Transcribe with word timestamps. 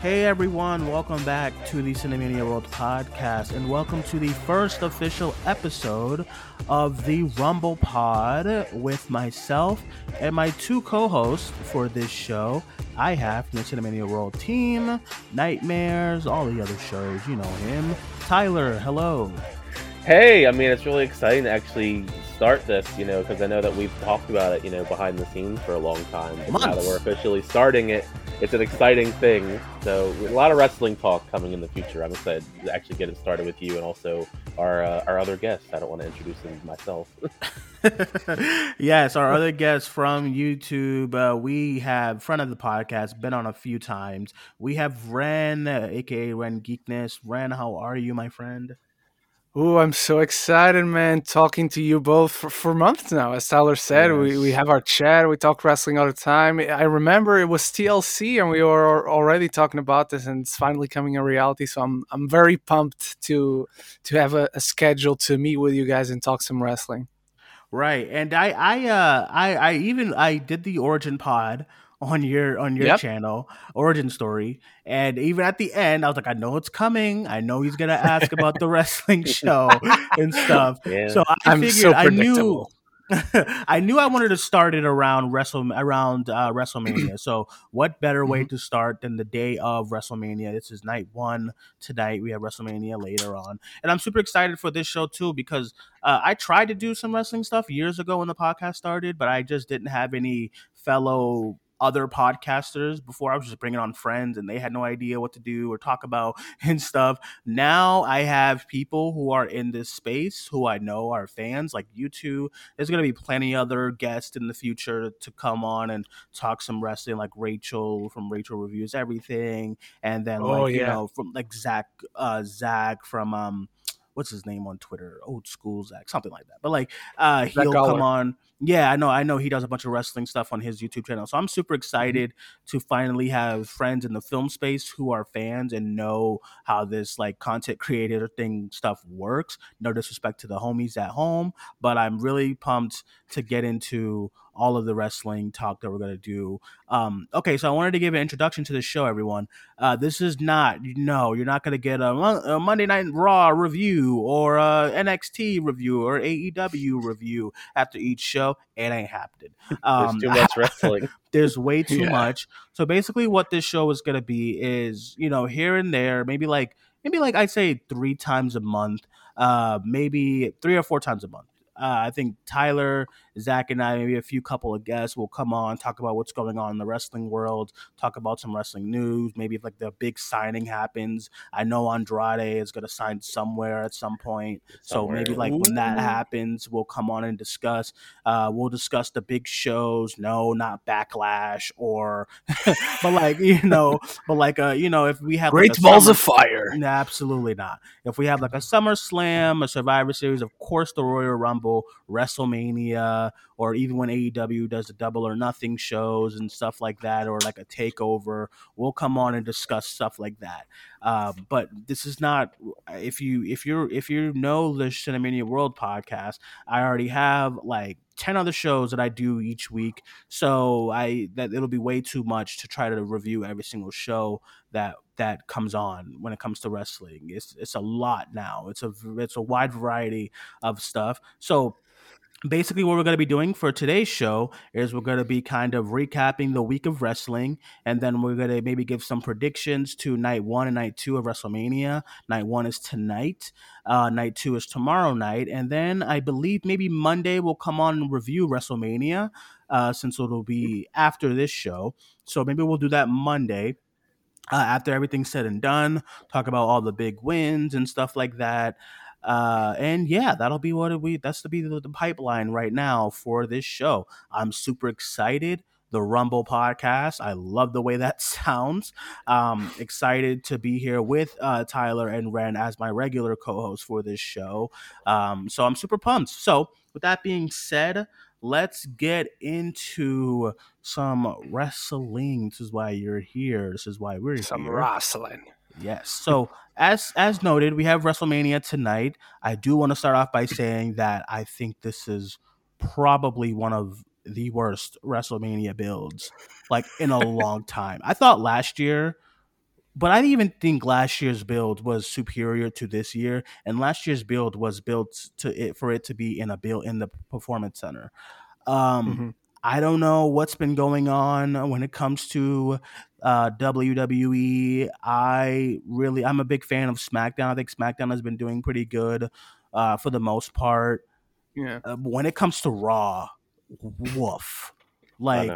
Hey 0.00 0.24
everyone, 0.24 0.86
welcome 0.86 1.22
back 1.26 1.52
to 1.66 1.82
the 1.82 1.92
Cinemania 1.92 2.42
World 2.42 2.64
podcast, 2.70 3.54
and 3.54 3.68
welcome 3.68 4.02
to 4.04 4.18
the 4.18 4.28
first 4.30 4.80
official 4.80 5.34
episode 5.44 6.24
of 6.70 7.04
the 7.04 7.24
Rumble 7.24 7.76
Pod 7.76 8.66
with 8.72 9.10
myself 9.10 9.82
and 10.18 10.34
my 10.34 10.48
two 10.52 10.80
co-hosts 10.80 11.50
for 11.64 11.86
this 11.90 12.08
show. 12.08 12.62
I 12.96 13.14
have 13.14 13.44
from 13.48 13.58
the 13.58 13.64
Cinemania 13.66 14.08
World 14.08 14.32
team, 14.40 14.98
Nightmares, 15.34 16.26
all 16.26 16.46
the 16.46 16.62
other 16.62 16.78
shows, 16.78 17.28
you 17.28 17.36
know 17.36 17.42
him. 17.42 17.94
Tyler, 18.20 18.78
hello. 18.78 19.30
Hey, 20.06 20.46
I 20.46 20.50
mean 20.50 20.70
it's 20.70 20.86
really 20.86 21.04
exciting 21.04 21.44
to 21.44 21.50
actually 21.50 22.06
start 22.34 22.66
this, 22.66 22.86
you 22.98 23.04
know, 23.04 23.20
because 23.20 23.42
I 23.42 23.46
know 23.46 23.60
that 23.60 23.76
we've 23.76 23.92
talked 24.00 24.30
about 24.30 24.54
it, 24.54 24.64
you 24.64 24.70
know, 24.70 24.82
behind 24.84 25.18
the 25.18 25.26
scenes 25.26 25.60
for 25.60 25.74
a 25.74 25.78
long 25.78 26.02
time. 26.06 26.38
But 26.50 26.62
now 26.62 26.74
that 26.74 26.84
we're 26.86 26.96
officially 26.96 27.42
starting 27.42 27.90
it, 27.90 28.08
it's 28.40 28.54
an 28.54 28.60
exciting 28.60 29.12
thing. 29.12 29.60
So 29.82 30.12
a 30.20 30.30
lot 30.30 30.50
of 30.50 30.58
wrestling 30.58 30.96
talk 30.96 31.28
coming 31.30 31.52
in 31.52 31.60
the 31.60 31.68
future. 31.68 32.02
I'm 32.02 32.12
excited 32.12 32.44
to 32.64 32.74
actually 32.74 32.96
get 32.96 33.08
it 33.08 33.16
started 33.16 33.46
with 33.46 33.60
you 33.60 33.76
and 33.76 33.84
also 33.84 34.26
our 34.58 34.82
uh, 34.82 35.04
our 35.06 35.18
other 35.18 35.36
guests. 35.36 35.68
I 35.72 35.78
don't 35.78 35.90
want 35.90 36.02
to 36.02 36.08
introduce 36.08 36.38
them 36.40 36.60
myself. 36.64 37.08
yes, 38.78 39.16
our 39.16 39.32
other 39.32 39.52
guests 39.52 39.88
from 39.88 40.32
YouTube. 40.32 41.14
Uh, 41.14 41.36
we 41.36 41.78
have 41.80 42.22
friend 42.22 42.42
of 42.42 42.50
the 42.50 42.56
podcast, 42.56 43.20
been 43.20 43.32
on 43.32 43.46
a 43.46 43.52
few 43.52 43.78
times. 43.78 44.34
We 44.58 44.74
have 44.74 45.08
Ren, 45.08 45.66
uh, 45.66 45.88
aka 45.90 46.32
Ren 46.34 46.60
Geekness. 46.60 47.20
Ren, 47.24 47.50
how 47.50 47.76
are 47.76 47.96
you, 47.96 48.14
my 48.14 48.28
friend? 48.28 48.76
Oh, 49.52 49.78
I'm 49.78 49.92
so 49.92 50.20
excited, 50.20 50.84
man! 50.84 51.22
Talking 51.22 51.68
to 51.70 51.82
you 51.82 51.98
both 51.98 52.30
for, 52.30 52.50
for 52.50 52.72
months 52.72 53.10
now. 53.10 53.32
As 53.32 53.48
Tyler 53.48 53.74
said, 53.74 54.12
yes. 54.12 54.16
we, 54.16 54.38
we 54.38 54.52
have 54.52 54.68
our 54.68 54.80
chat. 54.80 55.28
We 55.28 55.36
talk 55.36 55.64
wrestling 55.64 55.98
all 55.98 56.06
the 56.06 56.12
time. 56.12 56.60
I 56.60 56.82
remember 56.82 57.36
it 57.40 57.48
was 57.48 57.62
TLC, 57.62 58.40
and 58.40 58.48
we 58.48 58.62
were 58.62 59.10
already 59.10 59.48
talking 59.48 59.80
about 59.80 60.10
this, 60.10 60.26
and 60.26 60.42
it's 60.42 60.54
finally 60.54 60.86
coming 60.86 61.16
a 61.16 61.24
reality. 61.24 61.66
So 61.66 61.82
I'm 61.82 62.04
I'm 62.12 62.28
very 62.28 62.58
pumped 62.58 63.20
to 63.22 63.66
to 64.04 64.16
have 64.18 64.34
a, 64.34 64.48
a 64.54 64.60
schedule 64.60 65.16
to 65.16 65.36
meet 65.36 65.56
with 65.56 65.74
you 65.74 65.84
guys 65.84 66.10
and 66.10 66.22
talk 66.22 66.42
some 66.42 66.62
wrestling. 66.62 67.08
Right, 67.72 68.08
and 68.08 68.32
I 68.32 68.50
I 68.50 68.86
uh 68.86 69.26
I 69.28 69.56
I 69.56 69.72
even 69.74 70.14
I 70.14 70.36
did 70.36 70.62
the 70.62 70.78
Origin 70.78 71.18
Pod 71.18 71.66
on 72.00 72.22
your 72.22 72.58
on 72.58 72.76
your 72.76 72.86
yep. 72.86 73.00
channel, 73.00 73.48
Origin 73.74 74.08
Story. 74.10 74.60
And 74.86 75.18
even 75.18 75.44
at 75.44 75.58
the 75.58 75.72
end, 75.74 76.04
I 76.04 76.08
was 76.08 76.16
like, 76.16 76.26
I 76.26 76.32
know 76.32 76.56
it's 76.56 76.68
coming. 76.68 77.26
I 77.26 77.40
know 77.40 77.62
he's 77.62 77.76
gonna 77.76 77.92
ask 77.92 78.32
about 78.32 78.58
the 78.58 78.68
wrestling 78.68 79.24
show 79.26 79.70
and 80.16 80.34
stuff. 80.34 80.78
Yeah. 80.86 81.08
So 81.08 81.24
I 81.28 81.34
I'm 81.46 81.60
figured 81.60 81.74
so 81.74 81.92
I 81.92 82.08
knew 82.08 82.66
I 83.68 83.80
knew 83.80 83.98
I 83.98 84.06
wanted 84.06 84.28
to 84.28 84.36
start 84.36 84.74
it 84.74 84.84
around 84.84 85.32
Wrestle 85.32 85.72
around 85.72 86.30
uh, 86.30 86.52
WrestleMania. 86.52 87.18
So 87.18 87.48
what 87.70 88.00
better 88.00 88.24
way 88.24 88.40
mm-hmm. 88.40 88.48
to 88.48 88.58
start 88.58 89.00
than 89.00 89.16
the 89.16 89.24
day 89.24 89.58
of 89.58 89.90
WrestleMania? 89.90 90.52
This 90.52 90.70
is 90.70 90.84
night 90.84 91.08
one 91.12 91.52
tonight. 91.80 92.22
We 92.22 92.30
have 92.30 92.40
WrestleMania 92.40 93.02
later 93.02 93.36
on, 93.36 93.58
and 93.82 93.90
I'm 93.90 93.98
super 93.98 94.20
excited 94.20 94.58
for 94.58 94.70
this 94.70 94.86
show 94.86 95.06
too 95.06 95.34
because 95.34 95.74
uh, 96.02 96.20
I 96.22 96.34
tried 96.34 96.68
to 96.68 96.74
do 96.74 96.94
some 96.94 97.14
wrestling 97.14 97.44
stuff 97.44 97.68
years 97.68 97.98
ago 97.98 98.18
when 98.18 98.28
the 98.28 98.34
podcast 98.34 98.76
started, 98.76 99.18
but 99.18 99.28
I 99.28 99.42
just 99.42 99.68
didn't 99.68 99.88
have 99.88 100.14
any 100.14 100.52
fellow 100.72 101.58
other 101.80 102.06
podcasters 102.06 103.04
before 103.04 103.32
I 103.32 103.36
was 103.36 103.46
just 103.46 103.58
bringing 103.58 103.80
on 103.80 103.92
friends 103.92 104.36
and 104.38 104.48
they 104.48 104.58
had 104.58 104.72
no 104.72 104.84
idea 104.84 105.20
what 105.20 105.32
to 105.34 105.40
do 105.40 105.72
or 105.72 105.78
talk 105.78 106.04
about 106.04 106.36
and 106.62 106.80
stuff. 106.80 107.18
Now 107.44 108.02
I 108.02 108.20
have 108.20 108.68
people 108.68 109.12
who 109.12 109.30
are 109.32 109.46
in 109.46 109.70
this 109.72 109.90
space 109.90 110.48
who 110.50 110.66
I 110.66 110.78
know 110.78 111.12
are 111.12 111.26
fans 111.26 111.72
like 111.72 111.86
you 111.92 112.08
two. 112.08 112.50
There's 112.76 112.90
going 112.90 113.02
to 113.02 113.08
be 113.08 113.12
plenty 113.12 113.54
other 113.54 113.90
guests 113.90 114.36
in 114.36 114.46
the 114.46 114.54
future 114.54 115.10
to 115.20 115.30
come 115.32 115.64
on 115.64 115.90
and 115.90 116.06
talk 116.34 116.62
some 116.62 116.82
wrestling 116.82 117.16
like 117.16 117.30
Rachel 117.36 118.10
from 118.10 118.30
Rachel 118.30 118.58
Reviews 118.58 118.94
Everything 118.94 119.76
and 120.02 120.24
then 120.24 120.42
oh, 120.42 120.62
like, 120.62 120.74
yeah. 120.74 120.80
you 120.80 120.86
know, 120.86 121.06
from 121.08 121.32
like 121.34 121.52
Zach, 121.52 121.86
uh, 122.14 122.42
Zach 122.44 123.04
from, 123.04 123.34
um, 123.34 123.68
what's 124.14 124.30
his 124.30 124.44
name 124.44 124.66
on 124.66 124.78
Twitter? 124.78 125.20
Old 125.24 125.46
school 125.46 125.82
Zach, 125.84 126.08
something 126.08 126.32
like 126.32 126.46
that. 126.48 126.58
But 126.62 126.70
like, 126.70 126.90
uh, 127.16 127.46
he'll 127.46 127.72
come 127.72 128.02
on. 128.02 128.36
Yeah, 128.62 128.90
I 128.90 128.96
know. 128.96 129.08
I 129.08 129.22
know 129.22 129.38
he 129.38 129.48
does 129.48 129.64
a 129.64 129.68
bunch 129.68 129.86
of 129.86 129.90
wrestling 129.90 130.26
stuff 130.26 130.52
on 130.52 130.60
his 130.60 130.82
YouTube 130.82 131.06
channel. 131.06 131.26
So 131.26 131.38
I'm 131.38 131.48
super 131.48 131.74
mm-hmm. 131.74 131.78
excited 131.78 132.34
to 132.66 132.78
finally 132.78 133.30
have 133.30 133.68
friends 133.68 134.04
in 134.04 134.12
the 134.12 134.20
film 134.20 134.50
space 134.50 134.90
who 134.90 135.12
are 135.12 135.24
fans 135.24 135.72
and 135.72 135.96
know 135.96 136.40
how 136.64 136.84
this 136.84 137.18
like 137.18 137.38
content 137.38 137.78
creator 137.78 138.28
thing 138.28 138.68
stuff 138.70 139.02
works. 139.08 139.56
No 139.80 139.94
disrespect 139.94 140.40
to 140.40 140.46
the 140.46 140.58
homies 140.58 140.98
at 140.98 141.10
home, 141.10 141.52
but 141.80 141.96
I'm 141.96 142.18
really 142.18 142.54
pumped 142.54 143.02
to 143.30 143.40
get 143.40 143.64
into 143.64 144.30
all 144.54 144.76
of 144.76 144.84
the 144.84 144.94
wrestling 144.94 145.50
talk 145.52 145.80
that 145.80 145.90
we're 145.90 145.98
going 145.98 146.10
to 146.10 146.16
do. 146.16 146.60
Um, 146.88 147.28
okay, 147.32 147.56
so 147.56 147.68
I 147.68 147.74
wanted 147.74 147.92
to 147.92 147.98
give 147.98 148.14
an 148.14 148.20
introduction 148.20 148.64
to 148.64 148.72
the 148.72 148.82
show, 148.82 149.06
everyone. 149.06 149.48
Uh, 149.78 149.96
this 149.96 150.20
is 150.20 150.40
not, 150.40 150.78
no, 150.82 151.32
you're 151.32 151.46
not 151.46 151.62
going 151.62 151.72
to 151.72 151.78
get 151.78 152.00
a, 152.00 152.10
a, 152.10 152.60
Monday 152.60 152.84
Night 152.84 153.06
Raw 153.10 153.48
review 153.48 154.16
or 154.18 154.58
a 154.58 154.92
NXT 154.94 155.60
review 155.62 156.04
or 156.04 156.20
AEW 156.20 157.02
review 157.02 157.52
after 157.74 157.98
each 157.98 158.20
show. 158.20 158.49
It 158.76 158.82
ain't 158.82 159.08
happening. 159.08 159.50
Um, 159.82 160.18
there's 160.18 160.22
too 160.22 160.40
much 160.40 160.52
wrestling. 160.56 161.08
there's 161.30 161.56
way 161.56 161.84
too 161.84 162.00
yeah. 162.00 162.10
much. 162.10 162.48
So 162.72 162.84
basically, 162.84 163.28
what 163.28 163.50
this 163.50 163.64
show 163.64 163.88
is 163.90 164.00
going 164.00 164.16
to 164.16 164.22
be 164.22 164.60
is, 164.60 165.14
you 165.16 165.30
know, 165.30 165.46
here 165.46 165.76
and 165.76 165.94
there, 165.94 166.24
maybe 166.24 166.46
like, 166.46 166.76
maybe 167.04 167.20
like 167.20 167.36
I'd 167.36 167.50
say 167.50 167.80
three 167.88 168.16
times 168.16 168.56
a 168.56 168.60
month, 168.60 169.02
uh, 169.36 169.78
maybe 169.84 170.54
three 170.60 170.76
or 170.76 170.82
four 170.82 170.98
times 170.98 171.22
a 171.22 171.28
month. 171.28 171.46
Uh, 171.80 172.04
I 172.06 172.10
think 172.10 172.36
Tyler, 172.44 173.06
Zach, 173.38 173.70
and 173.70 173.82
I, 173.82 173.96
maybe 173.96 174.16
a 174.16 174.22
few 174.22 174.42
couple 174.42 174.74
of 174.74 174.84
guests 174.84 175.16
will 175.16 175.28
come 175.28 175.54
on, 175.54 175.78
talk 175.78 175.98
about 175.98 176.14
what's 176.14 176.32
going 176.32 176.58
on 176.58 176.72
in 176.72 176.78
the 176.78 176.84
wrestling 176.84 177.30
world, 177.30 177.72
talk 177.98 178.16
about 178.16 178.38
some 178.38 178.54
wrestling 178.54 178.90
news. 178.90 179.32
Maybe 179.34 179.56
if 179.56 179.64
like 179.64 179.78
the 179.78 179.90
big 179.92 180.18
signing 180.18 180.66
happens. 180.66 181.30
I 181.52 181.64
know 181.64 181.90
Andrade 181.90 182.58
is 182.58 182.70
going 182.70 182.82
to 182.82 182.88
sign 182.88 183.22
somewhere 183.22 183.82
at 183.82 183.94
some 183.94 184.18
point. 184.18 184.62
Somewhere. 184.82 185.16
So 185.16 185.22
maybe 185.22 185.34
like 185.34 185.52
Ooh. 185.52 185.58
when 185.58 185.76
that 185.76 185.98
happens, 185.98 186.68
we'll 186.68 186.84
come 186.84 187.08
on 187.10 187.24
and 187.24 187.38
discuss. 187.38 187.94
Uh, 188.26 188.50
we'll 188.52 188.68
discuss 188.68 189.08
the 189.08 189.22
big 189.22 189.46
shows. 189.46 190.18
No, 190.18 190.52
not 190.52 190.84
Backlash 190.84 191.72
or, 191.78 192.28
but 193.02 193.12
like, 193.12 193.38
you 193.38 193.62
know, 193.62 193.98
but 194.28 194.34
like, 194.34 194.58
uh, 194.58 194.72
you 194.72 194.90
know, 194.90 195.06
if 195.06 195.18
we 195.22 195.38
have 195.38 195.50
Great 195.50 195.70
like 195.70 195.80
Balls 195.80 196.04
summer, 196.04 196.10
of 196.12 196.18
Fire. 196.18 196.72
No, 196.74 196.86
absolutely 196.86 197.54
not. 197.54 197.80
If 198.04 198.18
we 198.18 198.26
have 198.26 198.42
like 198.42 198.54
a 198.54 198.60
Summer 198.60 198.94
Slam, 198.96 199.62
a 199.62 199.68
Survivor 199.68 200.12
Series, 200.12 200.42
of 200.42 200.58
course, 200.58 200.92
the 200.92 201.02
Royal 201.02 201.34
Rumble 201.34 201.69
WrestleMania, 202.08 203.30
or 203.56 203.74
even 203.74 203.96
when 203.96 204.08
AEW 204.08 204.68
does 204.68 204.86
the 204.86 204.92
double 204.94 205.26
or 205.26 205.36
nothing 205.36 205.76
shows 205.76 206.36
and 206.36 206.50
stuff 206.50 206.80
like 206.80 207.00
that, 207.00 207.28
or 207.28 207.38
like 207.40 207.58
a 207.58 207.64
takeover, 207.64 208.46
we'll 208.76 208.92
come 208.92 209.18
on 209.18 209.34
and 209.34 209.44
discuss 209.44 209.86
stuff 209.86 210.18
like 210.18 210.38
that. 210.40 210.66
Um, 211.02 211.46
but 211.48 211.68
this 211.86 212.06
is 212.06 212.20
not 212.20 212.54
if 212.88 213.20
you 213.20 213.44
if 213.44 213.64
you're 213.64 213.90
if 213.90 214.10
you 214.10 214.32
know 214.34 214.76
the 214.76 214.86
Cinemania 214.86 215.44
World 215.44 215.76
podcast, 215.76 216.38
I 216.66 216.82
already 216.82 217.08
have 217.08 217.58
like 217.62 217.98
10 218.20 218.36
other 218.36 218.52
shows 218.52 218.90
that 218.90 219.00
I 219.00 219.08
do 219.08 219.40
each 219.40 219.70
week. 219.70 220.02
So 220.28 220.90
I 220.90 221.28
that 221.36 221.54
it'll 221.54 221.68
be 221.68 221.78
way 221.78 222.02
too 222.02 222.22
much 222.22 222.58
to 222.58 222.68
try 222.68 222.90
to 222.90 223.02
review 223.02 223.46
every 223.46 223.64
single 223.64 223.90
show 223.90 224.42
that 224.72 224.96
that 225.16 225.46
comes 225.46 225.74
on 225.74 226.16
when 226.20 226.34
it 226.34 226.38
comes 226.38 226.60
to 226.60 226.70
wrestling. 226.70 227.30
It's 227.30 227.56
it's 227.58 227.74
a 227.74 227.80
lot 227.80 228.28
now. 228.34 228.66
It's 228.68 228.82
a 228.82 228.92
it's 229.16 229.36
a 229.36 229.40
wide 229.40 229.72
variety 229.72 230.32
of 230.62 230.82
stuff. 230.82 231.18
So 231.38 231.76
basically 232.48 232.82
what 232.82 232.96
we're 232.96 233.02
going 233.02 233.14
to 233.14 233.18
be 233.18 233.26
doing 233.26 233.52
for 233.52 233.70
today's 233.70 234.08
show 234.08 234.50
is 234.72 234.94
we're 234.94 235.00
going 235.02 235.18
to 235.18 235.24
be 235.24 235.42
kind 235.42 235.74
of 235.74 235.86
recapping 235.86 236.54
the 236.54 236.62
week 236.62 236.86
of 236.86 237.02
wrestling 237.02 237.58
and 237.84 238.00
then 238.00 238.22
we're 238.22 238.34
going 238.34 238.48
to 238.48 238.62
maybe 238.62 238.82
give 238.82 239.02
some 239.02 239.20
predictions 239.20 239.94
to 239.94 240.16
night 240.16 240.42
one 240.42 240.66
and 240.66 240.74
night 240.74 240.96
two 240.96 241.18
of 241.18 241.26
wrestlemania 241.26 242.02
night 242.30 242.46
one 242.46 242.64
is 242.64 242.78
tonight 242.78 243.52
uh, 243.84 244.08
night 244.08 244.34
two 244.34 244.56
is 244.56 244.66
tomorrow 244.66 245.12
night 245.12 245.48
and 245.48 245.68
then 245.68 246.02
i 246.02 246.18
believe 246.18 246.64
maybe 246.64 246.88
monday 246.88 247.40
we'll 247.40 247.54
come 247.54 247.78
on 247.78 247.98
and 247.98 248.12
review 248.12 248.48
wrestlemania 248.48 249.30
uh, 249.68 249.92
since 249.92 250.18
it'll 250.18 250.42
be 250.42 250.88
after 250.94 251.34
this 251.34 251.50
show 251.50 251.94
so 252.24 252.42
maybe 252.42 252.62
we'll 252.62 252.78
do 252.78 252.88
that 252.88 253.08
monday 253.08 253.76
uh, 254.50 254.56
after 254.56 254.92
everything's 254.92 255.30
said 255.30 255.46
and 255.46 255.62
done, 255.62 256.02
talk 256.32 256.48
about 256.48 256.66
all 256.66 256.80
the 256.80 256.92
big 256.92 257.18
wins 257.22 257.72
and 257.72 257.88
stuff 257.88 258.16
like 258.16 258.36
that. 258.38 258.76
Uh, 259.22 259.74
and 259.78 260.08
yeah, 260.08 260.34
that'll 260.34 260.58
be 260.58 260.72
what 260.72 261.00
we 261.00 261.16
that's 261.16 261.42
to 261.42 261.48
be 261.48 261.62
the, 261.62 261.80
the 261.80 261.88
pipeline 261.90 262.50
right 262.50 262.72
now 262.72 263.10
for 263.10 263.46
this 263.46 263.64
show. 263.64 264.06
I'm 264.30 264.52
super 264.52 264.88
excited 264.88 265.62
the 265.90 266.02
Rumble 266.02 266.44
podcast. 266.44 267.20
I 267.20 267.32
love 267.32 267.72
the 267.72 267.82
way 267.82 267.96
that 267.96 268.22
sounds. 268.22 268.92
Um, 269.26 269.70
excited 269.78 270.44
to 270.44 270.58
be 270.58 270.78
here 270.78 271.02
with 271.02 271.36
uh, 271.40 271.64
Tyler 271.64 272.08
and 272.08 272.32
Ren 272.32 272.56
as 272.56 272.78
my 272.78 272.90
regular 272.90 273.36
co-host 273.36 273.84
for 273.84 274.02
this 274.02 274.20
show. 274.20 274.70
Um, 275.06 275.48
so 275.48 275.64
I'm 275.64 275.76
super 275.76 275.98
pumped. 275.98 276.30
So 276.30 276.70
with 276.94 277.02
that 277.02 277.22
being 277.22 277.50
said, 277.50 278.06
let's 278.42 278.86
get 278.86 279.28
into 279.40 280.52
some 280.82 281.36
wrestling. 281.50 282.50
This 282.50 282.60
is 282.60 282.72
why 282.72 282.90
you're 282.90 283.20
here. 283.20 283.72
This 283.72 283.86
is 283.86 284.00
why 284.00 284.18
we're 284.18 284.34
here. 284.34 284.42
some 284.42 284.64
here. 284.64 284.76
wrestling. 284.76 285.44
Yes. 285.80 286.10
So 286.10 286.50
as 286.76 287.12
as 287.16 287.42
noted, 287.42 287.74
we 287.74 287.84
have 287.84 288.02
WrestleMania 288.02 288.66
tonight. 288.66 289.16
I 289.42 289.54
do 289.54 289.76
want 289.76 289.90
to 289.90 289.96
start 289.96 290.16
off 290.16 290.32
by 290.32 290.46
saying 290.46 290.94
that 290.94 291.24
I 291.28 291.44
think 291.44 291.80
this 291.80 292.08
is 292.08 292.38
probably 292.78 293.52
one 293.52 293.72
of 293.72 294.04
the 294.24 294.50
worst 294.50 294.98
WrestleMania 295.04 295.76
builds 295.76 296.30
like 296.70 296.84
in 296.98 297.10
a 297.10 297.18
long 297.26 297.64
time. 297.64 298.00
I 298.04 298.14
thought 298.14 298.40
last 298.40 298.78
year 298.78 299.16
but 299.96 300.10
I 300.10 300.20
didn't 300.20 300.32
even 300.32 300.52
think 300.60 300.84
last 300.84 301.20
year's 301.20 301.42
build 301.42 301.84
was 301.84 302.06
superior 302.06 302.70
to 302.70 302.86
this 302.86 303.14
year, 303.14 303.42
and 303.66 303.80
last 303.80 304.06
year's 304.06 304.22
build 304.22 304.54
was 304.54 304.80
built 304.80 305.30
to 305.38 305.48
it 305.60 305.76
for 305.76 305.90
it 305.92 306.04
to 306.04 306.14
be 306.14 306.38
in 306.38 306.50
a 306.50 306.56
build 306.56 306.84
in 306.84 307.00
the 307.00 307.08
performance 307.28 307.80
center. 307.80 308.12
Um, 308.66 309.06
mm-hmm. 309.06 309.28
I 309.62 309.80
don't 309.80 310.00
know 310.00 310.26
what's 310.26 310.54
been 310.54 310.74
going 310.74 311.08
on 311.08 311.68
when 311.68 311.82
it 311.82 311.92
comes 311.92 312.28
to 312.28 312.78
uh, 313.22 313.50
WWE. 313.50 314.88
I 315.02 315.80
really, 315.86 316.24
I'm 316.24 316.40
a 316.40 316.44
big 316.44 316.64
fan 316.64 316.88
of 316.88 316.96
SmackDown. 316.96 317.46
I 317.46 317.54
think 317.54 317.70
SmackDown 317.70 318.10
has 318.10 318.22
been 318.22 318.36
doing 318.36 318.62
pretty 318.62 318.86
good 318.86 319.28
uh, 319.72 319.96
for 319.98 320.10
the 320.10 320.20
most 320.20 320.54
part. 320.54 321.02
Yeah. 321.54 321.80
Uh, 321.84 321.96
when 321.96 322.26
it 322.26 322.34
comes 322.34 322.62
to 322.62 322.70
Raw, 322.70 323.28
woof. 324.14 324.72
Like, 325.18 325.50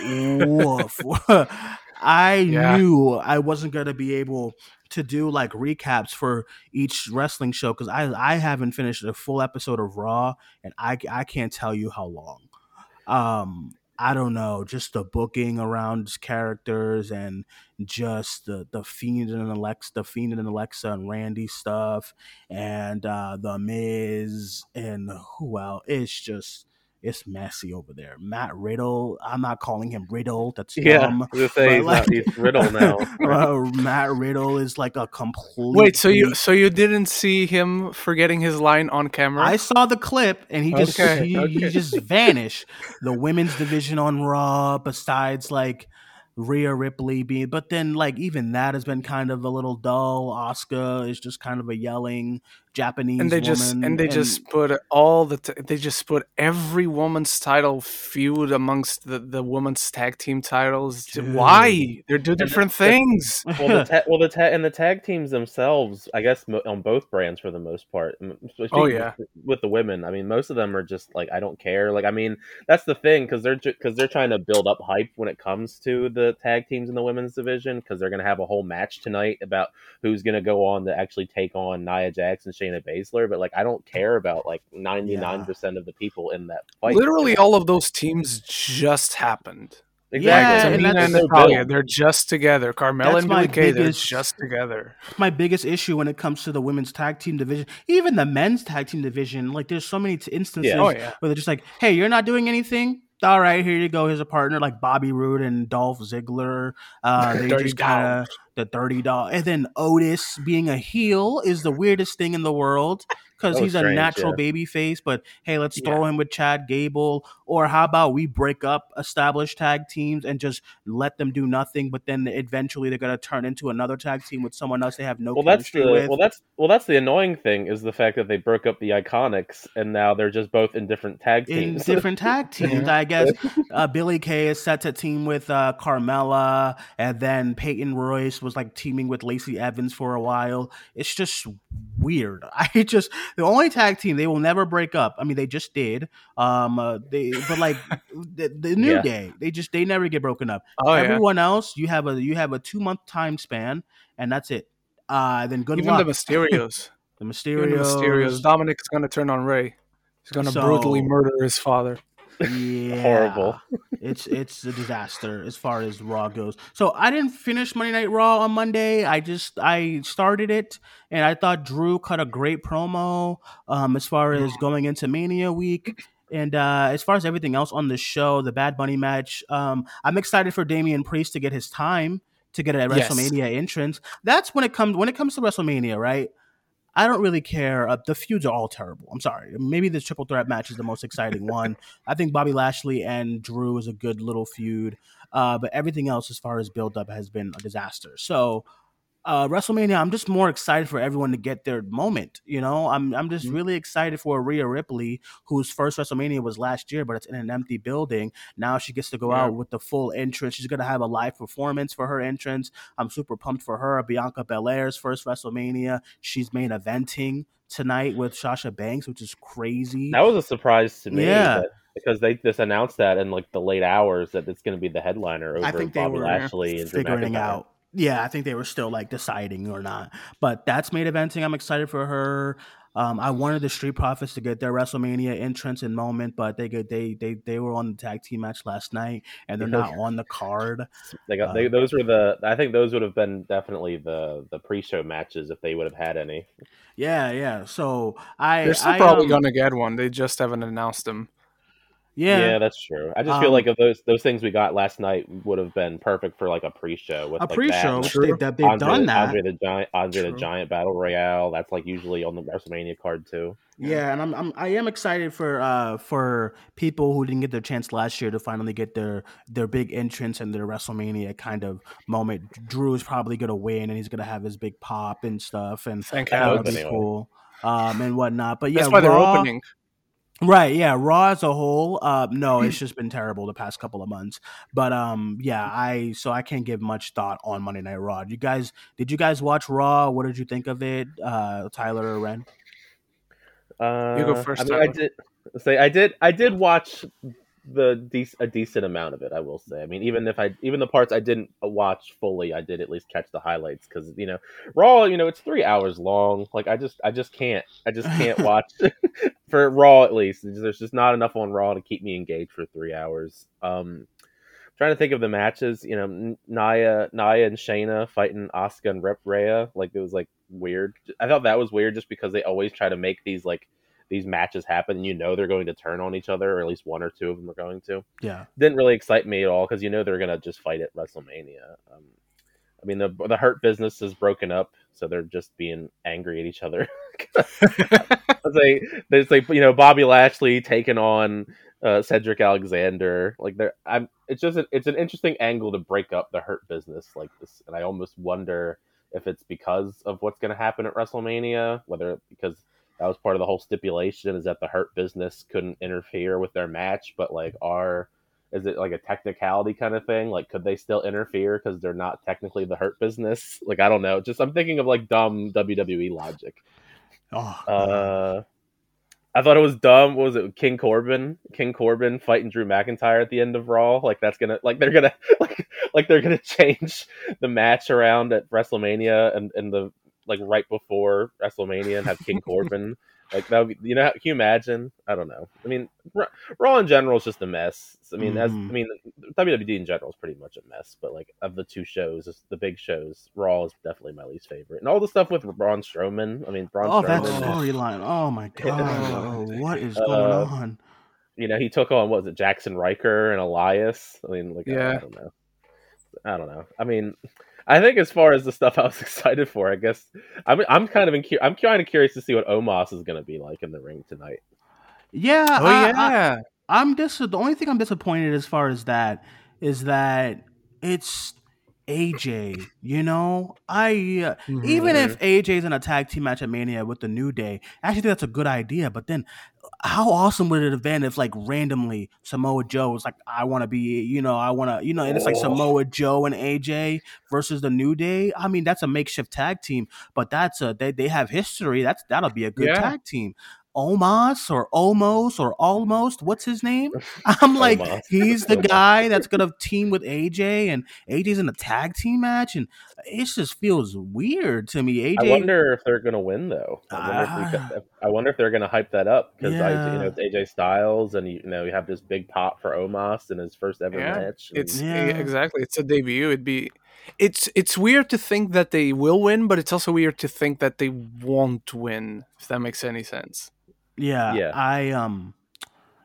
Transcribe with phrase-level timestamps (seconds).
[0.00, 1.00] woof.
[2.00, 2.76] I yeah.
[2.76, 4.54] knew I wasn't going to be able
[4.90, 9.42] to do like recaps for each wrestling show because I I haven't finished a full
[9.42, 12.47] episode of Raw and I I can't tell you how long.
[13.08, 17.44] Um, I don't know, just the booking around characters and
[17.84, 22.14] just the the Fiend and Alexa, the Fiend and Alexa and Randy stuff,
[22.50, 25.82] and uh, the Miz and who else?
[25.88, 26.66] It's just
[27.02, 28.16] it's messy over there.
[28.18, 30.52] Matt Riddle, I'm not calling him Riddle.
[30.56, 30.98] That's yeah.
[30.98, 32.98] Dumb, say he's, like, not, he's Riddle now.
[33.20, 35.76] uh, Matt Riddle is like a complete.
[35.76, 39.44] Wait, so you so you didn't see him forgetting his line on camera?
[39.44, 41.52] I saw the clip, and he just okay, he, okay.
[41.52, 42.66] he just vanished.
[43.02, 45.88] The women's division on Raw, besides like
[46.38, 50.30] Rhea Ripley being, but then like even that has been kind of a little dull.
[50.30, 52.40] Asuka is just kind of a yelling
[52.78, 56.28] Japanese and they just and they and, just put all the t- they just put
[56.38, 61.04] every woman's title feud amongst the the women's tag team titles.
[61.06, 61.34] Dude.
[61.34, 63.42] Why they're two different the, things?
[63.58, 67.10] well, the ta- well the ta- and the tag teams themselves, I guess on both
[67.10, 68.14] brands for the most part.
[68.70, 71.40] Oh yeah, with, with, the women, I mean, most of them are just like I
[71.40, 71.90] don't care.
[71.90, 72.36] Like I mean,
[72.68, 75.80] that's the thing because they're because they're trying to build up hype when it comes
[75.80, 79.00] to the tag teams in the women's division because they're gonna have a whole match
[79.00, 79.68] tonight about
[80.02, 83.52] who's gonna go on to actually take on Nia Jax and Shayna Baszler, but like
[83.56, 86.94] I don't care about like ninety nine percent of the people in that fight.
[86.94, 89.76] Literally, all of those teams just happened.
[90.10, 90.82] Exactly.
[90.82, 92.72] Yeah, Tamina and Natalya, they're just together.
[92.72, 94.96] Carmella and Billie Kay, they're just together.
[95.18, 98.64] My biggest issue when it comes to the women's tag team division, even the men's
[98.64, 100.80] tag team division, like there's so many t- instances yeah.
[100.80, 101.12] Oh, yeah.
[101.18, 104.06] where they're just like, "Hey, you're not doing anything all right, here you go.
[104.06, 106.72] Here's a partner like Bobby Roode and Dolph Ziggler.
[107.02, 111.62] Uh, they just kind of the dirty dog, and then Otis being a heel is
[111.62, 113.04] the weirdest thing in the world
[113.38, 114.36] because he's strange, a natural yeah.
[114.36, 115.00] baby face.
[115.00, 117.26] But hey, let's throw him with Chad Gable.
[117.46, 121.90] Or how about we break up established tag teams and just let them do nothing,
[121.90, 125.20] but then eventually they're gonna turn into another tag team with someone else they have
[125.20, 126.08] no well, chemistry that's the, with.
[126.08, 128.90] Well, that's well, that's the annoying thing is the fact that they broke up the
[128.90, 131.88] Iconics and now they're just both in different tag teams.
[131.88, 133.32] In different tag teams, I guess.
[133.70, 138.56] Uh, Billie Kay is set to team with uh, Carmella, and then Peyton Royce was
[138.56, 140.70] like teaming with Lacey Evans for a while.
[140.94, 141.46] It's just
[141.98, 142.44] weird.
[142.52, 145.16] I just the only tag team they will never break up.
[145.18, 146.08] I mean, they just did.
[146.36, 147.76] Um, uh, they but like
[148.12, 149.02] the, the New yeah.
[149.02, 150.64] Day, they just they never get broken up.
[150.78, 151.44] Oh, Everyone yeah.
[151.44, 153.82] else, you have a you have a two month time span,
[154.16, 154.68] and that's it.
[155.08, 155.98] Uh, then good Even luck.
[156.06, 156.90] the Mysterios.
[157.18, 157.66] the Mysterios.
[157.66, 158.42] Even the Mysterios.
[158.42, 159.74] Dominic's gonna turn on Rey.
[160.24, 161.98] He's gonna so, brutally murder his father.
[162.40, 163.60] Yeah, horrible.
[164.00, 166.56] it's it's a disaster as far as Raw goes.
[166.72, 169.04] So I didn't finish Monday Night Raw on Monday.
[169.04, 170.78] I just I started it,
[171.10, 173.38] and I thought Drew cut a great promo.
[173.66, 176.02] Um, as far as going into Mania week.
[176.30, 179.86] And uh, as far as everything else on the show, the Bad Bunny match, um,
[180.04, 182.20] I'm excited for Damian Priest to get his time
[182.52, 183.56] to get a WrestleMania yes.
[183.56, 184.00] entrance.
[184.24, 186.28] That's when it comes when it comes to WrestleMania, right?
[186.94, 187.88] I don't really care.
[187.88, 189.08] Uh, the feuds are all terrible.
[189.12, 189.54] I'm sorry.
[189.58, 191.76] Maybe the triple threat match is the most exciting one.
[192.06, 194.98] I think Bobby Lashley and Drew is a good little feud.
[195.32, 198.10] Uh, but everything else, as far as build up, has been a disaster.
[198.16, 198.64] So
[199.28, 202.40] uh, WrestleMania, I'm just more excited for everyone to get their moment.
[202.46, 203.56] You know, I'm I'm just mm-hmm.
[203.56, 207.50] really excited for Rhea Ripley, whose first WrestleMania was last year, but it's in an
[207.50, 208.32] empty building.
[208.56, 209.44] Now she gets to go yeah.
[209.44, 210.54] out with the full entrance.
[210.54, 212.70] She's gonna have a live performance for her entrance.
[212.96, 214.02] I'm super pumped for her.
[214.02, 216.00] Bianca Belair's first WrestleMania.
[216.22, 220.10] She's main eventing tonight with Sasha Banks, which is crazy.
[220.10, 221.26] That was a surprise to me.
[221.26, 221.64] Yeah.
[221.94, 224.88] because they just announced that in like the late hours that it's going to be
[224.88, 228.44] the headliner over I think Bobby they were Lashley and figuring out yeah, I think
[228.44, 230.12] they were still like deciding or not.
[230.40, 231.44] But that's main eventing.
[231.44, 232.56] I'm excited for her.
[232.94, 236.68] Um, I wanted the Street Profits to get their WrestleMania entrance and moment, but they
[236.68, 239.96] get they they they were on the tag team match last night, and they're not
[239.98, 240.82] on the card.
[241.28, 244.46] They got they, uh, those were the I think those would have been definitely the
[244.50, 246.46] the pre-show matches if they would have had any.
[246.96, 247.66] Yeah, yeah.
[247.66, 249.94] So I they're still I, probably um, gonna get one.
[249.94, 251.28] They just haven't announced them.
[252.18, 253.12] Yeah, yeah, that's true.
[253.16, 255.72] I just um, feel like if those those things we got last night would have
[255.72, 258.02] been perfect for like a pre-show with a like pre-show.
[258.02, 258.12] That.
[258.20, 259.28] They, that they've Andre, done that.
[259.28, 260.32] Andre the Giant, Andre true.
[260.32, 261.52] the Giant Battle Royale.
[261.52, 263.56] That's like usually on the WrestleMania card too.
[263.78, 267.60] Yeah, and I'm, I'm I am excited for uh for people who didn't get their
[267.60, 271.80] chance last year to finally get their their big entrance and their WrestleMania kind of
[272.08, 272.50] moment.
[272.66, 276.04] Drew is probably gonna win and he's gonna have his big pop and stuff, and
[276.04, 277.30] Thank that'll be cool
[277.62, 278.60] um and whatnot.
[278.60, 279.62] But yeah, that's why Raw, they're opening.
[280.40, 284.02] Right, yeah, Raw as a whole, uh, no, it's just been terrible the past couple
[284.02, 284.38] of months.
[284.72, 288.22] But um, yeah, I so I can't give much thought on Monday Night Raw.
[288.26, 290.10] You guys, did you guys watch Raw?
[290.10, 292.44] What did you think of it, uh, Tyler or Ren?
[293.80, 294.62] Uh, you go first.
[294.62, 295.10] I, mean, I did
[295.56, 296.14] say I did.
[296.22, 297.04] I did watch
[297.72, 299.32] the de- a decent amount of it.
[299.32, 299.82] I will say.
[299.82, 302.90] I mean, even if I even the parts I didn't watch fully, I did at
[302.90, 304.38] least catch the highlights because you know,
[304.74, 305.04] Raw.
[305.04, 306.46] You know, it's three hours long.
[306.52, 308.72] Like I just I just can't I just can't watch
[309.50, 310.40] for Raw at least.
[310.44, 313.46] There's just not enough on Raw to keep me engaged for three hours.
[313.62, 314.06] Um,
[314.78, 315.84] trying to think of the matches.
[315.84, 319.70] You know, Nia Nia and Shayna fighting Asuka and Rep Rhea.
[319.74, 320.94] Like it was like weird.
[321.20, 323.68] I thought that was weird just because they always try to make these like
[324.08, 326.66] these matches happen and you know they're going to turn on each other or at
[326.66, 328.44] least one or two of them are going to yeah.
[328.58, 330.94] didn't really excite me at all because you know they're going to just fight at
[330.94, 331.74] wrestlemania.
[331.92, 332.04] Um,
[332.82, 336.46] i mean the, the hurt business is broken up so they're just being angry at
[336.46, 336.88] each other.
[338.54, 341.44] They there's like you know bobby lashley taking on
[341.82, 344.08] uh, Cedric Alexander, like there, I'm.
[344.26, 347.62] It's just a, it's an interesting angle to break up the hurt business like this,
[347.66, 348.78] and I almost wonder
[349.12, 352.64] if it's because of what's going to happen at WrestleMania, whether because
[352.98, 356.52] that was part of the whole stipulation is that the hurt business couldn't interfere with
[356.52, 358.08] their match but like are
[358.52, 361.92] is it like a technicality kind of thing like could they still interfere because they're
[361.92, 365.52] not technically the hurt business like i don't know just i'm thinking of like dumb
[365.52, 366.56] wwe logic
[367.32, 368.42] oh, uh
[369.34, 370.16] I thought it was dumb.
[370.16, 371.38] What was it King Corbin?
[371.52, 373.98] King Corbin fighting Drew McIntyre at the end of Raw.
[373.98, 377.06] Like that's gonna like they're gonna like like they're gonna change
[377.38, 379.92] the match around at WrestleMania and, and the
[380.28, 382.96] like right before WrestleMania and have King Corbin.
[383.32, 384.90] Like that, would be, you know, can you imagine?
[385.06, 385.48] I don't know.
[385.62, 385.90] I mean,
[386.58, 387.98] Raw in general is just a mess.
[388.12, 388.40] I mean, mm.
[388.40, 388.50] as.
[388.50, 388.88] I mean,
[389.36, 390.96] WWE in general is pretty much a mess.
[391.02, 394.80] But like of the two shows, the big shows, Raw is definitely my least favorite.
[394.80, 396.48] And all the stuff with Braun Strowman.
[396.48, 396.88] I mean, Braun.
[396.88, 398.00] Oh, Strowman, that storyline!
[398.02, 400.78] Oh my god, what is going uh, on?
[401.36, 404.18] You know, he took on what was it, Jaxson Ryker and Elias.
[404.26, 404.88] I mean, like, yeah.
[404.88, 405.32] I, I don't know.
[406.24, 406.64] I don't know.
[406.78, 407.14] I mean,
[407.68, 410.04] I think as far as the stuff I was excited for, I guess
[410.46, 413.18] I'm I'm kind of in, I'm kind of curious to see what Omos is going
[413.18, 414.40] to be like in the ring tonight.
[415.12, 415.46] Yeah.
[415.60, 416.36] Oh I, yeah.
[416.68, 419.24] I, am dis- The only thing I'm disappointed as far as that
[419.60, 420.44] is that
[420.82, 421.34] it's
[421.88, 422.66] AJ.
[422.82, 424.64] You know, I uh, mm-hmm.
[424.64, 427.88] even if AJ's in a tag team match at Mania with the New Day, I
[427.88, 428.90] actually think that's a good idea.
[428.90, 429.24] But then
[429.82, 433.62] how awesome would it have been if like randomly Samoa Joe was like, I want
[433.62, 436.34] to be, you know, I want to, you know, and it's like Samoa Joe and
[436.34, 438.32] AJ versus the New Day.
[438.36, 441.82] I mean, that's a makeshift tag team, but that's a they, they have history.
[441.82, 442.80] That's that'll be a good yeah.
[442.80, 443.34] tag team.
[443.76, 446.22] Omos or Omos or Almost.
[446.22, 446.92] What's his name?
[447.24, 451.94] I'm like, he's the guy that's gonna team with AJ, and AJ's in a tag
[451.94, 452.68] team match, and
[453.04, 455.14] it just feels weird to me.
[455.14, 456.82] AJ, I wonder if they're gonna win though.
[456.90, 458.06] I wonder, uh, if, ah.
[458.06, 459.92] I wonder if they're gonna hype that up because yeah.
[459.92, 463.30] you know it's AJ Styles, and you know you have this big pop for Omos
[463.30, 464.14] in his first ever yeah.
[464.14, 464.50] match.
[464.50, 465.06] And, it's yeah.
[465.06, 466.28] exactly it's a debut.
[466.28, 466.70] It'd be
[467.18, 470.58] it's it's weird to think that they will win, but it's also weird to think
[470.60, 472.24] that they won't win.
[472.38, 473.50] If that makes any sense.
[473.96, 474.52] Yeah, yeah.
[474.54, 475.34] I um,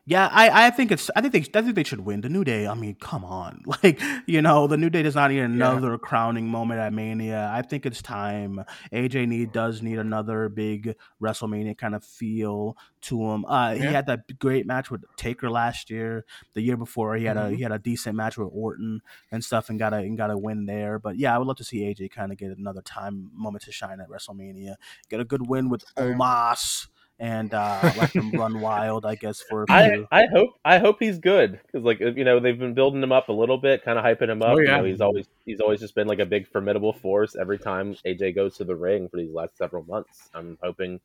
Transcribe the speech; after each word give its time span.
yeah, 0.05 0.27
I 0.31 0.67
I 0.67 0.69
think 0.69 0.91
it's 0.91 1.09
I 1.15 1.21
think 1.21 1.31
they 1.31 1.59
I 1.59 1.63
think 1.63 1.75
they 1.75 1.83
should 1.85 2.01
win 2.01 2.19
the 2.19 2.27
New 2.27 2.43
Day. 2.43 2.67
I 2.67 2.73
mean, 2.73 2.95
come 2.95 3.23
on, 3.23 3.63
like 3.83 4.01
you 4.25 4.41
know, 4.41 4.67
the 4.67 4.75
New 4.75 4.89
Day 4.89 5.01
does 5.01 5.15
not 5.15 5.31
need 5.31 5.39
another 5.39 5.91
yeah. 5.91 5.97
crowning 5.97 6.47
moment 6.47 6.81
at 6.81 6.91
Mania. 6.91 7.49
I 7.53 7.61
think 7.61 7.85
it's 7.85 8.01
time. 8.01 8.65
AJ 8.91 9.29
need 9.29 9.53
does 9.53 9.81
need 9.81 9.99
another 9.99 10.49
big 10.49 10.95
WrestleMania 11.21 11.77
kind 11.77 11.95
of 11.95 12.03
feel 12.03 12.75
to 13.03 13.31
him. 13.31 13.45
Uh, 13.45 13.75
yeah. 13.77 13.87
he 13.87 13.93
had 13.93 14.07
that 14.07 14.39
great 14.39 14.65
match 14.65 14.91
with 14.91 15.05
Taker 15.15 15.49
last 15.49 15.89
year. 15.89 16.25
The 16.53 16.61
year 16.61 16.75
before, 16.75 17.15
he 17.15 17.23
had 17.23 17.37
mm-hmm. 17.37 17.53
a 17.53 17.55
he 17.55 17.63
had 17.63 17.71
a 17.71 17.79
decent 17.79 18.17
match 18.17 18.37
with 18.37 18.49
Orton 18.51 18.99
and 19.31 19.41
stuff, 19.41 19.69
and 19.69 19.79
got 19.79 19.93
a 19.93 19.97
and 19.97 20.17
got 20.17 20.31
a 20.31 20.37
win 20.37 20.65
there. 20.65 20.99
But 20.99 21.17
yeah, 21.17 21.33
I 21.33 21.37
would 21.37 21.47
love 21.47 21.57
to 21.57 21.63
see 21.63 21.79
AJ 21.79 22.11
kind 22.11 22.33
of 22.33 22.37
get 22.37 22.51
another 22.57 22.81
time 22.81 23.31
moment 23.33 23.63
to 23.63 23.71
shine 23.71 24.01
at 24.01 24.09
WrestleMania. 24.09 24.75
Get 25.09 25.21
a 25.21 25.25
good 25.25 25.47
win 25.47 25.69
with 25.69 25.85
Omos 25.95 26.87
and 27.19 27.53
uh, 27.53 27.79
let 27.97 28.13
them 28.13 28.31
run 28.33 28.59
wild. 28.59 29.05
I 29.05 29.15
guess 29.15 29.41
for 29.41 29.65
I, 29.69 30.05
I 30.11 30.25
hope 30.33 30.49
I 30.65 30.79
hope 30.79 30.97
he's 30.99 31.19
good 31.19 31.59
because 31.65 31.83
like 31.83 31.99
you 31.99 32.23
know 32.23 32.39
they've 32.39 32.57
been 32.57 32.73
building 32.73 33.01
him 33.01 33.11
up 33.11 33.29
a 33.29 33.33
little 33.33 33.57
bit, 33.57 33.83
kind 33.83 33.97
of 33.97 34.05
hyping 34.05 34.29
him 34.29 34.41
up. 34.41 34.55
Oh, 34.55 34.59
yeah. 34.59 34.77
You 34.77 34.77
know, 34.77 34.83
he's 34.85 35.01
always 35.01 35.27
he's 35.45 35.59
always 35.59 35.79
just 35.79 35.95
been 35.95 36.07
like 36.07 36.19
a 36.19 36.25
big 36.25 36.47
formidable 36.47 36.93
force 36.93 37.35
every 37.35 37.59
time 37.59 37.95
AJ 38.05 38.35
goes 38.35 38.57
to 38.57 38.63
the 38.63 38.75
ring 38.75 39.09
for 39.09 39.17
these 39.17 39.33
last 39.33 39.57
several 39.57 39.83
months. 39.83 40.29
I'm 40.33 40.57
hoping 40.61 40.99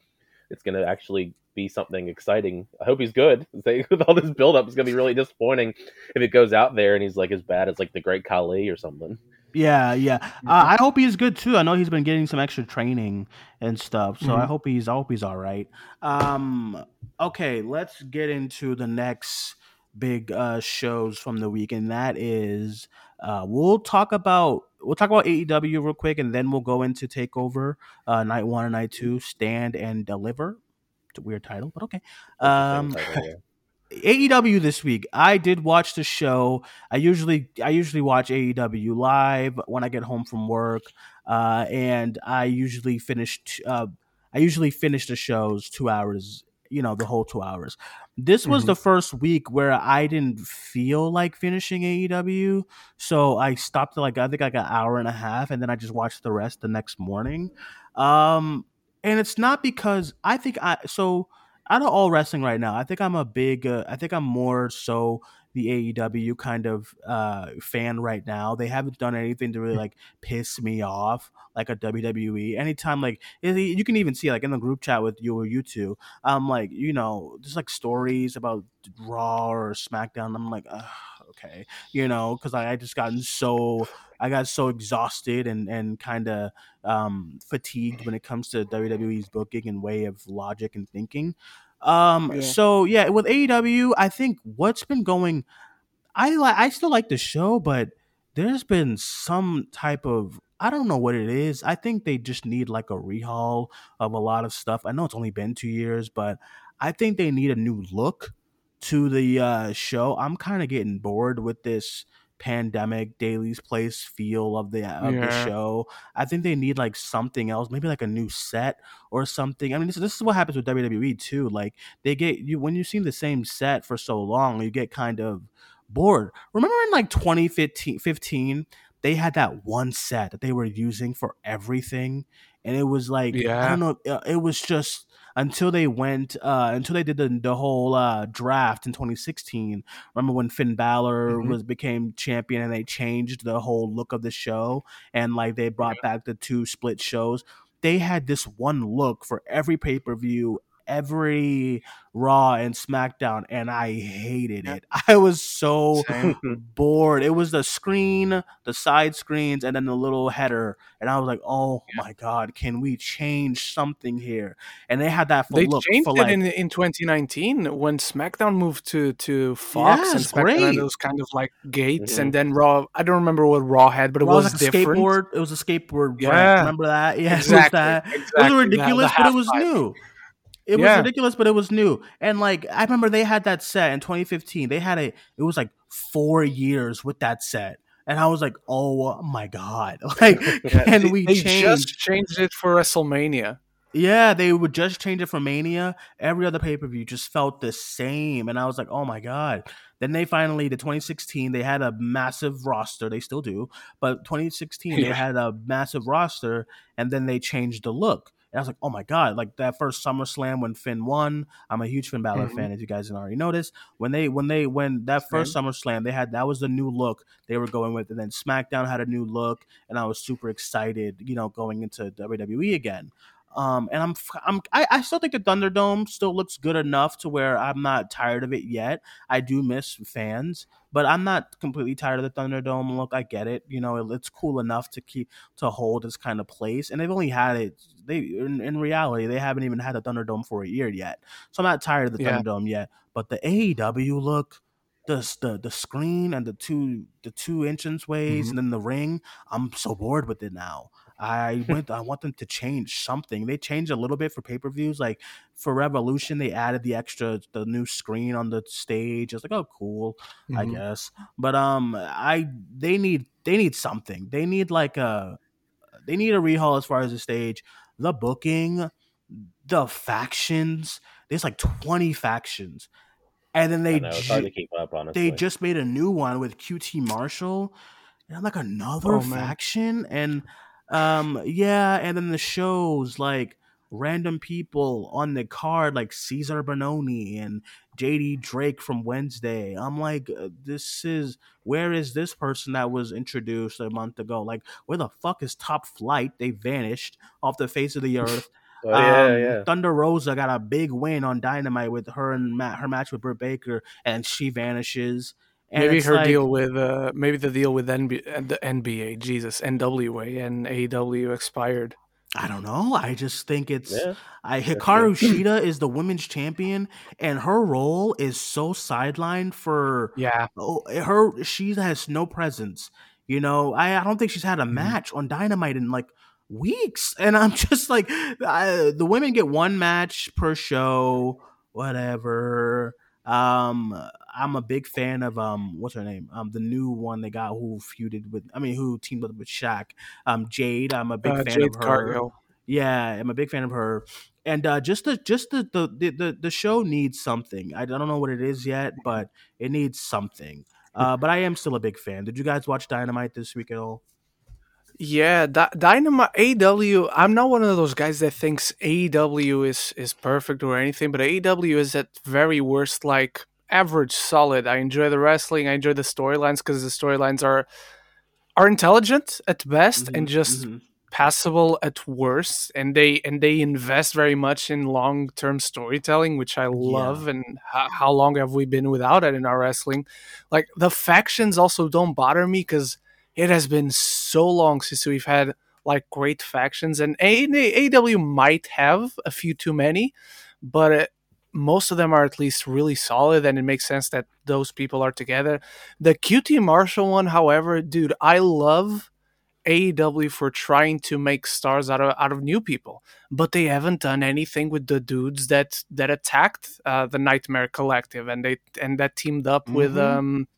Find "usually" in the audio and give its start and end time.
36.97-37.49, 37.71-38.02, 42.45-42.99, 44.38-44.71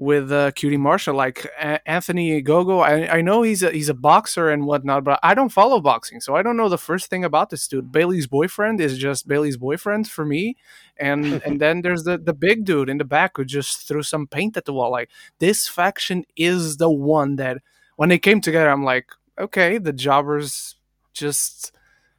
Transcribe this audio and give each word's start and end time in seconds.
with 0.00 0.32
uh, 0.32 0.50
QT 0.52 0.78
Marshall, 0.78 1.14
like 1.14 1.46
Anthony 1.84 2.40
Gogo. 2.40 2.78
I, 2.78 3.18
I 3.18 3.20
know 3.20 3.42
he's 3.42 3.62
a, 3.62 3.70
he's 3.70 3.90
a 3.90 3.94
boxer 3.94 4.48
and 4.48 4.64
whatnot, 4.64 5.04
but 5.04 5.20
I 5.22 5.34
don't 5.34 5.50
follow 5.50 5.78
boxing, 5.78 6.22
so 6.22 6.34
I 6.34 6.42
don't 6.42 6.56
know 6.56 6.70
the 6.70 6.78
first 6.78 7.10
thing 7.10 7.22
about 7.22 7.50
this 7.50 7.68
dude. 7.68 7.92
Bailey's 7.92 8.26
boyfriend 8.26 8.80
is 8.80 8.96
just 8.96 9.28
Bailey's 9.28 9.58
boyfriend 9.58 10.08
for 10.08 10.24
me, 10.24 10.56
and 10.96 11.42
and 11.44 11.60
then 11.60 11.82
there's 11.82 12.04
the 12.04 12.16
the 12.16 12.32
big 12.32 12.64
dude 12.64 12.88
in 12.88 12.96
the 12.96 13.04
back 13.04 13.36
who 13.36 13.44
just 13.44 13.86
threw 13.86 14.02
some 14.02 14.26
paint 14.26 14.56
at 14.56 14.64
the 14.64 14.72
wall. 14.72 14.90
Like 14.90 15.10
this 15.38 15.68
faction 15.68 16.24
is 16.34 16.78
the 16.78 16.90
one 16.90 17.36
that 17.36 17.58
when 17.96 18.08
they 18.08 18.18
came 18.18 18.40
together, 18.40 18.70
I'm 18.70 18.84
like, 18.84 19.10
okay, 19.38 19.76
the 19.76 19.92
jobbers 19.92 20.76
just 21.12 21.72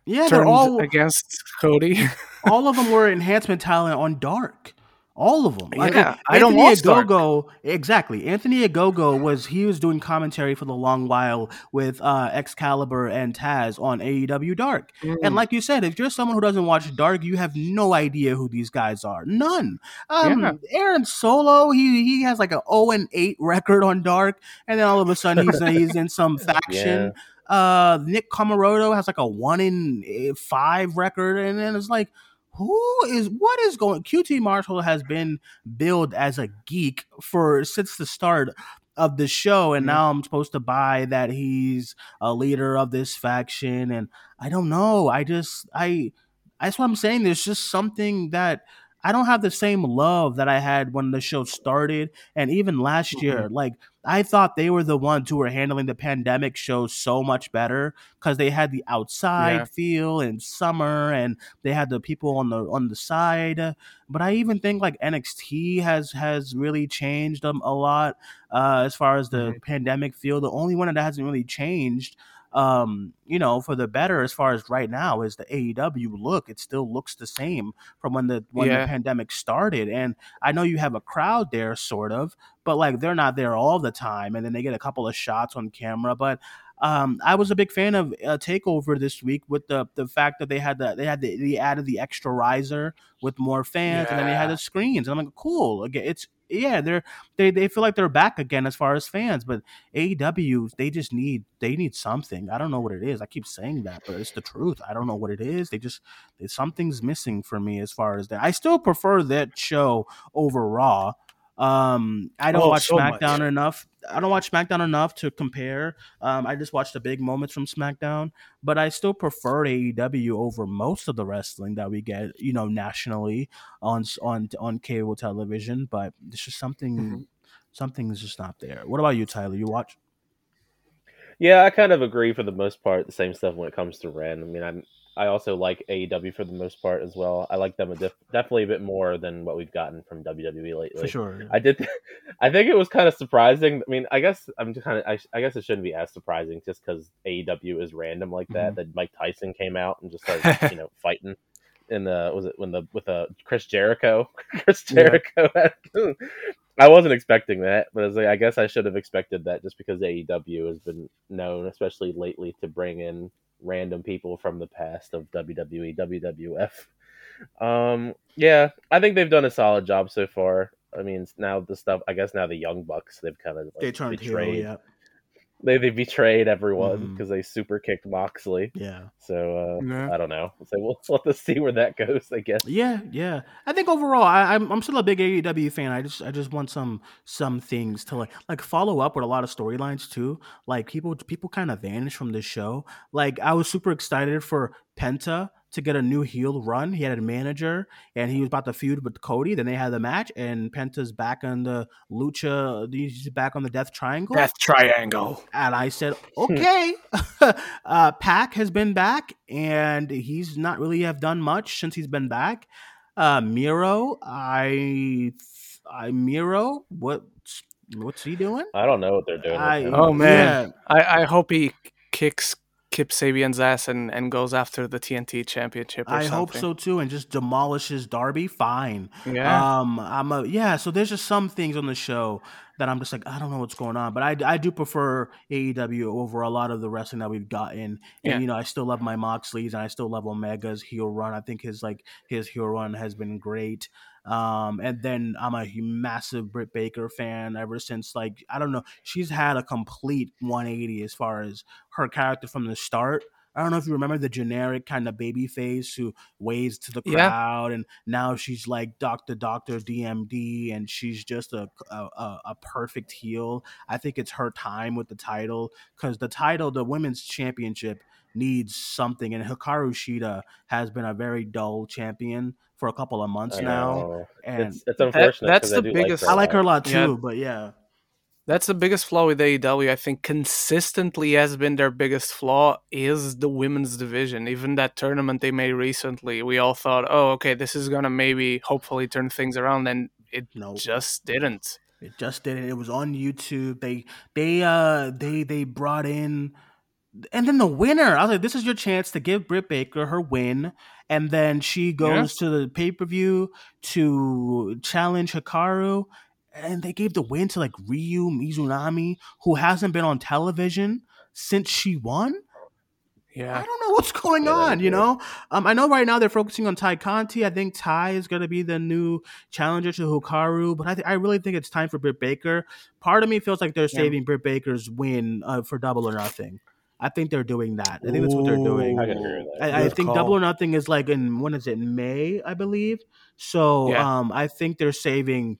yeah, 0.05 0.27
they're 0.29 0.45
all 0.45 0.79
against 0.79 1.43
Cody. 1.59 2.07
all 2.43 2.67
of 2.67 2.75
them 2.75 2.91
were 2.91 3.11
enhancement 3.11 3.61
talent 3.61 3.95
on 3.99 4.19
Dark. 4.19 4.75
All 5.13 5.45
of 5.45 5.57
them. 5.57 5.71
Like, 5.75 5.93
yeah, 5.93 6.17
I 6.29 6.39
don't 6.39 6.55
want 6.55 6.77
Ogogo. 6.77 7.47
Exactly. 7.63 8.27
Anthony 8.27 8.67
Ogogo 8.67 9.19
was 9.19 9.45
he 9.47 9.65
was 9.65 9.77
doing 9.77 9.99
commentary 9.99 10.55
for 10.55 10.63
the 10.63 10.73
long 10.73 11.09
while 11.09 11.49
with 11.73 11.99
uh, 12.01 12.29
Excalibur 12.31 13.07
and 13.07 13.35
Taz 13.37 13.79
on 13.79 13.99
AEW 13.99 14.55
Dark. 14.55 14.93
Mm. 15.03 15.17
And 15.21 15.35
like 15.35 15.51
you 15.51 15.59
said, 15.59 15.83
if 15.83 15.99
you're 15.99 16.09
someone 16.09 16.35
who 16.35 16.41
doesn't 16.41 16.65
watch 16.65 16.95
Dark, 16.95 17.23
you 17.23 17.35
have 17.35 17.55
no 17.57 17.93
idea 17.93 18.35
who 18.35 18.47
these 18.47 18.69
guys 18.69 19.03
are. 19.03 19.25
None. 19.25 19.79
Um, 20.09 20.41
yeah. 20.41 20.53
Aaron 20.71 21.03
Solo, 21.03 21.71
he 21.71 22.03
he 22.03 22.23
has 22.23 22.39
like 22.39 22.53
an 22.53 22.61
0 22.71 22.91
and 22.91 23.09
8 23.11 23.35
record 23.39 23.83
on 23.83 24.03
Dark, 24.03 24.41
and 24.65 24.79
then 24.79 24.87
all 24.87 25.01
of 25.01 25.09
a 25.09 25.15
sudden 25.15 25.45
he's 25.45 25.59
he's 25.67 25.95
in 25.95 26.07
some 26.07 26.37
faction. 26.37 27.11
Yeah. 27.13 27.21
Uh, 27.51 27.99
Nick 28.05 28.31
Comoroto 28.31 28.95
has 28.95 29.07
like 29.07 29.17
a 29.17 29.27
one 29.27 29.59
in 29.59 30.03
eh, 30.07 30.31
five 30.37 30.95
record, 30.95 31.37
and 31.37 31.59
then 31.59 31.75
it's 31.75 31.89
like 31.89 32.07
who 32.55 33.05
is 33.07 33.29
what 33.29 33.59
is 33.61 33.77
going 33.77 34.03
QT 34.03 34.39
Marshall 34.39 34.81
has 34.81 35.03
been 35.03 35.39
billed 35.77 36.13
as 36.13 36.37
a 36.37 36.49
geek 36.65 37.05
for 37.21 37.63
since 37.63 37.95
the 37.97 38.05
start 38.05 38.49
of 38.97 39.17
the 39.17 39.27
show 39.27 39.73
and 39.73 39.83
mm-hmm. 39.83 39.95
now 39.95 40.09
I'm 40.09 40.23
supposed 40.23 40.51
to 40.51 40.59
buy 40.59 41.05
that 41.05 41.31
he's 41.31 41.95
a 42.19 42.33
leader 42.33 42.77
of 42.77 42.91
this 42.91 43.15
faction 43.15 43.91
and 43.91 44.09
I 44.39 44.49
don't 44.49 44.69
know 44.69 45.07
I 45.07 45.23
just 45.23 45.69
I 45.73 46.11
that's 46.59 46.77
what 46.77 46.85
I'm 46.85 46.95
saying 46.95 47.23
there's 47.23 47.43
just 47.43 47.71
something 47.71 48.31
that 48.31 48.61
I 49.03 49.11
don't 49.11 49.25
have 49.25 49.41
the 49.41 49.51
same 49.51 49.83
love 49.83 50.35
that 50.35 50.47
I 50.47 50.59
had 50.59 50.93
when 50.93 51.11
the 51.11 51.21
show 51.21 51.43
started 51.43 52.11
and 52.35 52.51
even 52.51 52.79
last 52.79 53.15
mm-hmm. 53.15 53.25
year. 53.25 53.49
Like 53.49 53.73
I 54.05 54.23
thought 54.23 54.55
they 54.55 54.69
were 54.69 54.83
the 54.83 54.97
ones 54.97 55.29
who 55.29 55.37
were 55.37 55.49
handling 55.49 55.85
the 55.85 55.95
pandemic 55.95 56.55
show 56.55 56.87
so 56.87 57.23
much 57.23 57.51
better 57.51 57.93
because 58.19 58.37
they 58.37 58.49
had 58.49 58.71
the 58.71 58.83
outside 58.87 59.53
yeah. 59.53 59.65
feel 59.65 60.21
and 60.21 60.41
summer 60.41 61.13
and 61.13 61.37
they 61.63 61.73
had 61.73 61.89
the 61.89 61.99
people 61.99 62.37
on 62.37 62.49
the 62.49 62.63
on 62.71 62.87
the 62.87 62.95
side. 62.95 63.75
But 64.09 64.21
I 64.21 64.33
even 64.33 64.59
think 64.59 64.81
like 64.81 64.99
NXT 65.01 65.81
has 65.81 66.11
has 66.11 66.55
really 66.55 66.87
changed 66.87 67.43
them 67.43 67.61
a 67.63 67.73
lot 67.73 68.17
uh, 68.51 68.83
as 68.85 68.95
far 68.95 69.17
as 69.17 69.29
the 69.29 69.37
mm-hmm. 69.37 69.59
pandemic 69.63 70.15
feel. 70.15 70.41
The 70.41 70.51
only 70.51 70.75
one 70.75 70.93
that 70.93 71.01
hasn't 71.01 71.25
really 71.25 71.43
changed 71.43 72.17
um, 72.53 73.13
you 73.25 73.39
know, 73.39 73.61
for 73.61 73.75
the 73.75 73.87
better 73.87 74.21
as 74.21 74.33
far 74.33 74.53
as 74.53 74.69
right 74.69 74.89
now 74.89 75.21
is 75.21 75.35
the 75.35 75.45
AEW 75.45 76.19
look. 76.19 76.49
It 76.49 76.59
still 76.59 76.91
looks 76.91 77.15
the 77.15 77.27
same 77.27 77.71
from 77.99 78.13
when 78.13 78.27
the 78.27 78.43
when 78.51 78.67
yeah. 78.67 78.81
the 78.81 78.87
pandemic 78.87 79.31
started. 79.31 79.87
And 79.89 80.15
I 80.41 80.51
know 80.51 80.63
you 80.63 80.77
have 80.77 80.95
a 80.95 81.01
crowd 81.01 81.51
there, 81.51 81.75
sort 81.75 82.11
of, 82.11 82.35
but 82.63 82.77
like 82.77 82.99
they're 82.99 83.15
not 83.15 83.35
there 83.35 83.55
all 83.55 83.79
the 83.79 83.91
time. 83.91 84.35
And 84.35 84.45
then 84.45 84.53
they 84.53 84.61
get 84.61 84.73
a 84.73 84.79
couple 84.79 85.07
of 85.07 85.15
shots 85.15 85.55
on 85.55 85.69
camera. 85.69 86.15
But 86.15 86.39
um, 86.81 87.19
I 87.23 87.35
was 87.35 87.51
a 87.51 87.55
big 87.55 87.71
fan 87.71 87.95
of 87.95 88.13
uh, 88.25 88.37
Takeover 88.37 88.99
this 88.99 89.23
week 89.23 89.43
with 89.47 89.67
the 89.67 89.85
the 89.95 90.07
fact 90.07 90.39
that 90.39 90.49
they 90.49 90.59
had 90.59 90.77
the 90.77 90.95
they 90.95 91.05
had 91.05 91.21
the, 91.21 91.37
they 91.37 91.57
added 91.57 91.85
the 91.85 91.99
extra 91.99 92.31
riser 92.31 92.95
with 93.21 93.37
more 93.39 93.63
fans, 93.63 94.07
yeah. 94.09 94.17
and 94.17 94.19
then 94.19 94.27
they 94.27 94.35
had 94.35 94.49
the 94.49 94.57
screens. 94.57 95.07
And 95.07 95.17
I'm 95.17 95.25
like, 95.25 95.35
cool. 95.35 95.83
Again, 95.83 96.03
it's 96.05 96.27
yeah, 96.51 96.81
they're 96.81 97.03
they 97.37 97.51
they 97.51 97.67
feel 97.67 97.81
like 97.81 97.95
they're 97.95 98.09
back 98.09 98.39
again 98.39 98.67
as 98.67 98.75
far 98.75 98.95
as 98.95 99.07
fans. 99.07 99.43
But 99.43 99.61
AEW, 99.95 100.71
they 100.77 100.89
just 100.89 101.13
need 101.13 101.45
they 101.59 101.75
need 101.75 101.95
something. 101.95 102.49
I 102.49 102.57
don't 102.57 102.71
know 102.71 102.79
what 102.79 102.91
it 102.91 103.03
is. 103.03 103.21
I 103.21 103.25
keep 103.25 103.45
saying 103.45 103.83
that, 103.83 104.03
but 104.05 104.15
it's 104.15 104.31
the 104.31 104.41
truth. 104.41 104.79
I 104.87 104.93
don't 104.93 105.07
know 105.07 105.15
what 105.15 105.31
it 105.31 105.41
is. 105.41 105.69
They 105.69 105.77
just 105.77 106.01
they, 106.39 106.47
something's 106.47 107.01
missing 107.01 107.43
for 107.43 107.59
me 107.59 107.79
as 107.79 107.91
far 107.91 108.17
as 108.17 108.27
that. 108.29 108.43
I 108.43 108.51
still 108.51 108.79
prefer 108.79 109.23
that 109.23 109.57
show 109.57 110.07
over 110.33 110.67
Raw. 110.67 111.13
Um, 111.57 112.31
I 112.39 112.51
don't 112.51 112.63
oh, 112.63 112.69
watch 112.69 112.87
so 112.87 112.97
SmackDown 112.97 113.39
much. 113.39 113.41
enough. 113.41 113.87
I 114.09 114.19
don't 114.19 114.31
watch 114.31 114.49
SmackDown 114.49 114.83
enough 114.83 115.13
to 115.15 115.29
compare. 115.29 115.95
Um, 116.21 116.47
I 116.47 116.55
just 116.55 116.73
watch 116.73 116.91
the 116.91 116.99
big 116.99 117.21
moments 117.21 117.53
from 117.53 117.65
SmackDown, 117.67 118.31
but 118.63 118.77
I 118.77 118.89
still 118.89 119.13
prefer 119.13 119.65
AEW 119.65 120.31
over 120.31 120.65
most 120.65 121.07
of 121.07 121.15
the 121.15 121.25
wrestling 121.25 121.75
that 121.75 121.91
we 121.91 122.01
get, 122.01 122.31
you 122.39 122.53
know, 122.53 122.67
nationally 122.67 123.49
on 123.81 124.03
on 124.21 124.49
on 124.59 124.79
cable 124.79 125.15
television. 125.15 125.85
But 125.85 126.13
it's 126.29 126.43
just 126.43 126.57
something, 126.57 126.97
mm-hmm. 126.97 127.21
something 127.71 128.09
is 128.11 128.21
just 128.21 128.39
not 128.39 128.57
there. 128.59 128.81
What 128.85 128.99
about 128.99 129.17
you, 129.17 129.25
Tyler? 129.25 129.55
You 129.55 129.67
watch? 129.67 129.97
Yeah, 131.37 131.63
I 131.63 131.69
kind 131.69 131.91
of 131.91 132.01
agree 132.01 132.33
for 132.33 132.43
the 132.43 132.51
most 132.51 132.83
part. 132.83 133.05
The 133.05 133.11
same 133.11 133.33
stuff 133.33 133.55
when 133.55 133.67
it 133.67 133.75
comes 133.75 133.99
to 133.99 134.09
Ren. 134.09 134.41
I 134.41 134.45
mean, 134.45 134.63
I'm 134.63 134.83
I 135.17 135.27
also 135.27 135.55
like 135.55 135.83
AEW 135.89 136.33
for 136.33 136.45
the 136.45 136.53
most 136.53 136.81
part 136.81 137.01
as 137.01 137.15
well. 137.15 137.45
I 137.49 137.57
like 137.57 137.75
them 137.75 137.91
a 137.91 137.95
diff- 137.95 138.15
definitely 138.31 138.63
a 138.63 138.67
bit 138.67 138.81
more 138.81 139.17
than 139.17 139.43
what 139.43 139.57
we've 139.57 139.71
gotten 139.71 140.03
from 140.03 140.23
WWE 140.23 140.79
lately. 140.79 141.01
For 141.01 141.07
sure. 141.07 141.43
I 141.51 141.59
did. 141.59 141.85
I 142.41 142.49
think 142.49 142.69
it 142.69 142.77
was 142.77 142.87
kind 142.87 143.07
of 143.07 143.13
surprising. 143.15 143.81
I 143.85 143.91
mean, 143.91 144.07
I 144.11 144.21
guess 144.21 144.49
I'm 144.57 144.73
just 144.73 144.85
kind 144.85 144.99
of. 144.99 145.05
I, 145.05 145.19
I, 145.33 145.41
guess 145.41 145.57
it 145.57 145.65
shouldn't 145.65 145.83
be 145.83 145.93
as 145.93 146.13
surprising 146.13 146.61
just 146.65 146.85
because 146.85 147.11
AEW 147.27 147.83
is 147.83 147.93
random 147.93 148.31
like 148.31 148.47
that. 148.49 148.67
Mm-hmm. 148.67 148.75
That 148.75 148.95
Mike 148.95 149.11
Tyson 149.17 149.53
came 149.53 149.75
out 149.75 149.97
and 150.01 150.11
just 150.11 150.23
started, 150.23 150.57
you 150.71 150.77
know, 150.77 150.91
fighting. 151.01 151.35
In 151.89 152.05
the 152.05 152.31
was 152.33 152.45
it 152.45 152.53
when 152.55 152.71
the 152.71 152.87
with 152.93 153.09
a 153.09 153.27
Chris 153.43 153.65
Jericho, 153.65 154.29
Chris 154.63 154.83
Jericho. 154.83 155.49
Yeah. 155.53 156.13
I 156.79 156.87
wasn't 156.87 157.13
expecting 157.13 157.61
that, 157.61 157.87
but 157.93 158.05
I, 158.05 158.07
like, 158.07 158.27
I 158.27 158.37
guess 158.37 158.57
I 158.57 158.67
should 158.67 158.85
have 158.85 158.95
expected 158.95 159.43
that 159.43 159.61
just 159.61 159.77
because 159.77 159.99
AEW 159.99 160.69
has 160.69 160.79
been 160.79 161.09
known, 161.29 161.67
especially 161.67 162.13
lately, 162.15 162.55
to 162.61 162.67
bring 162.69 163.01
in 163.01 163.29
random 163.61 164.03
people 164.03 164.37
from 164.37 164.59
the 164.59 164.67
past 164.67 165.13
of 165.13 165.29
WWE, 165.31 165.97
WWF. 165.97 166.71
Um, 167.59 168.13
yeah, 168.35 168.69
I 168.91 168.99
think 168.99 169.15
they've 169.15 169.29
done 169.29 169.45
a 169.45 169.51
solid 169.51 169.85
job 169.85 170.11
so 170.11 170.27
far. 170.27 170.71
I 170.97 171.03
mean, 171.03 171.25
now 171.37 171.59
the 171.61 171.75
stuff. 171.75 172.01
I 172.07 172.13
guess 172.13 172.33
now 172.33 172.47
the 172.47 172.55
Young 172.55 172.83
Bucks 172.83 173.19
they've 173.21 173.37
kind 173.37 173.57
of 173.57 173.65
like, 173.65 173.73
they 173.79 173.91
turned 173.91 174.17
betrayed. 174.17 174.55
Hero, 174.55 174.71
yeah. 174.71 174.90
They 175.63 175.77
they 175.77 175.89
betrayed 175.89 176.47
everyone 176.47 177.13
because 177.13 177.29
mm. 177.29 177.31
they 177.31 177.41
super 177.41 177.79
kicked 177.79 178.05
Moxley. 178.05 178.71
Yeah. 178.75 179.03
So 179.19 179.79
uh, 179.81 179.85
yeah. 179.85 180.13
I 180.13 180.17
don't 180.17 180.29
know. 180.29 180.53
So 180.67 180.79
we'll, 180.79 181.01
we'll 181.09 181.21
have 181.23 181.35
to 181.35 181.39
see 181.39 181.59
where 181.59 181.71
that 181.73 181.97
goes. 181.97 182.29
I 182.31 182.39
guess. 182.39 182.61
Yeah, 182.65 182.99
yeah. 183.11 183.41
I 183.65 183.73
think 183.73 183.87
overall, 183.87 184.23
I, 184.23 184.55
I'm 184.55 184.71
I'm 184.71 184.81
still 184.81 184.97
a 184.97 185.03
big 185.03 185.19
AEW 185.19 185.71
fan. 185.71 185.91
I 185.91 186.01
just 186.01 186.21
I 186.21 186.31
just 186.31 186.51
want 186.51 186.69
some 186.69 187.01
some 187.25 187.59
things 187.59 188.05
to 188.05 188.15
like 188.15 188.31
like 188.49 188.61
follow 188.61 188.99
up 188.99 189.15
with 189.15 189.23
a 189.23 189.27
lot 189.27 189.43
of 189.43 189.55
storylines 189.55 190.09
too. 190.09 190.39
Like 190.67 190.87
people 190.87 191.15
people 191.15 191.49
kind 191.49 191.71
of 191.71 191.81
vanish 191.81 192.15
from 192.15 192.31
this 192.31 192.45
show. 192.45 192.85
Like 193.11 193.39
I 193.39 193.53
was 193.53 193.69
super 193.69 193.91
excited 193.91 194.43
for 194.43 194.73
Penta 194.97 195.49
to 195.73 195.81
get 195.81 195.95
a 195.95 196.01
new 196.01 196.21
heel 196.21 196.61
run. 196.61 196.93
He 196.93 197.03
had 197.03 197.17
a 197.17 197.21
manager, 197.21 197.87
and 198.15 198.29
he 198.29 198.39
was 198.39 198.47
about 198.47 198.65
to 198.65 198.73
feud 198.73 199.03
with 199.03 199.21
Cody. 199.21 199.55
Then 199.55 199.65
they 199.65 199.75
had 199.75 199.89
the 199.89 199.99
match, 199.99 200.31
and 200.35 200.71
Penta's 200.71 201.11
back 201.11 201.43
on 201.43 201.63
the 201.63 201.87
Lucha. 202.11 202.93
He's 202.93 203.29
back 203.29 203.55
on 203.55 203.63
the 203.63 203.69
Death 203.69 203.91
Triangle. 203.91 204.35
Death 204.35 204.53
Triangle. 204.59 205.43
And 205.53 205.73
I 205.73 205.89
said, 205.89 206.15
okay. 206.37 206.93
uh, 207.85 208.11
Pac 208.13 208.53
has 208.55 208.69
been 208.69 208.93
back, 208.93 209.33
and 209.49 210.09
he's 210.09 210.57
not 210.57 210.79
really 210.79 211.01
have 211.01 211.19
done 211.19 211.41
much 211.41 211.79
since 211.79 211.95
he's 211.95 212.07
been 212.07 212.27
back. 212.27 212.67
Uh, 213.15 213.41
Miro, 213.41 214.17
I, 214.21 215.33
I 215.89 216.11
Miro, 216.11 216.85
what? 216.89 217.23
What's 217.97 218.23
he 218.23 218.37
doing? 218.37 218.65
I 218.73 218.85
don't 218.85 219.01
know 219.01 219.13
what 219.13 219.25
they're 219.27 219.37
doing. 219.37 219.57
I, 219.57 219.83
oh 219.83 220.13
man, 220.13 220.73
yeah. 220.89 220.95
I, 220.95 221.21
I 221.21 221.23
hope 221.25 221.51
he 221.51 221.73
kicks 222.13 222.55
Kip 222.91 223.09
Sabian's 223.09 223.59
ass 223.59 223.87
and, 223.87 224.13
and 224.13 224.29
goes 224.29 224.53
after 224.53 224.85
the 224.85 224.99
TNT 224.99 225.45
championship. 225.47 226.09
I 226.09 226.23
something. 226.23 226.37
hope 226.37 226.53
so 226.53 226.73
too, 226.73 226.99
and 226.99 227.09
just 227.09 227.29
demolishes 227.29 228.05
Darby. 228.05 228.47
Fine. 228.47 229.09
Yeah. 229.25 229.79
Um. 229.79 229.97
I'm 229.99 230.31
a 230.31 230.45
yeah. 230.45 230.75
So 230.75 230.91
there's 230.91 231.09
just 231.09 231.25
some 231.25 231.47
things 231.47 231.77
on 231.77 231.85
the 231.85 231.95
show 231.95 232.41
that 232.81 232.89
I'm 232.89 232.99
just 232.99 233.13
like 233.13 233.23
I 233.25 233.39
don't 233.39 233.49
know 233.49 233.59
what's 233.59 233.75
going 233.75 233.95
on, 233.95 234.13
but 234.13 234.23
I, 234.23 234.35
I 234.43 234.57
do 234.57 234.71
prefer 234.71 235.29
AEW 235.51 236.05
over 236.05 236.41
a 236.41 236.49
lot 236.49 236.71
of 236.71 236.81
the 236.81 236.89
wrestling 236.89 237.19
that 237.19 237.29
we've 237.29 237.47
gotten. 237.47 237.79
And 237.79 237.99
yeah. 238.23 238.39
you 238.39 238.47
know 238.47 238.55
I 238.55 238.63
still 238.63 238.85
love 238.85 239.01
my 239.01 239.15
Moxley's 239.15 239.73
and 239.73 239.83
I 239.83 239.87
still 239.87 240.09
love 240.09 240.25
Omega's 240.25 240.81
heel 240.81 241.09
run. 241.09 241.33
I 241.33 241.41
think 241.41 241.61
his 241.61 241.81
like 241.81 242.03
his 242.27 242.47
heel 242.47 242.67
run 242.67 242.93
has 242.93 243.15
been 243.15 243.37
great. 243.37 243.87
Um, 244.25 244.79
and 244.81 245.01
then 245.01 245.35
I'm 245.39 245.55
a 245.55 245.67
massive 245.81 246.51
Britt 246.51 246.73
Baker 246.73 247.09
fan 247.09 247.55
ever 247.55 247.79
since 247.79 248.13
like 248.15 248.43
I 248.49 248.59
don't 248.59 248.71
know, 248.71 248.83
she's 249.03 249.29
had 249.29 249.57
a 249.57 249.63
complete 249.63 250.31
180 250.41 251.03
as 251.03 251.13
far 251.13 251.41
as 251.41 251.63
her 251.91 252.07
character 252.07 252.47
from 252.47 252.65
the 252.65 252.75
start. 252.75 253.23
I 253.53 253.61
don't 253.61 253.71
know 253.71 253.77
if 253.77 253.85
you 253.85 253.91
remember 253.91 254.17
the 254.17 254.29
generic 254.29 254.85
kind 254.85 255.07
of 255.09 255.17
baby 255.17 255.45
face 255.45 255.93
who 255.93 256.13
waves 256.39 256.77
to 256.79 256.91
the 256.91 257.01
crowd, 257.01 257.71
yeah. 257.71 257.75
and 257.75 257.85
now 258.07 258.35
she's 258.37 258.65
like 258.65 258.97
Doctor 258.97 259.35
Doctor 259.35 259.77
DMD, 259.79 260.73
and 260.73 260.89
she's 260.89 261.25
just 261.25 261.51
a, 261.51 261.67
a 261.91 262.37
a 262.45 262.55
perfect 262.61 263.11
heel. 263.11 263.65
I 263.89 263.97
think 263.97 264.17
it's 264.17 264.31
her 264.31 264.51
time 264.51 264.95
with 264.95 265.09
the 265.09 265.15
title 265.15 265.71
because 265.97 266.17
the 266.17 266.29
title, 266.29 266.71
the 266.71 266.85
women's 266.85 267.23
championship, 267.23 268.01
needs 268.33 268.75
something, 268.75 269.33
and 269.33 269.43
Hikaru 269.43 269.91
Shida 269.91 270.41
has 270.67 270.89
been 270.89 271.05
a 271.05 271.13
very 271.13 271.45
dull 271.45 271.85
champion 271.85 272.55
for 272.77 272.87
a 272.87 272.93
couple 272.93 273.23
of 273.23 273.29
months 273.29 273.59
now, 273.59 274.25
and 274.43 274.63
it's, 274.63 274.83
it's 274.87 274.99
unfortunate. 274.99 275.47
That, 275.47 275.61
that's 275.61 275.69
the 275.69 275.77
I 275.77 275.93
biggest. 275.93 276.23
Like 276.23 276.31
I 276.31 276.35
like 276.35 276.51
her 276.53 276.59
a 276.59 276.63
lot 276.63 276.85
too, 276.85 276.97
yeah. 276.97 277.17
but 277.21 277.37
yeah. 277.37 277.71
That's 278.47 278.65
the 278.65 278.73
biggest 278.73 279.05
flaw 279.05 279.27
with 279.27 279.39
AEW. 279.39 279.89
I 279.89 279.95
think 279.95 280.23
consistently 280.23 281.33
has 281.33 281.55
been 281.57 281.75
their 281.75 281.91
biggest 281.91 282.33
flaw 282.33 282.79
is 282.91 283.37
the 283.37 283.47
women's 283.47 283.97
division. 283.97 284.47
Even 284.47 284.75
that 284.75 284.95
tournament 284.95 285.41
they 285.41 285.51
made 285.51 285.73
recently, 285.73 286.41
we 286.41 286.57
all 286.57 286.73
thought, 286.73 287.05
"Oh, 287.07 287.31
okay, 287.33 287.53
this 287.53 287.75
is 287.75 287.87
gonna 287.87 288.09
maybe, 288.09 288.57
hopefully, 288.63 289.07
turn 289.07 289.29
things 289.29 289.57
around," 289.57 289.87
and 289.87 290.09
it 290.31 290.47
nope. 290.55 290.77
just 290.77 291.23
didn't. 291.23 291.77
It 292.01 292.13
just 292.17 292.43
didn't. 292.43 292.67
It 292.67 292.77
was 292.77 292.89
on 292.89 293.13
YouTube. 293.13 293.79
They 293.79 294.05
they 294.33 294.63
uh 294.63 295.11
they 295.15 295.43
they 295.43 295.63
brought 295.63 296.07
in 296.07 296.53
and 297.31 297.47
then 297.47 297.57
the 297.57 297.67
winner, 297.67 298.15
I 298.15 298.23
was 298.23 298.31
like, 298.31 298.41
this 298.41 298.55
is 298.55 298.63
your 298.63 298.73
chance 298.73 299.11
to 299.11 299.19
give 299.19 299.47
Britt 299.47 299.67
Baker 299.67 300.05
her 300.05 300.21
win. 300.21 300.71
And 301.09 301.29
then 301.29 301.59
she 301.59 301.91
goes 301.91 302.39
yeah. 302.41 302.47
to 302.47 302.59
the 302.59 302.67
pay 302.69 302.91
per 302.91 303.05
view 303.05 303.51
to 303.83 304.79
challenge 304.81 305.33
Hikaru. 305.33 306.05
And 306.53 306.83
they 306.83 306.93
gave 306.93 307.13
the 307.13 307.21
win 307.21 307.47
to 307.49 307.59
like 307.59 307.73
Ryo 307.87 308.29
Mizunami, 308.29 309.17
who 309.43 309.55
hasn't 309.55 309.93
been 309.93 310.05
on 310.05 310.19
television 310.19 311.03
since 311.33 311.69
she 311.69 311.95
won. 311.95 312.35
Yeah. 313.33 313.57
I 313.57 313.63
don't 313.63 313.87
know 313.87 313.93
what's 313.93 314.11
going 314.11 314.43
yeah, 314.43 314.51
on, 314.51 314.79
you 314.81 314.91
know? 314.91 315.21
Um, 315.51 315.65
I 315.65 315.71
know 315.73 315.87
right 315.87 316.05
now 316.05 316.19
they're 316.19 316.27
focusing 316.27 316.67
on 316.67 316.75
Tay 316.75 316.97
Conti. 316.97 317.45
I 317.45 317.49
think 317.49 317.73
Tay 317.75 318.17
is 318.17 318.27
going 318.27 318.41
to 318.41 318.47
be 318.49 318.61
the 318.61 318.77
new 318.77 319.21
challenger 319.51 319.93
to 319.93 320.01
Hikaru, 320.01 320.75
but 320.75 320.87
I, 320.87 320.95
th- 320.95 321.07
I 321.07 321.13
really 321.13 321.39
think 321.39 321.55
it's 321.55 321.69
time 321.69 321.87
for 321.87 321.97
Britt 321.97 322.19
Baker. 322.19 322.65
Part 322.99 323.23
of 323.23 323.29
me 323.29 323.39
feels 323.39 323.61
like 323.61 323.73
they're 323.73 323.87
saving 323.87 324.25
Britt 324.25 324.43
Baker's 324.43 324.89
win 324.89 325.43
uh, 325.45 325.61
for 325.61 325.77
double 325.77 326.09
or 326.09 326.13
nothing. 326.13 326.59
I 327.01 327.09
think 327.09 327.31
they're 327.31 327.43
doing 327.43 327.77
that. 327.77 328.01
I 328.07 328.11
think 328.11 328.21
that's 328.21 328.35
what 328.35 328.45
they're 328.45 328.55
doing. 328.55 328.99
I, 328.99 329.69
I, 329.69 329.85
I 329.85 329.89
think 329.89 330.05
call. 330.05 330.15
Double 330.15 330.33
or 330.33 330.39
Nothing 330.39 330.75
is 330.75 330.87
like 330.87 331.09
in 331.09 331.39
when 331.39 331.55
is 331.55 331.65
it 331.65 331.79
May, 331.79 332.41
I 332.45 332.53
believe. 332.53 332.99
So 333.37 333.89
yeah. 333.89 334.19
um, 334.19 334.31
I 334.31 334.47
think 334.47 334.77
they're 334.77 334.91
saving 334.91 335.57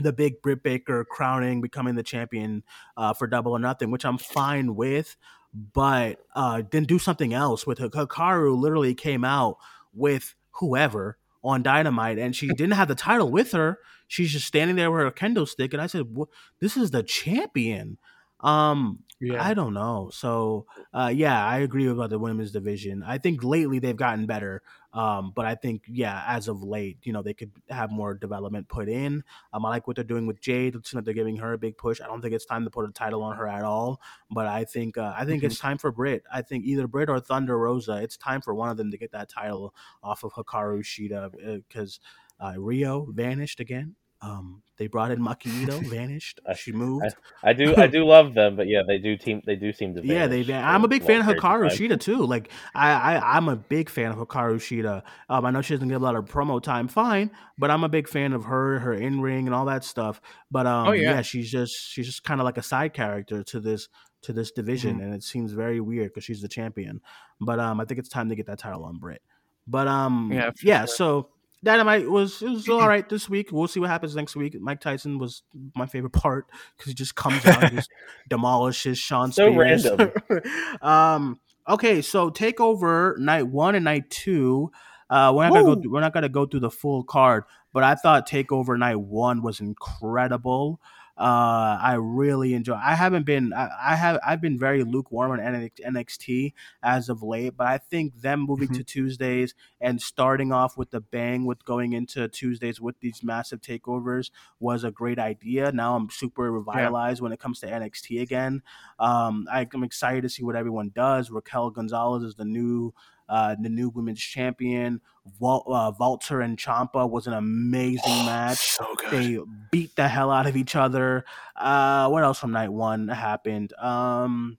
the 0.00 0.12
big 0.12 0.42
Britt 0.42 0.64
Baker 0.64 1.04
crowning, 1.04 1.60
becoming 1.60 1.94
the 1.94 2.02
champion 2.02 2.64
uh, 2.96 3.12
for 3.12 3.28
Double 3.28 3.52
or 3.52 3.60
Nothing, 3.60 3.92
which 3.92 4.04
I'm 4.04 4.18
fine 4.18 4.74
with. 4.74 5.16
But 5.54 6.18
uh, 6.34 6.62
then 6.70 6.84
do 6.84 6.98
something 6.98 7.32
else 7.32 7.66
with 7.66 7.78
Hikaru. 7.78 8.58
Literally 8.58 8.94
came 8.94 9.24
out 9.24 9.58
with 9.94 10.34
whoever 10.52 11.18
on 11.44 11.62
Dynamite, 11.62 12.18
and 12.18 12.34
she 12.34 12.48
didn't 12.48 12.72
have 12.72 12.88
the 12.88 12.94
title 12.94 13.30
with 13.30 13.52
her. 13.52 13.78
She's 14.08 14.32
just 14.32 14.46
standing 14.46 14.76
there 14.76 14.90
with 14.90 15.00
her 15.00 15.10
kendo 15.10 15.46
stick, 15.46 15.72
and 15.72 15.82
I 15.82 15.86
said, 15.86 16.16
"This 16.60 16.76
is 16.76 16.90
the 16.90 17.02
champion." 17.02 17.98
Um, 18.40 19.00
yeah. 19.22 19.44
I 19.44 19.54
don't 19.54 19.72
know. 19.72 20.10
So, 20.12 20.66
uh, 20.92 21.12
yeah, 21.14 21.46
I 21.46 21.58
agree 21.58 21.86
about 21.86 22.10
the 22.10 22.18
women's 22.18 22.50
division. 22.50 23.02
I 23.06 23.18
think 23.18 23.44
lately 23.44 23.78
they've 23.78 23.96
gotten 23.96 24.26
better. 24.26 24.62
Um, 24.92 25.32
but 25.34 25.46
I 25.46 25.54
think, 25.54 25.84
yeah, 25.86 26.22
as 26.26 26.48
of 26.48 26.62
late, 26.62 26.98
you 27.04 27.12
know, 27.12 27.22
they 27.22 27.32
could 27.32 27.52
have 27.70 27.90
more 27.90 28.14
development 28.14 28.68
put 28.68 28.88
in. 28.88 29.22
Um, 29.52 29.64
I 29.64 29.70
like 29.70 29.86
what 29.86 29.96
they're 29.96 30.04
doing 30.04 30.26
with 30.26 30.40
Jade. 30.40 30.74
It 30.74 30.92
like 30.92 31.04
they're 31.04 31.14
giving 31.14 31.36
her 31.36 31.52
a 31.52 31.58
big 31.58 31.78
push. 31.78 32.00
I 32.00 32.06
don't 32.06 32.20
think 32.20 32.34
it's 32.34 32.44
time 32.44 32.64
to 32.64 32.70
put 32.70 32.88
a 32.88 32.92
title 32.92 33.22
on 33.22 33.36
her 33.36 33.48
at 33.48 33.62
all. 33.62 34.00
But 34.30 34.46
I 34.46 34.64
think, 34.64 34.98
uh, 34.98 35.14
I 35.16 35.24
think 35.24 35.38
mm-hmm. 35.38 35.46
it's 35.46 35.58
time 35.58 35.78
for 35.78 35.92
Britt. 35.92 36.24
I 36.30 36.42
think 36.42 36.64
either 36.64 36.86
Britt 36.86 37.08
or 37.08 37.20
Thunder 37.20 37.56
Rosa. 37.56 38.02
It's 38.02 38.16
time 38.16 38.42
for 38.42 38.54
one 38.54 38.68
of 38.68 38.76
them 38.76 38.90
to 38.90 38.98
get 38.98 39.12
that 39.12 39.30
title 39.30 39.74
off 40.02 40.24
of 40.24 40.32
Hikaru 40.32 40.82
Shida 40.82 41.62
because 41.68 42.00
uh, 42.40 42.54
Ryo 42.58 43.06
vanished 43.10 43.60
again. 43.60 43.94
Um, 44.22 44.62
they 44.78 44.86
brought 44.86 45.10
in 45.10 45.20
Maki 45.20 45.62
Ito, 45.62 45.80
vanished. 45.88 46.40
She 46.56 46.72
moved. 46.72 47.04
I, 47.42 47.50
I, 47.50 47.52
do, 47.52 47.76
I 47.76 47.86
do 47.86 48.04
love 48.04 48.34
them, 48.34 48.56
but 48.56 48.68
yeah, 48.68 48.82
they 48.86 48.98
do 48.98 49.16
team. 49.16 49.42
They 49.44 49.56
do 49.56 49.72
seem 49.72 49.94
to. 49.94 50.06
yeah, 50.06 50.26
they. 50.26 50.50
I'm 50.52 50.84
a 50.84 50.88
big 50.88 51.04
fan 51.04 51.20
of 51.20 51.26
Hikaru 51.26 51.70
Shida 51.70 52.00
too. 52.00 52.24
Like 52.24 52.50
I, 52.74 52.92
I, 52.92 53.36
I'm 53.36 53.48
a 53.48 53.56
big 53.56 53.90
fan 53.90 54.12
of 54.12 54.18
Hikaru 54.18 54.56
Shida. 54.56 55.02
Um, 55.28 55.44
I 55.44 55.50
know 55.50 55.60
she 55.60 55.74
doesn't 55.74 55.88
get 55.88 55.96
a 55.96 56.04
lot 56.04 56.16
of 56.16 56.24
promo 56.24 56.62
time, 56.62 56.88
fine, 56.88 57.30
but 57.58 57.70
I'm 57.70 57.84
a 57.84 57.88
big 57.88 58.08
fan 58.08 58.32
of 58.32 58.44
her, 58.44 58.78
her 58.78 58.94
in 58.94 59.20
ring, 59.20 59.46
and 59.46 59.54
all 59.54 59.66
that 59.66 59.84
stuff. 59.84 60.20
But 60.50 60.66
um, 60.66 60.88
oh, 60.88 60.92
yeah. 60.92 61.16
yeah, 61.16 61.22
she's 61.22 61.50
just, 61.50 61.74
she's 61.74 62.06
just 62.06 62.24
kind 62.24 62.40
of 62.40 62.44
like 62.44 62.58
a 62.58 62.62
side 62.62 62.94
character 62.94 63.42
to 63.44 63.60
this 63.60 63.88
to 64.22 64.32
this 64.32 64.52
division, 64.52 64.94
mm-hmm. 64.96 65.04
and 65.04 65.14
it 65.14 65.22
seems 65.22 65.52
very 65.52 65.80
weird 65.80 66.08
because 66.08 66.24
she's 66.24 66.40
the 66.40 66.48
champion. 66.48 67.00
But 67.40 67.60
um, 67.60 67.80
I 67.80 67.84
think 67.84 67.98
it's 67.98 68.08
time 68.08 68.28
to 68.30 68.36
get 68.36 68.46
that 68.46 68.58
title 68.58 68.84
on 68.84 68.98
Britt. 68.98 69.22
But 69.66 69.86
um, 69.86 70.30
yeah, 70.32 70.50
yeah. 70.62 70.80
Sure. 70.86 70.96
So 70.96 71.28
Dynamite 71.64 72.10
was 72.10 72.42
it 72.42 72.50
was 72.50 72.68
all 72.68 72.86
right 72.86 73.08
this 73.08 73.28
week. 73.28 73.50
We'll 73.52 73.68
see 73.68 73.80
what 73.80 73.90
happens 73.90 74.16
next 74.16 74.36
week. 74.36 74.60
Mike 74.60 74.80
Tyson 74.80 75.18
was 75.18 75.42
my 75.76 75.86
favorite 75.86 76.12
part 76.12 76.46
because 76.76 76.90
he 76.90 76.94
just 76.94 77.14
comes 77.14 77.44
out 77.46 77.62
and 77.62 77.76
just 77.76 77.90
demolishes 78.28 78.98
Shawn 78.98 79.32
so 79.32 79.50
Spears. 79.50 79.86
random. 79.86 80.12
um, 80.82 81.40
okay, 81.68 82.02
so 82.02 82.30
Takeover 82.30 83.16
night 83.18 83.46
one 83.46 83.74
and 83.74 83.84
night 83.84 84.10
two. 84.10 84.70
Uh, 85.08 85.32
we're 85.34 85.44
not 85.44 85.52
gonna 85.52 85.74
go. 85.74 85.80
Through, 85.80 85.92
we're 85.92 86.00
not 86.00 86.14
gonna 86.14 86.28
go 86.28 86.46
through 86.46 86.60
the 86.60 86.70
full 86.70 87.04
card, 87.04 87.44
but 87.72 87.84
I 87.84 87.94
thought 87.94 88.28
Takeover 88.28 88.78
night 88.78 88.98
one 88.98 89.42
was 89.42 89.60
incredible. 89.60 90.80
Uh, 91.22 91.78
I 91.80 91.94
really 92.00 92.52
enjoy. 92.52 92.74
I 92.74 92.96
haven't 92.96 93.24
been. 93.24 93.52
I, 93.52 93.68
I, 93.80 93.94
have. 93.94 94.18
I've 94.26 94.40
been 94.40 94.58
very 94.58 94.82
lukewarm 94.82 95.30
on 95.30 95.38
NXT 95.38 96.52
as 96.82 97.08
of 97.08 97.22
late, 97.22 97.56
but 97.56 97.68
I 97.68 97.78
think 97.78 98.20
them 98.22 98.40
moving 98.40 98.66
mm-hmm. 98.66 98.78
to 98.78 98.82
Tuesdays 98.82 99.54
and 99.80 100.02
starting 100.02 100.50
off 100.50 100.76
with 100.76 100.90
the 100.90 101.00
bang 101.00 101.44
with 101.44 101.64
going 101.64 101.92
into 101.92 102.26
Tuesdays 102.26 102.80
with 102.80 102.98
these 102.98 103.22
massive 103.22 103.60
takeovers 103.60 104.32
was 104.58 104.82
a 104.82 104.90
great 104.90 105.20
idea. 105.20 105.70
Now 105.70 105.94
I'm 105.94 106.10
super 106.10 106.50
revitalized 106.50 107.20
yeah. 107.20 107.22
when 107.22 107.32
it 107.32 107.38
comes 107.38 107.60
to 107.60 107.68
NXT 107.68 108.20
again. 108.20 108.62
Um, 108.98 109.46
I, 109.48 109.68
I'm 109.72 109.84
excited 109.84 110.22
to 110.22 110.28
see 110.28 110.42
what 110.42 110.56
everyone 110.56 110.90
does. 110.92 111.30
Raquel 111.30 111.70
Gonzalez 111.70 112.24
is 112.24 112.34
the 112.34 112.44
new 112.44 112.94
uh, 113.32 113.56
the 113.58 113.70
new 113.70 113.88
women's 113.88 114.20
champion. 114.20 115.00
Vol- 115.40 115.64
uh, 115.72 115.90
Walter 115.98 116.42
and 116.42 116.58
Ciampa 116.58 117.08
was 117.08 117.26
an 117.26 117.32
amazing 117.32 118.02
oh, 118.04 118.26
match. 118.26 118.58
So 118.58 118.94
they 119.10 119.38
beat 119.70 119.96
the 119.96 120.06
hell 120.06 120.30
out 120.30 120.46
of 120.46 120.54
each 120.54 120.76
other. 120.76 121.24
Uh, 121.56 122.10
what 122.10 122.24
else 122.24 122.40
from 122.40 122.52
night 122.52 122.68
one 122.70 123.08
happened? 123.08 123.72
Um, 123.80 124.58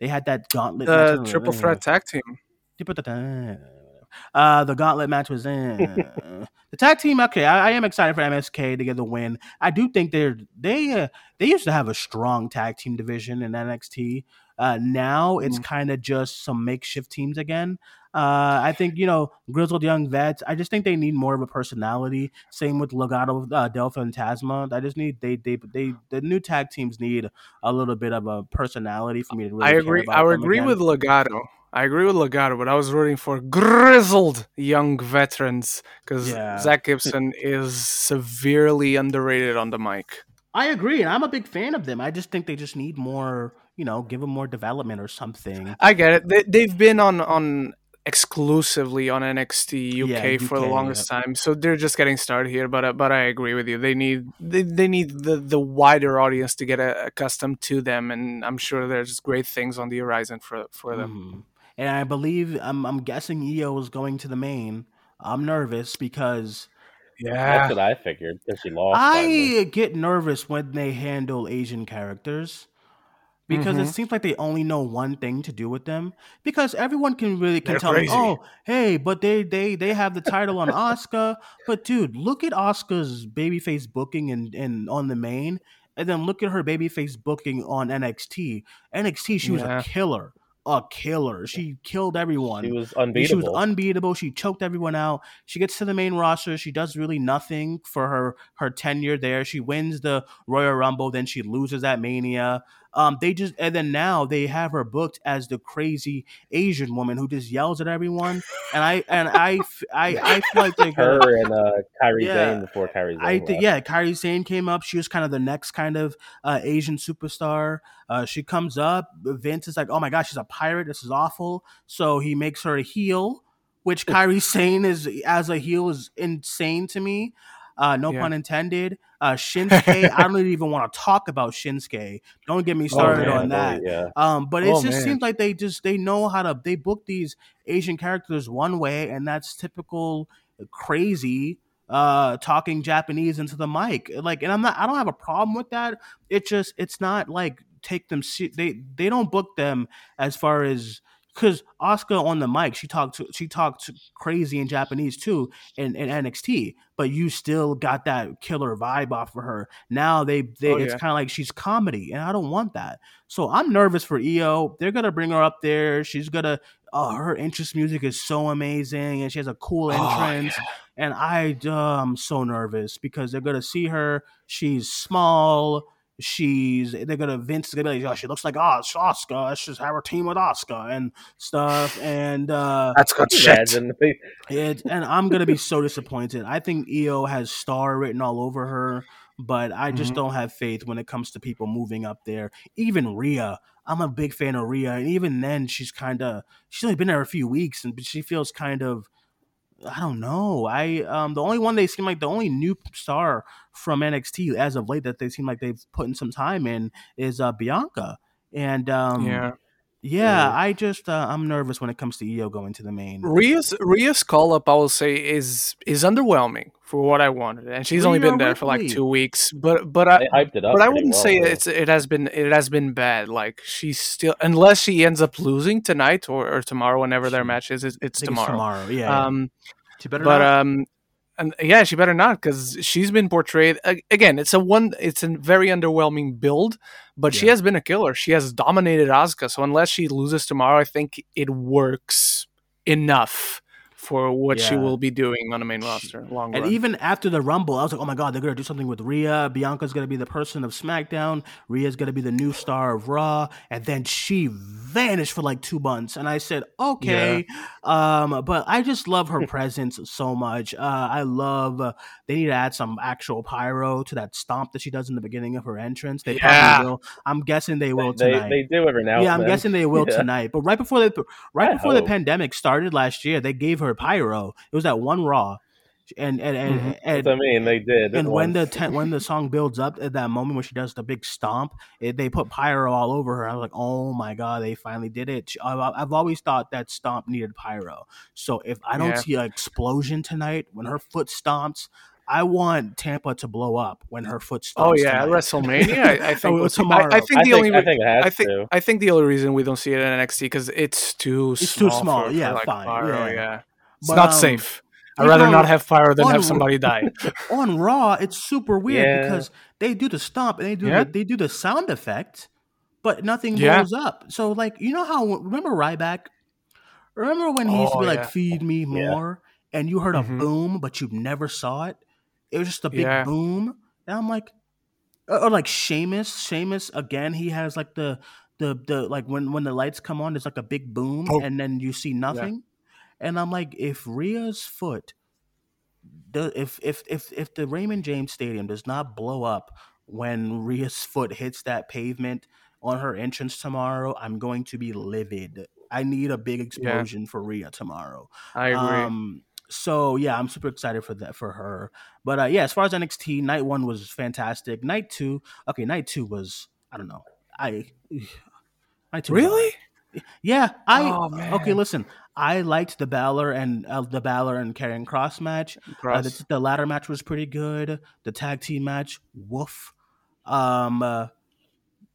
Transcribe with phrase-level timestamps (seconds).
[0.00, 0.86] they had that gauntlet.
[0.86, 1.30] The match.
[1.30, 2.22] triple threat tag team.
[4.32, 5.76] Uh, the gauntlet match was in
[6.70, 7.20] the tag team.
[7.20, 9.38] Okay, I, I, am excited for MSK to get the win.
[9.60, 11.08] I do think they're they uh,
[11.38, 14.24] they used to have a strong tag team division in NXT.
[14.56, 15.64] Uh, now it's mm.
[15.64, 17.76] kind of just some makeshift teams again.
[18.14, 20.42] Uh, I think you know grizzled young vets.
[20.46, 22.30] I just think they need more of a personality.
[22.50, 24.72] Same with Legado, uh, Del Fantasma.
[24.72, 27.28] I just need they they they the new tag teams need
[27.62, 29.64] a little bit of a personality for me to really.
[29.64, 30.04] I agree.
[30.08, 30.68] I agree again.
[30.68, 31.40] with Legado.
[31.72, 36.56] I agree with Legado, but I was rooting for grizzled young veterans because yeah.
[36.60, 40.22] Zach Gibson is severely underrated on the mic.
[40.54, 42.00] I agree, and I'm a big fan of them.
[42.00, 45.74] I just think they just need more, you know, give them more development or something.
[45.80, 46.52] I get it.
[46.52, 47.74] They, have been on on
[48.06, 51.22] exclusively on NXT UK, yeah, UK for the longest yeah.
[51.22, 52.68] time, so they're just getting started here.
[52.68, 53.78] But uh, but I agree with you.
[53.78, 58.10] They need they, they need the the wider audience to get uh, accustomed to them,
[58.10, 61.10] and I'm sure there's great things on the horizon for for them.
[61.10, 61.40] Mm-hmm.
[61.76, 64.86] And I believe I'm I'm guessing Io is going to the main.
[65.20, 66.68] I'm nervous because.
[67.20, 69.00] Yeah, that's what I figured because she lost.
[69.00, 69.64] I finally.
[69.66, 72.66] get nervous when they handle Asian characters
[73.48, 73.84] because mm-hmm.
[73.84, 77.38] it seems like they only know one thing to do with them because everyone can
[77.38, 80.68] really can They're tell them, oh hey but they they they have the title on
[80.68, 85.60] Asuka but dude look at Asuka's babyface booking and and on the main
[85.96, 88.62] and then look at her babyface booking on NXT
[88.94, 89.80] NXT she was yeah.
[89.80, 90.32] a killer
[90.66, 91.46] a killer.
[91.46, 92.64] She killed everyone.
[92.64, 93.28] She was unbeatable.
[93.28, 94.14] She was unbeatable.
[94.14, 95.20] She choked everyone out.
[95.44, 96.56] She gets to the main roster.
[96.56, 99.44] She does really nothing for her her tenure there.
[99.44, 102.64] She wins the Royal Rumble, then she loses at Mania.
[102.94, 107.18] Um, they just and then now they have her booked as the crazy Asian woman
[107.18, 108.42] who just yells at everyone.
[108.72, 109.60] And I and I
[109.92, 113.20] I, I feel like they her and uh, Kairi yeah, Sane before Kairi Sane.
[113.20, 114.82] I think yeah, Kairi Sane came up.
[114.82, 117.80] She was kind of the next kind of uh, Asian superstar.
[118.08, 119.10] Uh, she comes up.
[119.22, 120.86] Vince is like, oh my gosh, she's a pirate.
[120.86, 121.64] This is awful.
[121.86, 123.44] So he makes her a heel
[123.84, 127.32] which Kairi Sane is as a heel is insane to me.
[127.76, 128.20] Uh, no yeah.
[128.20, 128.98] pun intended.
[129.20, 132.20] Uh, Shinsuke, I don't even want to talk about Shinsuke.
[132.46, 133.82] Don't get me started oh, on that.
[133.84, 134.10] Yeah.
[134.16, 135.02] Um, but it oh, just man.
[135.02, 139.10] seems like they just they know how to they book these Asian characters one way,
[139.10, 140.28] and that's typical
[140.70, 141.58] crazy
[141.88, 144.10] uh talking Japanese into the mic.
[144.14, 145.98] Like, and I'm not I don't have a problem with that.
[146.30, 148.22] It just it's not like take them
[148.56, 151.00] they they don't book them as far as
[151.34, 155.96] because Asuka on the mic, she talked to, she talked crazy in Japanese too in,
[155.96, 159.68] in NXT, but you still got that killer vibe off of her.
[159.90, 163.00] Now they, they oh, it's kind of like she's comedy, and I don't want that.
[163.26, 164.76] So I'm nervous for Io.
[164.78, 166.04] They're gonna bring her up there.
[166.04, 166.60] She's gonna.
[166.92, 170.54] Uh, her interest music is so amazing, and she has a cool oh, entrance.
[170.56, 170.68] Oh, yeah.
[170.96, 174.22] And I, uh, I'm so nervous because they're gonna see her.
[174.46, 175.82] She's small
[176.20, 179.48] she's they're gonna Vince is gonna be like, oh, she looks like Os- Asuka.
[179.48, 182.00] Let's just have her team with Asuka and stuff.
[182.00, 183.74] And uh that's good shit.
[184.50, 186.44] It, and I'm gonna be so disappointed.
[186.44, 189.04] I think Io has star written all over her,
[189.38, 190.22] but I just mm-hmm.
[190.22, 192.50] don't have faith when it comes to people moving up there.
[192.76, 193.58] Even Rhea.
[193.86, 197.08] I'm a big fan of Rhea, and even then, she's kind of she's only been
[197.08, 199.10] there a few weeks, and she feels kind of
[199.88, 200.66] I don't know.
[200.66, 204.76] I um the only one they seem like the only new star from NXT as
[204.76, 208.18] of late that they seem like they've put in some time in is uh Bianca.
[208.52, 209.52] And um yeah.
[210.06, 213.22] Yeah, I just uh, I'm nervous when it comes to Io going to the main.
[213.22, 217.86] Rhea's Rhea's call up, I will say, is is underwhelming for what I wanted, and
[217.86, 219.50] she's Rhea only been there for like two weeks.
[219.50, 220.74] But but I hyped it up.
[220.74, 221.46] but I wouldn't well, say though.
[221.46, 223.30] it's it has been it has been bad.
[223.30, 227.70] Like she's still unless she ends up losing tonight or, or tomorrow, whenever their match
[227.70, 228.44] is, it's, it's tomorrow.
[228.44, 229.24] It's tomorrow, yeah.
[229.24, 229.50] Um,
[230.00, 230.60] she better but not.
[230.60, 230.84] um,
[231.38, 233.78] and yeah, she better not because she's been portrayed
[234.10, 234.38] again.
[234.38, 234.94] It's a one.
[235.00, 236.78] It's a very underwhelming build,
[237.16, 237.40] but yeah.
[237.40, 238.14] she has been a killer.
[238.14, 239.50] She has dominated Asuka.
[239.50, 242.46] So unless she loses tomorrow, I think it works
[242.86, 243.62] enough
[244.04, 244.68] for what yeah.
[244.68, 246.26] she will be doing on the main roster.
[246.30, 246.72] Long and run.
[246.72, 249.00] even after the Rumble, I was like, oh my god, they're gonna do something with
[249.00, 249.50] Rhea.
[249.52, 251.42] Bianca's gonna be the person of SmackDown.
[251.68, 255.78] Rhea's gonna be the new star of Raw, and then she vanished for like two
[255.78, 256.16] months.
[256.16, 258.22] And I said, okay, yeah.
[258.22, 260.74] um, but I just love her presence so much.
[260.74, 261.80] Uh, I love.
[261.80, 261.94] Uh,
[262.26, 265.20] they need to add some actual pyro to that stomp that she does in the
[265.20, 266.22] beginning of her entrance.
[266.22, 266.76] They yeah.
[266.76, 267.02] probably will.
[267.24, 268.48] I'm guessing they will tonight.
[268.48, 269.22] They, they do every now.
[269.22, 270.16] Yeah, I'm guessing they will yeah.
[270.16, 270.50] tonight.
[270.52, 272.04] But right before the right I before hope.
[272.04, 274.54] the pandemic started last year, they gave her pyro.
[274.72, 275.58] It was that one Raw.
[276.18, 276.90] And and and, mm-hmm.
[277.02, 278.14] and I mean they did.
[278.14, 280.92] And when the ten, when the song builds up at that moment when she does
[280.92, 283.48] the big stomp, it, they put pyro all over her.
[283.48, 285.52] I was like, oh my god, they finally did it.
[285.64, 288.06] I've, I've always thought that stomp needed pyro.
[288.34, 289.16] So if I don't yeah.
[289.16, 291.88] see an explosion tonight when her foot stomps,
[292.26, 294.72] I want Tampa to blow up when her foot stomps.
[294.76, 295.38] Oh yeah, tonight.
[295.38, 295.98] WrestleMania.
[295.98, 297.12] I, I think oh, tomorrow.
[297.12, 297.74] I, I, think the think, only.
[297.74, 298.50] I think, I think.
[298.72, 301.52] I think the only reason we don't see it in NXT because it's too.
[301.52, 302.26] It's small too small.
[302.26, 302.86] For, yeah, for like fine.
[302.86, 303.32] Pyro, yeah.
[303.32, 303.60] yeah.
[304.04, 304.82] It's but, not um, safe.
[305.16, 307.08] I'd rather not have fire than on, have somebody die.
[307.50, 309.22] on Raw, it's super weird yeah.
[309.22, 311.04] because they do the stomp and they do yeah.
[311.04, 312.48] the, they do the sound effect,
[313.02, 313.76] but nothing yeah.
[313.76, 314.24] blows up.
[314.28, 316.26] So like you know how remember Ryback?
[317.14, 319.40] Remember when he used to be oh, like feed me more
[319.72, 320.38] and you heard a mm-hmm.
[320.38, 321.96] boom but you never saw it?
[322.50, 323.76] It was just a big boom.
[324.06, 324.50] And I'm like
[325.28, 328.18] or like Sheamus, Sheamus again, he has like the
[328.58, 331.40] the the like when when the lights come on, there's like a big boom, oh.
[331.40, 332.62] and then you see nothing.
[333.24, 335.14] And I'm like, if Rhea's foot,
[336.34, 341.32] if if if if the Raymond James Stadium does not blow up when Rhea's foot
[341.32, 342.46] hits that pavement
[342.82, 345.66] on her entrance tomorrow, I'm going to be livid.
[345.90, 347.28] I need a big explosion yeah.
[347.28, 348.28] for Rhea tomorrow.
[348.54, 348.78] I agree.
[348.78, 351.90] Um, so yeah, I'm super excited for that for her.
[352.26, 354.84] But uh, yeah, as far as NXT, night one was fantastic.
[354.84, 357.22] Night two, okay, night two was I don't know.
[357.58, 357.86] I
[359.22, 359.72] two really.
[360.42, 361.72] Yeah, I oh, okay.
[361.72, 362.06] Listen,
[362.36, 365.78] I liked the Balor and uh, the Balor and Karrion Kross match.
[366.02, 368.00] Uh, the, the ladder match was pretty good.
[368.24, 369.92] The tag team match, woof.
[370.44, 371.28] Um, uh,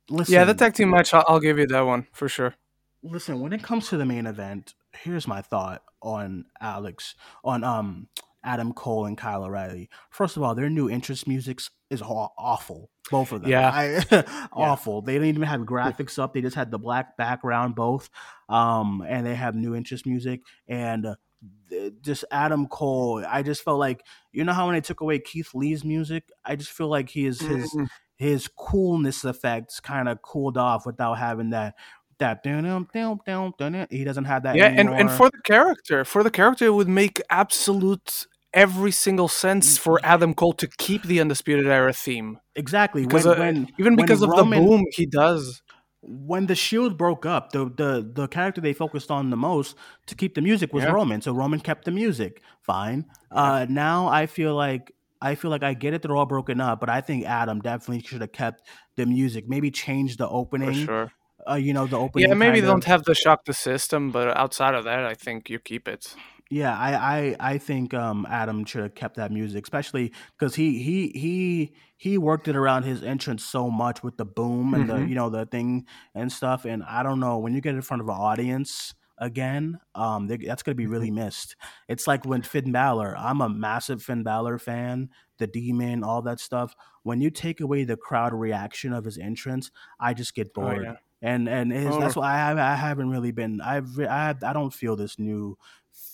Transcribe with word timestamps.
listen, 0.09 0.33
yeah, 0.33 0.43
the 0.43 0.53
tag 0.53 0.73
team 0.73 0.89
match, 0.89 1.13
I'll, 1.13 1.23
I'll 1.27 1.39
give 1.39 1.57
you 1.57 1.67
that 1.67 1.81
one 1.81 2.07
for 2.11 2.27
sure. 2.27 2.55
Listen, 3.01 3.39
when 3.39 3.53
it 3.53 3.63
comes 3.63 3.87
to 3.89 3.97
the 3.97 4.05
main 4.05 4.27
event, 4.27 4.73
here's 4.91 5.27
my 5.27 5.41
thought 5.41 5.83
on 6.01 6.45
Alex 6.59 7.15
on 7.43 7.63
um 7.63 8.07
Adam 8.43 8.73
Cole 8.73 9.05
and 9.05 9.17
Kyle 9.17 9.43
O'Reilly. 9.43 9.89
First 10.09 10.37
of 10.37 10.43
all, 10.43 10.55
their 10.55 10.69
new 10.69 10.89
interest 10.89 11.27
music 11.27 11.61
is 11.89 12.01
awful. 12.01 12.89
Both 13.09 13.31
of 13.31 13.41
them. 13.41 13.51
Yeah. 13.51 13.69
I, 13.73 14.47
awful. 14.53 15.01
Yeah. 15.01 15.05
They 15.05 15.13
didn't 15.13 15.29
even 15.29 15.43
have 15.43 15.61
graphics 15.61 16.19
up. 16.19 16.33
They 16.33 16.41
just 16.41 16.55
had 16.55 16.71
the 16.71 16.79
black 16.79 17.17
background, 17.17 17.75
both. 17.75 18.09
Um, 18.47 19.03
and 19.07 19.25
they 19.25 19.35
have 19.35 19.55
new 19.55 19.75
interest 19.75 20.05
music. 20.05 20.41
And 20.67 21.05
uh, 21.05 21.15
just 22.01 22.25
Adam 22.31 22.67
Cole, 22.67 23.23
I 23.27 23.41
just 23.41 23.63
felt 23.63 23.79
like, 23.79 24.05
you 24.31 24.43
know 24.43 24.53
how 24.53 24.67
when 24.67 24.75
they 24.75 24.81
took 24.81 25.01
away 25.01 25.19
Keith 25.19 25.49
Lee's 25.53 25.83
music, 25.83 26.29
I 26.45 26.55
just 26.55 26.71
feel 26.71 26.89
like 26.89 27.09
his, 27.09 27.41
his, 27.41 27.73
mm-hmm. 27.73 27.85
his 28.17 28.47
coolness 28.47 29.25
effects 29.25 29.79
kind 29.79 30.07
of 30.07 30.21
cooled 30.21 30.57
off 30.57 30.85
without 30.85 31.15
having 31.15 31.51
that 31.51 31.75
that 32.19 32.43
he 33.89 34.03
doesn't 34.03 34.25
have 34.25 34.43
that 34.43 34.57
yeah 34.57 34.65
and, 34.65 34.89
and 34.89 35.09
for 35.09 35.29
the 35.29 35.41
character 35.45 36.03
for 36.03 36.21
the 36.21 36.29
character 36.29 36.65
it 36.65 36.73
would 36.73 36.89
make 36.89 37.21
absolute 37.29 38.27
every 38.53 38.91
single 38.91 39.27
sense 39.27 39.77
for 39.77 39.99
adam 40.03 40.33
cole 40.33 40.53
to 40.53 40.67
keep 40.77 41.03
the 41.03 41.19
undisputed 41.19 41.67
era 41.67 41.93
theme 41.93 42.39
exactly 42.55 43.05
because 43.05 43.25
when, 43.25 43.35
uh, 43.35 43.39
when 43.39 43.67
even 43.77 43.95
because 43.95 44.21
when 44.21 44.31
of 44.31 44.37
Roman, 44.37 44.63
the 44.63 44.69
boom 44.69 44.85
he 44.91 45.05
does 45.05 45.61
when 46.01 46.45
the 46.47 46.55
shield 46.55 46.97
broke 46.97 47.25
up 47.25 47.51
the, 47.51 47.65
the 47.65 48.09
the 48.13 48.27
character 48.27 48.61
they 48.61 48.73
focused 48.73 49.11
on 49.11 49.29
the 49.29 49.37
most 49.37 49.75
to 50.07 50.15
keep 50.15 50.35
the 50.35 50.41
music 50.41 50.73
was 50.73 50.83
yeah. 50.83 50.91
roman 50.91 51.21
so 51.21 51.31
roman 51.31 51.59
kept 51.59 51.85
the 51.85 51.91
music 51.91 52.41
fine 52.61 53.05
uh 53.31 53.65
now 53.69 54.07
i 54.07 54.25
feel 54.25 54.55
like 54.55 54.93
I 55.21 55.35
feel 55.35 55.51
like 55.51 55.63
I 55.63 55.73
get 55.73 55.93
it; 55.93 56.01
they're 56.01 56.15
all 56.15 56.25
broken 56.25 56.61
up, 56.61 56.79
but 56.79 56.89
I 56.89 57.01
think 57.01 57.25
Adam 57.25 57.59
definitely 57.59 58.01
should 58.07 58.21
have 58.21 58.31
kept 58.31 58.65
the 58.95 59.05
music. 59.05 59.49
Maybe 59.49 59.69
change 59.69 60.15
the 60.15 60.29
opening. 60.29 60.73
For 60.75 60.85
sure 60.85 61.11
uh, 61.49 61.55
you 61.55 61.73
know, 61.73 61.87
the 61.87 61.97
opening. 61.97 62.29
Yeah, 62.29 62.35
maybe 62.35 62.59
they 62.59 62.67
don't 62.67 62.83
have 62.83 63.03
the 63.03 63.15
shock 63.15 63.45
the 63.45 63.53
system, 63.53 64.11
but 64.11 64.35
outside 64.35 64.75
of 64.75 64.83
that, 64.83 65.05
I 65.05 65.13
think 65.13 65.49
you 65.49 65.59
keep 65.59 65.87
it. 65.87 66.13
Yeah, 66.49 66.75
I 66.75 66.93
I, 66.93 67.35
I 67.39 67.57
think 67.59 67.93
um, 67.93 68.25
Adam 68.27 68.65
should 68.65 68.81
have 68.81 68.95
kept 68.95 69.17
that 69.17 69.31
music, 69.31 69.63
especially 69.63 70.13
because 70.37 70.55
he 70.55 70.81
he 70.81 71.09
he 71.09 71.73
he 71.95 72.17
worked 72.17 72.47
it 72.47 72.55
around 72.55 72.83
his 72.83 73.03
entrance 73.03 73.43
so 73.43 73.69
much 73.69 74.01
with 74.01 74.17
the 74.17 74.25
boom 74.25 74.73
and 74.73 74.89
mm-hmm. 74.89 75.03
the 75.03 75.07
you 75.07 75.15
know 75.15 75.29
the 75.29 75.45
thing 75.45 75.85
and 76.15 76.31
stuff. 76.31 76.65
And 76.65 76.83
I 76.83 77.03
don't 77.03 77.19
know 77.19 77.37
when 77.37 77.53
you 77.53 77.61
get 77.61 77.75
in 77.75 77.81
front 77.83 78.01
of 78.01 78.09
an 78.09 78.15
audience 78.15 78.95
again, 79.19 79.79
um, 79.93 80.25
they, 80.25 80.37
that's 80.37 80.63
going 80.63 80.73
to 80.73 80.81
be 80.81 80.87
really 80.87 81.09
mm-hmm. 81.09 81.25
missed. 81.25 81.55
It's 81.87 82.07
like 82.07 82.25
when 82.25 82.41
Finn 82.41 82.71
Balor. 82.71 83.15
I'm 83.15 83.41
a 83.41 83.49
massive 83.49 84.01
Finn 84.01 84.23
Balor 84.23 84.57
fan. 84.57 85.09
The 85.37 85.45
Demon, 85.45 86.03
all 86.03 86.23
that 86.23 86.39
stuff. 86.39 86.75
When 87.03 87.21
you 87.21 87.29
take 87.29 87.61
away 87.61 87.83
the 87.83 87.95
crowd 87.95 88.33
reaction 88.33 88.91
of 88.91 89.05
his 89.05 89.19
entrance, 89.19 89.69
I 89.99 90.13
just 90.15 90.33
get 90.33 90.47
oh, 90.55 90.61
bored. 90.61 90.79
Oh, 90.79 90.81
yeah 90.81 90.95
and 91.21 91.49
and 91.49 91.73
oh. 91.73 91.99
that's 91.99 92.15
why 92.15 92.33
I, 92.33 92.71
I 92.71 92.75
haven't 92.75 93.09
really 93.09 93.31
been 93.31 93.61
I've 93.61 93.99
I 93.99 94.35
I 94.41 94.53
don't 94.53 94.73
feel 94.73 94.95
this 94.95 95.19
new 95.19 95.57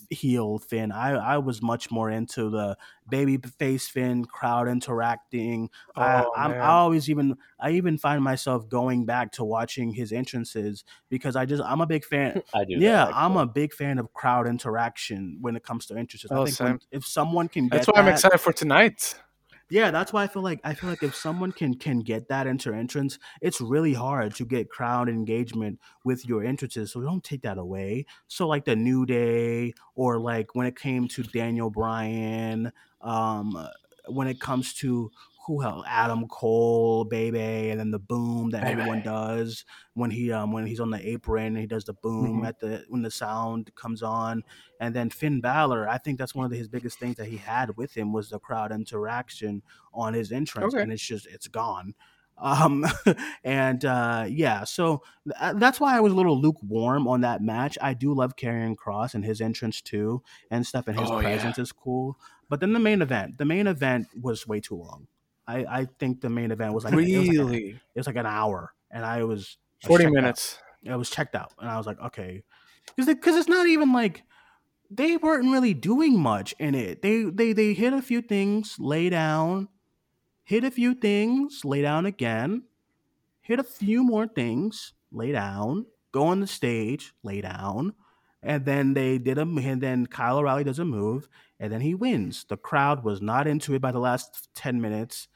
heel 0.10 0.60
Finn. 0.60 0.91
I 0.91 1.12
I 1.12 1.38
was 1.38 1.62
much 1.62 1.91
more 1.91 2.10
into 2.10 2.49
the 2.49 2.78
baby 3.10 3.38
face 3.60 3.88
Finn 3.88 4.26
crowd 4.26 4.68
interacting. 4.68 5.70
Oh, 5.95 6.01
I, 6.01 6.26
I'm 6.36 6.51
I 6.53 6.68
always 6.68 7.10
even 7.10 7.36
I 7.60 7.72
even 7.72 7.97
find 7.97 8.24
myself 8.24 8.68
going 8.70 9.06
back 9.06 9.32
to 9.34 9.43
watching 9.43 9.93
his 9.93 10.12
entrances 10.12 10.84
because 11.10 11.36
I 11.36 11.45
just 11.45 11.64
I'm 11.64 11.82
a 11.82 11.88
big 11.88 12.06
fan. 12.06 12.41
I 12.53 12.66
do. 12.66 12.76
Yeah, 12.78 13.12
I'm 13.14 13.38
a 13.38 13.45
big 13.45 13.74
fan 13.74 13.99
of 13.99 14.14
crowd 14.14 14.47
interaction 14.47 15.38
when 15.41 15.56
it 15.56 15.64
comes 15.64 15.86
to 15.88 15.95
entrances. 15.95 16.32
Oh, 16.32 16.43
I 16.43 16.45
think 16.45 16.60
when, 16.60 16.80
if 16.91 17.06
someone 17.06 17.47
can, 17.47 17.70
that's 17.70 17.88
why 17.88 17.93
that, 17.95 18.08
I'm 18.08 18.14
excited 18.14 18.39
for 18.39 18.53
tonight 18.53 19.16
yeah, 19.70 19.89
that's 19.89 20.13
why 20.13 20.24
I 20.24 20.28
feel 20.28 20.43
like 20.43 20.59
I 20.63 20.76
feel 20.76 20.89
like 20.89 21.01
if 21.01 21.16
someone 21.16 21.51
can 21.51 21.74
can 21.76 21.99
get 21.99 22.28
that 22.30 22.45
into 22.45 22.72
entrance, 22.74 23.18
it's 23.41 23.59
really 23.59 23.93
hard 23.93 24.36
to 24.36 24.45
get 24.45 24.70
crowd 24.70 25.09
engagement 25.09 25.80
with 26.03 26.26
your 26.26 26.43
entrances. 26.43 26.91
So 26.91 27.01
don't 27.01 27.24
take 27.24 27.41
that 27.41 27.57
away. 27.57 28.05
So 28.28 28.47
like 28.47 28.66
the 28.66 28.76
New 28.76 29.05
Day 29.07 29.74
or 29.95 30.20
like 30.20 30.53
when 30.53 30.68
it 30.68 30.78
came 30.78 31.07
to 31.09 31.24
Daniel 31.24 31.72
Bryan, 31.72 32.72
um, 33.01 33.68
when 34.07 34.28
it 34.28 34.39
comes 34.39 34.74
to 34.76 35.11
who 35.46 35.60
hell 35.60 35.84
Adam 35.88 36.28
Cole, 36.28 37.06
baby, 37.06 37.70
and 37.70 37.80
then 37.80 37.91
the 37.91 38.00
boom 38.00 38.50
that 38.52 38.64
baby. 38.64 38.74
everyone 38.74 39.02
does 39.02 39.64
when 39.93 40.10
he 40.10 40.32
um 40.32 40.52
when 40.52 40.66
he's 40.66 40.80
on 40.80 40.89
the 40.89 41.08
apron, 41.08 41.48
and 41.48 41.58
he 41.58 41.68
does 41.68 41.86
the 41.86 41.93
boom 41.93 42.38
mm-hmm. 42.38 42.46
at 42.46 42.60
the 42.60 42.84
when 42.89 43.02
the 43.02 43.12
sound 43.12 43.74
comes 43.76 44.02
on, 44.02 44.43
and 44.80 44.96
then 44.96 45.10
Finn 45.10 45.41
Balor. 45.41 45.88
I 45.88 45.98
think 45.98 46.18
that's 46.18 46.36
one 46.36 46.46
of 46.46 46.52
his 46.52 46.68
biggest 46.68 47.00
things 47.00 47.18
that 47.18 47.28
he 47.28 47.38
had 47.38 47.78
with 47.78 47.96
him 47.96 48.12
was 48.12 48.30
the 48.30 48.39
crowd 48.39 48.72
interaction 48.72 49.62
on 49.93 50.14
his 50.14 50.32
entrance, 50.32 50.74
okay. 50.74 50.84
and 50.84 50.91
it's 50.91 51.06
just 51.06 51.28
it's 51.28 51.48
gone. 51.48 51.93
Um, 52.38 52.86
and 53.46 53.86
uh, 53.86 54.26
yeah, 54.28 54.66
so 54.66 55.04
th- 55.24 55.38
uh, 55.39 55.54
that's 55.54 55.80
why 55.80 55.96
I 55.96 56.02
was 56.02 56.12
a 56.12 56.16
little 56.18 56.38
lukewarm 56.38 57.08
on 57.08 57.22
that 57.22 57.41
match. 57.41 57.78
I 57.82 57.93
do 57.93 58.14
love 58.14 58.36
Karrion 58.36 58.76
Kross 58.76 59.14
and 59.14 59.24
his 59.24 59.39
entrance 59.39 59.80
too, 59.80 60.22
and 60.52 60.68
stuff, 60.68 60.89
and 60.89 61.00
his 61.00 61.10
oh, 61.10 61.22
presence 61.22 61.58
yeah. 61.58 61.62
is 61.62 61.72
cool. 61.72 62.20
But 62.50 62.60
then 62.60 62.74
the 62.74 62.80
main 62.80 63.02
event, 63.02 63.38
the 63.38 63.46
main 63.46 63.68
event 63.68 64.08
was 64.22 64.46
way 64.46 64.60
too 64.60 64.76
long. 64.76 65.08
I, 65.48 65.66
I 65.70 65.88
think 66.00 66.22
the 66.22 66.30
main 66.30 66.52
event 66.52 66.74
was 66.74 66.84
like 66.84 66.93
really 66.93 67.14
it 67.14 67.39
was 67.39 67.52
like, 67.52 67.62
it 67.64 67.80
was 67.96 68.08
like 68.08 68.16
an 68.16 68.26
hour, 68.26 68.74
and 68.91 69.06
I 69.06 69.24
was 69.24 69.58
forty 69.86 70.08
minutes. 70.08 70.58
Out. 70.88 70.93
I 70.93 70.96
was 70.96 71.10
checked 71.10 71.36
out, 71.36 71.54
and 71.60 71.70
I 71.70 71.78
was 71.78 71.88
like, 71.88 72.00
okay, 72.00 72.43
because 72.88 73.14
because 73.14 73.36
it's 73.36 73.50
not 73.50 73.68
even 73.68 73.93
like 73.93 74.24
they 74.89 75.18
weren't 75.18 75.52
really 75.52 75.74
doing 75.74 76.20
much 76.20 76.54
in 76.60 76.76
it. 76.76 77.02
They 77.02 77.24
they 77.24 77.54
they 77.54 77.74
hit 77.74 77.93
a 77.93 78.02
few 78.02 78.22
things, 78.22 78.76
lay 78.80 79.10
down, 79.10 79.68
hit 80.43 80.64
a 80.64 80.72
few 80.72 80.93
things, 80.93 81.62
lay 81.64 81.82
down 81.82 82.06
again, 82.06 82.64
hit 83.41 83.60
a 83.60 83.64
few 83.64 84.04
more 84.04 84.28
things, 84.28 84.93
lay 85.12 85.32
down, 85.32 85.86
go 86.12 86.24
on 86.24 86.39
the 86.39 86.48
stage, 86.48 87.14
lay 87.24 87.41
down, 87.41 87.93
and 88.43 88.66
then 88.66 88.93
they 88.93 89.18
did 89.18 89.38
a 89.38 89.41
and 89.41 89.82
then 89.82 90.06
Kyle 90.06 90.38
O'Reilly 90.38 90.64
does 90.64 90.80
a 90.80 90.86
move, 90.86 91.28
and 91.60 91.72
then 91.72 91.82
he 91.82 91.96
wins. 91.96 92.46
The 92.48 92.58
crowd 92.58 93.04
was 93.04 93.22
not 93.22 93.48
into 93.48 93.74
it 93.74 93.82
by 93.82 93.91
the 93.91 94.00
last 94.00 94.50
ten 94.54 94.82
minutes. 94.82 95.28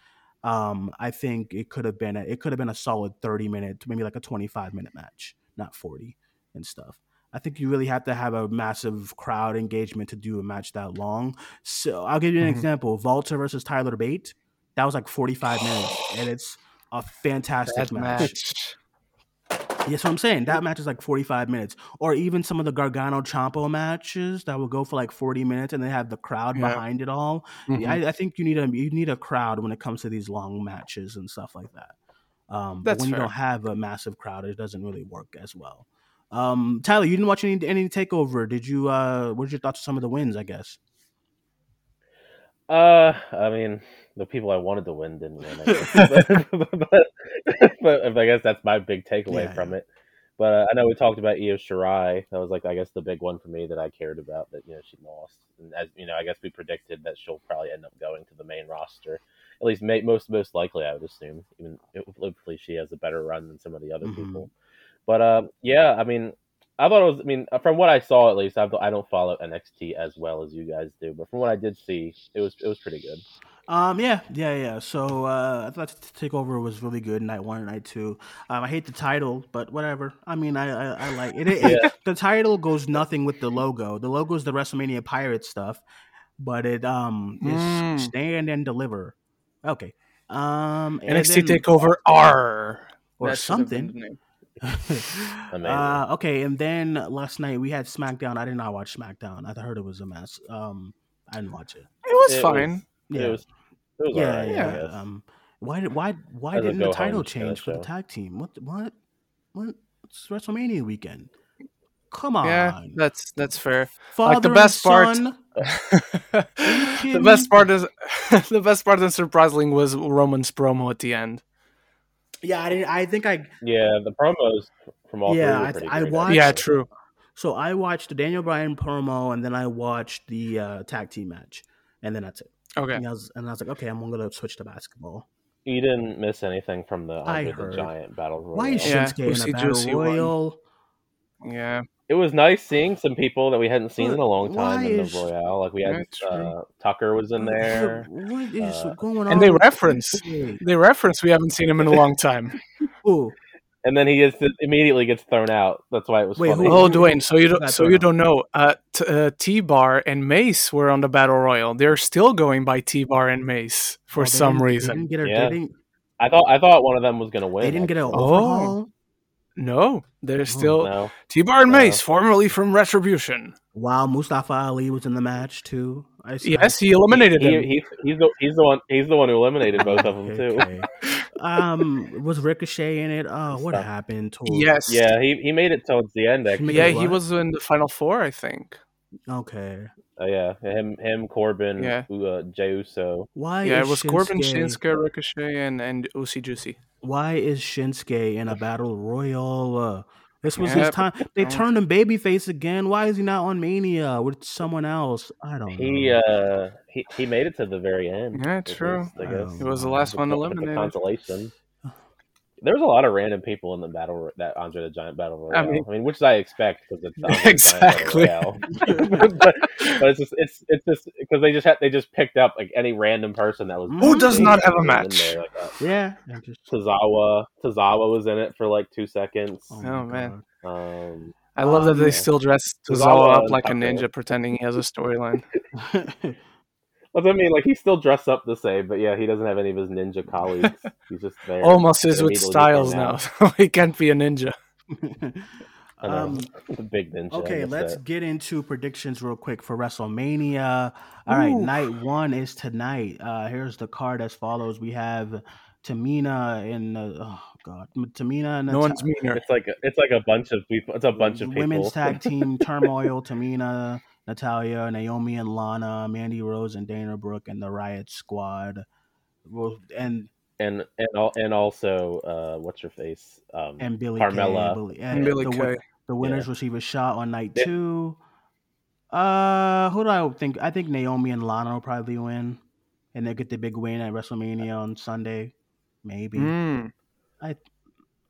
Um, 0.44 0.92
I 1.00 1.12
think 1.12 1.54
it 1.54 1.70
could 1.70 1.86
have 1.86 2.00
been 2.00 2.16
a, 2.16 2.22
it 2.22 2.40
could 2.40 2.52
have 2.52 2.58
been 2.58 2.70
a 2.70 2.76
solid 2.76 3.14
30 3.22 3.50
minute, 3.50 3.84
maybe 3.88 4.04
like 4.04 4.16
a 4.16 4.22
25 4.22 4.74
minute 4.74 4.94
match, 4.96 5.36
not 5.58 5.76
40 5.76 6.16
and 6.56 6.66
stuff. 6.66 7.00
I 7.32 7.40
think 7.40 7.60
you 7.60 7.70
really 7.70 7.86
have 7.86 8.06
to 8.06 8.16
have 8.16 8.34
a 8.34 8.48
massive 8.48 9.16
crowd 9.16 9.56
engagement 9.56 10.10
to 10.10 10.16
do 10.16 10.40
a 10.40 10.44
match 10.44 10.72
that 10.74 10.98
long. 10.98 11.36
So 11.64 12.04
I'll 12.06 12.20
give 12.20 12.34
you 12.34 12.42
an 12.42 12.48
mm-hmm. 12.48 12.56
example: 12.56 12.98
Walter 12.98 13.38
versus 13.38 13.64
Tyler 13.64 13.96
Bate. 13.96 14.34
That 14.76 14.86
was 14.86 14.96
like 14.96 15.08
45 15.08 15.62
minutes, 15.62 16.04
and 16.18 16.30
it's 16.30 16.58
a 16.92 17.02
fantastic 17.02 17.92
match. 17.92 18.22
match. 18.22 18.76
Yes, 19.90 20.04
what 20.04 20.12
I'm 20.12 20.18
saying. 20.18 20.46
That 20.46 20.64
match 20.64 20.80
is 20.80 20.86
like 20.86 21.02
45 21.02 21.50
minutes. 21.50 21.76
Or 22.00 22.14
even 22.14 22.44
some 22.44 22.60
of 22.60 22.66
the 22.66 22.72
Gargano 22.72 23.22
Ciampa 23.22 23.70
matches 23.70 24.44
that 24.46 24.58
will 24.58 24.68
go 24.68 24.84
for 24.84 24.96
like 24.96 25.12
40 25.12 25.44
minutes 25.44 25.74
and 25.74 25.84
they 25.84 25.90
have 25.90 26.10
the 26.10 26.18
crowd 26.18 26.58
yeah. 26.58 26.70
behind 26.70 27.02
it 27.02 27.10
all. 27.10 27.46
Mm-hmm. 27.68 27.82
Yeah, 27.82 27.94
I, 27.94 28.08
I, 28.08 28.12
think 28.12 28.38
you 28.38 28.46
need 28.46 28.58
a 28.58 28.68
you 28.68 28.90
need 28.92 29.10
a 29.10 29.16
crowd 29.16 29.60
when 29.60 29.72
it 29.72 29.80
comes 29.80 30.02
to 30.02 30.10
these 30.10 30.30
long 30.30 30.64
matches 30.64 31.16
and 31.16 31.30
stuff 31.30 31.56
like 31.56 31.72
that. 31.74 31.92
Um, 32.50 32.84
but 32.84 33.00
when 33.00 33.10
fair. 33.10 33.20
you 33.20 33.24
don't 33.24 33.32
have 33.32 33.66
a 33.66 33.76
massive 33.76 34.18
crowd, 34.18 34.46
it 34.46 34.58
doesn't 34.58 34.84
really 34.84 35.04
work 35.04 35.36
as 35.40 35.56
well. 35.56 35.86
Um, 36.32 36.82
Tyler, 36.84 37.06
you 37.06 37.12
didn't 37.12 37.28
watch 37.28 37.44
any 37.44 37.66
any 37.68 37.90
takeover. 37.90 38.48
Did 38.48 38.68
you 38.68 38.90
uh 38.90 39.32
what 39.34 39.46
did 39.46 39.54
your 39.54 39.60
thoughts 39.60 39.82
on 39.82 39.84
some 39.84 39.98
of 39.98 40.02
the 40.02 40.10
wins, 40.10 40.36
I 40.36 40.44
guess? 40.44 40.78
Uh 42.68 43.14
I 43.32 43.50
mean 43.50 43.82
the 44.16 44.26
people 44.26 44.52
I 44.52 44.58
wanted 44.58 44.86
to 44.86 44.94
win 44.94 45.18
didn't 45.18 45.38
win. 45.38 45.60
I 45.66 46.46
but, 46.52 46.52
but, 46.52 46.90
but, 46.92 47.08
I 47.90 48.26
guess 48.26 48.42
that's 48.44 48.64
my 48.64 48.80
big 48.80 49.06
takeaway 49.06 49.46
yeah, 49.46 49.54
from 49.54 49.72
yeah. 49.72 49.78
it. 49.78 49.88
But 50.40 50.54
uh, 50.54 50.66
I 50.72 50.74
know 50.74 50.88
we 50.88 50.96
talked 50.96 51.20
about 51.20 51.36
Io 51.36 51.58
Shirai. 51.58 52.26
That 52.32 52.40
was 52.40 52.50
like 52.50 52.66
I 52.66 52.74
guess 52.74 52.90
the 52.92 53.02
big 53.02 53.22
one 53.22 53.40
for 53.40 53.50
me 53.50 53.68
that 53.68 53.78
I 53.78 53.90
cared 53.90 54.20
about. 54.20 54.50
That 54.52 54.64
you 54.66 54.74
know 54.74 54.82
she 54.90 54.98
lost, 55.04 55.38
and 55.60 55.74
as 55.74 55.90
you 55.98 56.06
know, 56.06 56.16
I 56.16 56.24
guess 56.24 56.38
we 56.42 56.50
predicted 56.50 57.04
that 57.04 57.18
she'll 57.18 57.42
probably 57.46 57.72
end 57.72 57.84
up 57.84 57.92
going 58.00 58.24
to 58.24 58.34
the 58.38 58.46
main 58.46 58.66
roster. 58.66 59.20
At 59.60 59.68
least 59.68 59.82
may, 59.82 60.00
most 60.00 60.30
most 60.30 60.56
likely, 60.56 60.86
I 60.86 60.94
would 60.94 61.04
assume. 61.04 61.44
Even 61.60 61.78
hopefully 62.18 62.58
she 62.58 62.76
has 62.76 62.90
a 62.94 62.98
better 62.98 63.22
run 63.24 63.50
than 63.50 63.60
some 63.60 63.76
of 63.76 63.82
the 63.82 63.92
other 63.92 64.06
mm-hmm. 64.06 64.28
people. 64.28 64.50
But 65.06 65.22
uh, 65.22 65.42
yeah, 65.62 65.96
I 65.96 66.06
mean, 66.06 66.32
I 66.80 66.88
thought 66.88 67.02
it 67.02 67.12
was. 67.12 67.20
I 67.20 67.24
mean, 67.24 67.46
from 67.62 67.76
what 67.76 67.90
I 67.90 68.00
saw 68.00 68.30
at 68.30 68.38
least, 68.38 68.58
I've, 68.58 68.74
I 68.76 68.90
don't 68.90 69.10
follow 69.10 69.36
NXT 69.44 69.96
as 69.96 70.16
well 70.16 70.42
as 70.42 70.54
you 70.54 70.64
guys 70.64 70.92
do, 71.02 71.14
but 71.14 71.30
from 71.30 71.40
what 71.40 71.50
I 71.50 71.58
did 71.58 71.78
see, 71.78 72.14
it 72.34 72.40
was 72.40 72.56
it 72.64 72.68
was 72.68 72.80
pretty 72.80 73.02
good. 73.02 73.20
Um, 73.70 74.00
yeah, 74.00 74.22
yeah, 74.34 74.56
yeah. 74.56 74.80
So 74.80 75.26
uh, 75.26 75.66
I 75.68 75.70
thought 75.70 75.96
Takeover 76.20 76.60
was 76.60 76.82
really 76.82 77.00
good 77.00 77.22
night 77.22 77.44
one 77.44 77.60
and 77.60 77.68
night 77.68 77.86
two. 77.86 78.18
Um, 78.50 78.64
I 78.64 78.68
hate 78.68 78.88
the 78.88 78.92
title, 78.92 79.46
but 79.52 79.72
whatever. 79.72 80.12
I 80.26 80.34
mean, 80.34 80.58
I 80.58 80.70
I, 80.70 81.08
I 81.08 81.16
like 81.16 81.36
it. 81.36 81.48
it, 81.48 81.62
yeah. 81.62 81.78
it 81.84 81.94
the 82.04 82.16
title 82.16 82.58
goes 82.58 82.90
nothing 82.90 83.26
with 83.26 83.40
the 83.40 83.52
logo. 83.52 84.00
The 84.00 84.10
logo 84.10 84.34
is 84.34 84.44
the 84.44 84.54
WrestleMania 84.54 85.06
Pirate 85.06 85.46
stuff, 85.46 85.80
but 86.40 86.66
it 86.66 86.84
um 86.84 87.38
is 87.44 87.52
mm. 87.52 88.00
stand 88.00 88.50
and 88.50 88.66
deliver. 88.66 89.16
Okay. 89.64 89.94
Um, 90.32 91.00
NXT 91.04 91.48
then, 91.48 91.60
Takeover 91.60 91.94
R 92.08 92.88
or 93.20 93.36
something. 93.36 94.18
uh, 94.64 96.08
okay, 96.10 96.42
and 96.42 96.58
then 96.58 96.96
last 96.96 97.40
night 97.40 97.62
we 97.62 97.70
had 97.70 97.86
SmackDown. 97.86 98.36
I 98.36 98.46
did 98.46 98.56
not 98.56 98.74
watch 98.74 98.98
SmackDown. 98.98 99.46
I 99.46 99.62
heard 99.62 99.78
it 99.78 99.84
was 99.84 100.02
a 100.02 100.08
mess. 100.08 100.40
Um, 100.50 100.96
I 101.32 101.36
didn't 101.36 101.52
watch 101.52 101.76
it. 101.76 101.86
It 102.06 102.14
was 102.14 102.34
it 102.34 102.42
fine. 102.42 102.72
Was, 102.72 102.82
yeah. 103.12 103.28
It 103.28 103.32
was 103.32 103.46
yeah, 104.06 104.38
right, 104.38 104.50
yeah. 104.50 104.82
Um, 104.92 105.24
why 105.60 105.80
did 105.82 105.94
why 105.94 106.16
why 106.32 106.58
As 106.58 106.64
didn't 106.64 106.80
the 106.80 106.92
title 106.92 107.24
change 107.24 107.62
for 107.62 107.74
the 107.74 107.80
tag 107.80 108.08
team? 108.08 108.40
What 108.40 108.52
what 108.62 108.94
what? 109.54 109.76
It's 110.06 110.28
WrestleMania 110.30 110.82
weekend. 110.82 111.30
Come 112.12 112.36
on. 112.36 112.48
Yeah, 112.48 112.82
that's 112.96 113.32
that's 113.34 113.58
fair. 113.58 113.90
Father 114.14 114.36
like 114.36 114.44
the 114.44 114.50
best 114.50 114.84
part. 114.84 115.18
the 117.04 117.22
best 117.24 117.50
part 117.50 117.70
is 117.70 117.82
the 118.50 118.62
best 118.62 118.86
part 118.86 119.00
and 119.00 119.14
surprising 119.14 119.72
was 119.72 119.96
Roman's 119.96 120.52
promo 120.52 120.90
at 120.90 121.00
the 121.00 121.14
end. 121.14 121.44
Yeah, 122.42 122.64
I 122.64 122.70
didn't. 122.70 122.86
I 122.86 123.06
think 123.06 123.26
I. 123.26 123.46
Yeah, 123.62 124.00
the 124.04 124.14
promos 124.20 124.68
from 125.12 125.24
all. 125.24 125.36
Yeah, 125.36 125.74
I, 125.92 126.00
I 126.00 126.04
watched. 126.04 126.36
Yeah, 126.36 126.52
true. 126.54 126.88
So 127.36 127.54
I 127.54 127.74
watched 127.74 128.10
the 128.10 128.16
Daniel 128.16 128.44
Bryan 128.44 128.76
promo, 128.76 129.34
and 129.34 129.44
then 129.44 129.54
I 129.54 129.68
watched 129.68 130.28
the 130.28 130.60
uh, 130.60 130.84
tag 130.84 131.10
team 131.10 131.30
match, 131.30 131.64
and 132.02 132.16
then 132.16 132.24
that's 132.24 132.42
it. 132.42 132.52
Okay. 132.78 132.96
And 132.96 133.08
I 133.08 133.12
was, 133.12 133.32
and 133.36 133.48
I 133.48 133.52
was 133.52 133.62
like, 133.62 133.70
okay, 133.70 133.88
I'm 133.88 134.00
gonna 134.12 134.32
switch 134.32 134.58
to 134.58 134.64
basketball. 134.64 135.28
You 135.66 135.82
didn't 135.82 136.20
miss 136.20 136.44
anything 136.44 136.84
from 136.88 137.08
the 137.08 137.16
Andre 137.16 137.52
the 137.52 137.76
Giant 137.76 138.16
battle 138.16 138.42
royal. 138.42 138.56
Why 138.56 138.70
is 138.70 138.82
Shinsuke 138.82 139.18
yeah, 139.18 139.26
in 139.26 139.50
a 139.50 139.54
battle 139.54 140.00
royal? 140.00 140.60
Yeah. 141.46 141.82
It 142.08 142.16
was 142.16 142.34
nice 142.34 142.64
seeing 142.64 142.96
some 142.96 143.14
people 143.14 143.52
that 143.52 143.60
we 143.60 143.70
hadn't 143.70 143.92
seen 143.92 144.12
in 144.12 144.20
a 144.20 144.26
long 144.26 144.52
time 144.54 144.84
in 144.84 144.98
the 144.98 145.04
is... 145.04 145.14
Royale. 145.14 145.60
Like 145.60 145.74
we 145.74 145.84
had 145.84 146.08
uh, 146.28 146.62
Tucker 146.82 147.14
was 147.14 147.32
in 147.32 147.46
there. 147.46 148.06
What 148.10 148.56
is 148.56 148.74
uh, 148.74 148.96
going 148.96 149.20
on? 149.20 149.28
And 149.28 149.42
they 149.42 149.52
reference 149.52 150.20
they 150.26 150.76
reference 150.76 151.22
we 151.22 151.30
haven't 151.30 151.52
seen 151.52 151.70
him 151.70 151.80
in 151.82 151.88
a 151.88 151.92
long 151.92 152.16
time. 152.16 152.60
Ooh 153.08 153.32
and 153.84 153.96
then 153.96 154.08
he 154.08 154.18
gets 154.18 154.38
immediately 154.60 155.06
gets 155.06 155.24
thrown 155.24 155.50
out. 155.50 155.84
That's 155.92 156.08
why 156.08 156.24
it 156.24 156.28
was. 156.28 156.38
Wait, 156.38 156.52
funny. 156.52 156.68
Who, 156.68 156.76
oh, 156.76 156.90
Dwayne. 156.90 157.22
So 157.22 157.38
you 157.38 157.50
don't, 157.50 157.70
so 157.70 157.88
you 157.88 157.98
don't 157.98 158.18
know. 158.18 158.44
Uh, 158.54 158.76
t- 158.94 159.06
uh, 159.08 159.32
T 159.38 159.62
Bar 159.62 160.04
and 160.06 160.28
Mace 160.28 160.74
were 160.74 160.90
on 160.90 161.02
the 161.02 161.10
battle 161.10 161.38
royal. 161.38 161.74
They're 161.76 161.98
still 161.98 162.34
going 162.34 162.66
by 162.66 162.82
T 162.82 163.04
Bar 163.04 163.30
and 163.30 163.46
Mace 163.46 163.98
for 164.06 164.22
oh, 164.22 164.26
some 164.26 164.62
reason. 164.62 165.08
yeah. 165.10 165.50
I 166.20 166.28
thought 166.30 166.46
I 166.50 166.60
thought 166.60 166.84
one 166.84 166.98
of 166.98 167.04
them 167.04 167.20
was 167.20 167.30
going 167.30 167.42
to 167.42 167.48
win. 167.48 167.64
They 167.64 167.72
didn't 167.72 167.88
get 167.88 167.98
an 167.98 168.04
overhaul. 168.04 168.80
Oh. 168.88 168.92
No, 169.56 170.06
they're 170.24 170.42
oh, 170.42 170.46
still 170.46 170.84
no. 170.86 171.12
T 171.28 171.42
Bar 171.42 171.64
and 171.64 171.72
Mace, 171.72 172.00
formerly 172.00 172.48
from 172.48 172.74
Retribution. 172.74 173.56
Wow, 173.74 174.08
Mustafa 174.08 174.54
Ali 174.54 174.90
was 174.90 175.06
in 175.06 175.14
the 175.14 175.22
match 175.22 175.64
too. 175.64 176.06
I, 176.24 176.38
yes, 176.44 176.80
he 176.80 176.92
eliminated 176.92 177.42
he, 177.42 177.48
him. 177.48 177.64
He, 177.64 177.84
he's 178.04 178.18
the 178.18 178.30
he's 178.40 178.56
the 178.56 178.64
one 178.64 178.80
he's 178.88 179.08
the 179.08 179.16
one 179.16 179.30
who 179.30 179.36
eliminated 179.36 179.84
both 179.84 180.06
of 180.06 180.16
them 180.16 180.36
too. 180.38 180.82
um, 181.40 182.24
was 182.24 182.40
Ricochet 182.40 183.00
in 183.00 183.12
it? 183.12 183.26
Oh, 183.30 183.58
what 183.58 183.76
happened? 183.76 184.34
To 184.34 184.40
yes, 184.52 184.92
yeah, 184.92 185.20
he 185.22 185.36
he 185.42 185.52
made 185.52 185.72
it 185.72 185.86
towards 185.86 186.14
the 186.14 186.28
end. 186.28 186.48
Actually, 186.48 186.76
yeah, 186.76 186.88
he 186.88 187.08
was 187.08 187.32
in 187.32 187.52
the 187.52 187.60
final 187.60 187.88
four, 187.88 188.22
I 188.22 188.32
think. 188.32 188.78
Okay. 189.28 189.88
Uh, 190.22 190.26
yeah, 190.26 190.54
him, 190.62 190.98
him, 191.00 191.28
Corbin, 191.28 191.82
yeah, 191.82 192.04
uh, 192.12 192.42
Jey 192.44 192.72
Uso. 192.72 193.28
Why? 193.34 193.64
Yeah, 193.64 193.80
it 193.80 193.88
was 193.88 194.04
Shinsuke... 194.04 194.10
Corbin, 194.10 194.40
Shinsuke, 194.40 195.02
Ricochet, 195.02 195.56
and 195.56 195.82
and 195.82 196.08
Usi 196.14 196.42
Juicy. 196.42 196.78
Why 197.00 197.36
is 197.36 197.62
Shinsuke 197.62 198.36
in 198.36 198.48
a 198.48 198.56
battle 198.56 198.98
royal? 198.98 199.78
Uh, 199.78 200.04
this 200.42 200.58
was 200.58 200.74
yep. 200.74 200.86
his 200.86 200.96
time. 200.96 201.12
They 201.36 201.46
turned 201.46 201.78
him 201.78 201.88
babyface 201.88 202.48
again. 202.48 202.88
Why 202.88 203.08
is 203.08 203.18
he 203.18 203.24
not 203.24 203.44
on 203.46 203.60
Mania 203.60 204.22
with 204.22 204.44
someone 204.44 204.86
else? 204.86 205.32
I 205.44 205.58
don't 205.58 205.70
he, 205.72 206.10
know. 206.10 206.20
Uh, 206.20 206.72
he 206.88 207.06
he 207.18 207.26
made 207.26 207.46
it 207.48 207.58
to 207.58 207.66
the 207.66 207.80
very 207.80 208.10
end. 208.10 208.42
Yeah, 208.46 208.62
true. 208.62 209.00
Was, 209.00 209.10
I 209.20 209.26
guess. 209.26 209.58
He 209.58 209.64
was 209.64 209.82
the 209.82 209.90
last 209.90 210.16
one 210.16 210.32
eliminated. 210.32 210.76
Consolation. 210.76 211.52
There 212.62 212.74
was 212.74 212.82
a 212.82 212.86
lot 212.86 213.06
of 213.06 213.14
random 213.14 213.42
people 213.42 213.74
in 213.74 213.82
the 213.82 213.88
battle 213.88 214.30
that 214.38 214.58
Andre 214.58 214.84
the 214.84 214.90
Giant 214.90 215.18
battle 215.18 215.38
royale. 215.38 215.68
I 215.68 215.72
mean, 215.72 215.84
I 215.88 215.92
mean 215.92 216.04
which 216.04 216.22
I 216.22 216.36
expect 216.36 216.84
because 216.90 217.04
it's 217.04 217.18
Andre 217.24 217.52
exactly. 217.52 218.26
but, 219.18 219.40
but, 219.40 219.56
it's 219.80 220.20
just 220.20 220.34
it's 220.38 220.64
it's 220.68 220.86
just 220.86 221.10
because 221.20 221.42
they 221.42 221.52
just 221.52 221.66
had 221.66 221.78
they 221.82 221.90
just 221.90 222.12
picked 222.12 222.38
up 222.38 222.56
like 222.58 222.72
any 222.76 222.94
random 222.94 223.34
person 223.34 223.68
that 223.70 223.80
was 223.80 223.90
who 224.00 224.20
does 224.20 224.40
not 224.40 224.64
have 224.64 224.76
a 224.78 224.84
match. 224.84 225.36
Like 225.36 225.50
yeah, 225.80 226.16
Tozawa 226.72 227.46
Tozawa 227.64 228.12
was 228.12 228.28
in 228.28 228.38
it 228.38 228.54
for 228.58 228.68
like 228.68 228.90
two 228.92 229.08
seconds. 229.08 229.66
Oh, 229.72 229.84
oh 229.86 230.06
man, 230.06 230.44
um, 230.64 231.34
I 231.56 231.64
love 231.64 231.86
that 231.86 231.96
they 231.96 232.12
still 232.12 232.40
dress 232.40 232.74
Tozawa 232.90 233.36
up 233.36 233.50
like 233.50 233.70
a 233.70 233.74
ninja, 233.74 234.12
pretending 234.12 234.58
he 234.58 234.66
has 234.66 234.76
a 234.76 234.80
storyline. 234.80 235.44
What 237.12 237.26
I 237.26 237.34
mean, 237.34 237.52
like 237.52 237.64
he's 237.64 237.80
still 237.80 237.98
dressed 237.98 238.28
up 238.28 238.44
the 238.46 238.56
same, 238.56 238.88
but 238.88 239.00
yeah, 239.00 239.16
he 239.16 239.26
doesn't 239.26 239.46
have 239.46 239.58
any 239.58 239.72
of 239.72 239.78
his 239.78 239.90
ninja 239.90 240.26
colleagues. 240.32 240.80
He's 241.10 241.22
just 241.22 241.36
there. 241.48 241.64
Omos 241.64 242.06
is 242.06 242.22
with 242.22 242.38
Styles 242.38 242.94
now, 242.94 243.18
so 243.18 243.48
he 243.58 243.68
can't 243.68 243.98
be 243.98 244.12
a 244.12 244.14
ninja. 244.14 244.54
um, 246.02 246.40
the 246.70 246.84
big 246.84 247.12
ninja. 247.14 247.34
Okay, 247.34 247.66
let's 247.66 247.96
that. 247.96 248.04
get 248.04 248.22
into 248.22 248.62
predictions 248.62 249.24
real 249.24 249.36
quick 249.36 249.64
for 249.64 249.76
WrestleMania. 249.76 250.94
All 251.26 251.36
Ooh. 251.36 251.40
right, 251.40 251.54
night 251.54 252.04
one 252.04 252.34
is 252.34 252.54
tonight. 252.54 253.18
Uh, 253.20 253.48
here's 253.48 253.78
the 253.78 253.88
card 253.88 254.22
as 254.22 254.36
follows: 254.36 254.80
We 254.80 254.92
have 254.92 255.42
Tamina 255.84 256.74
and 256.74 256.96
uh, 256.96 257.14
oh 257.22 257.42
god, 257.64 257.88
Tamina 257.96 258.60
and 258.60 258.68
no 258.68 258.80
one's 258.80 259.04
meaner. 259.04 259.36
It's 259.36 259.50
like 259.50 259.66
a, 259.68 259.74
it's 259.82 259.98
like 259.98 260.12
a 260.12 260.22
bunch 260.28 260.52
of 260.52 260.68
people. 260.68 260.94
It's 260.94 261.06
a 261.06 261.12
bunch 261.12 261.42
of 261.42 261.50
people. 261.50 261.64
Women's 261.64 261.92
tag 261.92 262.22
team 262.22 262.58
turmoil. 262.62 263.24
Tamina 263.24 264.02
Natalya, 264.30 264.92
Naomi 264.92 265.38
and 265.38 265.50
Lana, 265.50 266.08
Mandy 266.08 266.44
Rose 266.44 266.76
and 266.76 266.88
Dana 266.88 267.18
Brooke, 267.18 267.48
and 267.48 267.60
the 267.60 267.72
Riot 267.72 268.12
Squad. 268.12 268.86
And 269.98 270.30
and 270.60 270.86
and 271.00 271.32
and 271.36 271.52
also 271.52 272.20
uh, 272.20 272.62
what's 272.62 272.84
your 272.84 272.92
face? 272.92 273.42
Um, 273.56 273.78
and 273.80 273.98
Billie 273.98 274.22
Carmella. 274.22 274.70
Kay, 274.70 274.76
Billie, 274.76 275.00
and 275.00 275.26
Billie 275.26 275.46
the, 275.46 275.52
Kay. 275.52 275.78
the 276.06 276.16
winners 276.16 276.46
yeah. 276.46 276.52
receive 276.52 276.76
a 276.76 276.80
shot 276.80 277.16
on 277.16 277.32
night 277.32 277.54
yeah. 277.56 277.64
two. 277.64 278.18
Uh, 279.10 279.90
who 279.90 280.04
do 280.04 280.10
I 280.10 280.30
think? 280.30 280.60
I 280.62 280.70
think 280.70 280.90
Naomi 280.90 281.32
and 281.32 281.42
Lana 281.42 281.74
will 281.74 281.82
probably 281.82 282.20
win, 282.20 282.60
and 283.16 283.26
they 283.26 283.34
get 283.34 283.50
the 283.50 283.58
big 283.58 283.76
win 283.76 284.00
at 284.00 284.14
WrestleMania 284.14 284.78
on 284.78 284.96
Sunday. 284.96 285.56
Maybe. 286.04 286.38
Mm. 286.38 286.92
I 287.42 287.56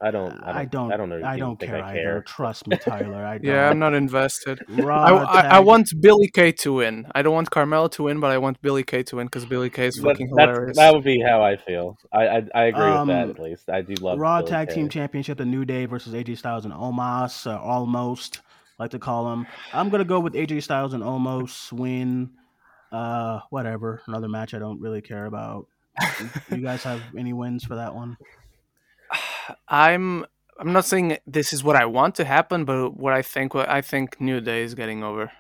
I 0.02 0.12
don't. 0.12 0.32
I 0.44 0.64
don't. 0.64 0.94
I 0.94 0.98
don't, 0.98 1.10
know. 1.10 1.22
I 1.26 1.38
don't 1.38 1.60
care, 1.60 1.84
I 1.84 1.92
either. 1.92 2.24
Trust 2.26 2.68
me, 2.68 2.78
Tyler. 2.78 3.26
I 3.26 3.38
don't. 3.38 3.44
yeah, 3.44 3.70
I'm 3.70 3.80
not 3.80 3.94
invested. 3.94 4.62
I, 4.70 4.82
I, 4.82 5.42
I, 5.58 5.60
want 5.60 5.92
Billie 6.00 6.30
Kay 6.30 6.54
to 6.54 6.76
win. 6.76 7.06
I 7.14 7.22
don't 7.22 7.34
want 7.34 7.50
Carmella 7.50 7.92
to 7.92 8.04
win, 8.04 8.22
but 8.22 8.32
I 8.32 8.38
want 8.38 8.62
Billie 8.62 8.84
Kay 8.84 9.04
to 9.04 9.18
win 9.18 9.28
because 9.28 9.46
Billie 9.46 9.70
Kay 9.70 9.88
is 9.88 10.00
fucking 10.00 10.30
hilarious. 10.30 10.78
That 10.78 10.94
would 10.94 11.04
be 11.04 11.20
how 11.20 11.44
I 11.44 11.58
feel. 11.58 11.98
I 12.14 12.28
I, 12.28 12.44
I 12.56 12.64
agree 12.66 12.82
um, 12.84 13.08
with 13.10 13.16
that 13.16 13.24
um, 13.26 13.30
at 13.32 13.40
least. 13.40 13.70
I 13.70 13.82
do 13.82 13.94
love 13.96 14.20
Raw 14.20 14.40
Billie 14.40 14.50
Tag 14.50 14.70
Kay. 14.70 14.76
Team 14.76 14.90
Championship: 14.90 15.38
The 15.38 15.46
New 15.46 15.66
Day 15.66 15.86
versus 15.86 16.14
AJ 16.14 16.38
Styles 16.38 16.64
and 16.64 16.74
Omos. 16.74 17.46
Uh, 17.46 17.60
almost 17.60 18.40
like 18.78 18.92
to 18.92 19.00
call 19.00 19.30
them. 19.30 19.48
I'm 19.74 19.90
gonna 19.90 20.06
go 20.06 20.22
with 20.22 20.34
AJ 20.34 20.64
Styles 20.64 20.94
and 20.94 21.04
Omos 21.04 21.74
win. 21.74 22.32
Uh, 22.90 23.42
whatever. 23.50 24.02
Another 24.08 24.30
match 24.30 24.54
I 24.54 24.60
don't 24.60 24.80
really 24.80 25.02
care 25.02 25.26
about. 25.26 25.68
you 26.50 26.62
guys 26.62 26.84
have 26.84 27.02
any 27.18 27.34
wins 27.34 27.66
for 27.66 27.76
that 27.76 27.94
one? 27.94 28.16
I'm 29.68 30.26
I'm 30.60 30.74
not 30.74 30.86
saying 30.86 31.18
this 31.26 31.54
is 31.54 31.64
what 31.64 31.76
I 31.76 31.86
want 31.86 32.16
to 32.16 32.26
happen, 32.26 32.66
but 32.66 32.92
what 32.98 33.14
I 33.14 33.22
think 33.22 33.54
what 33.54 33.70
I 33.70 33.82
think 33.82 34.20
New 34.20 34.42
Day 34.42 34.64
is 34.64 34.76
getting 34.76 35.04
over. 35.04 35.32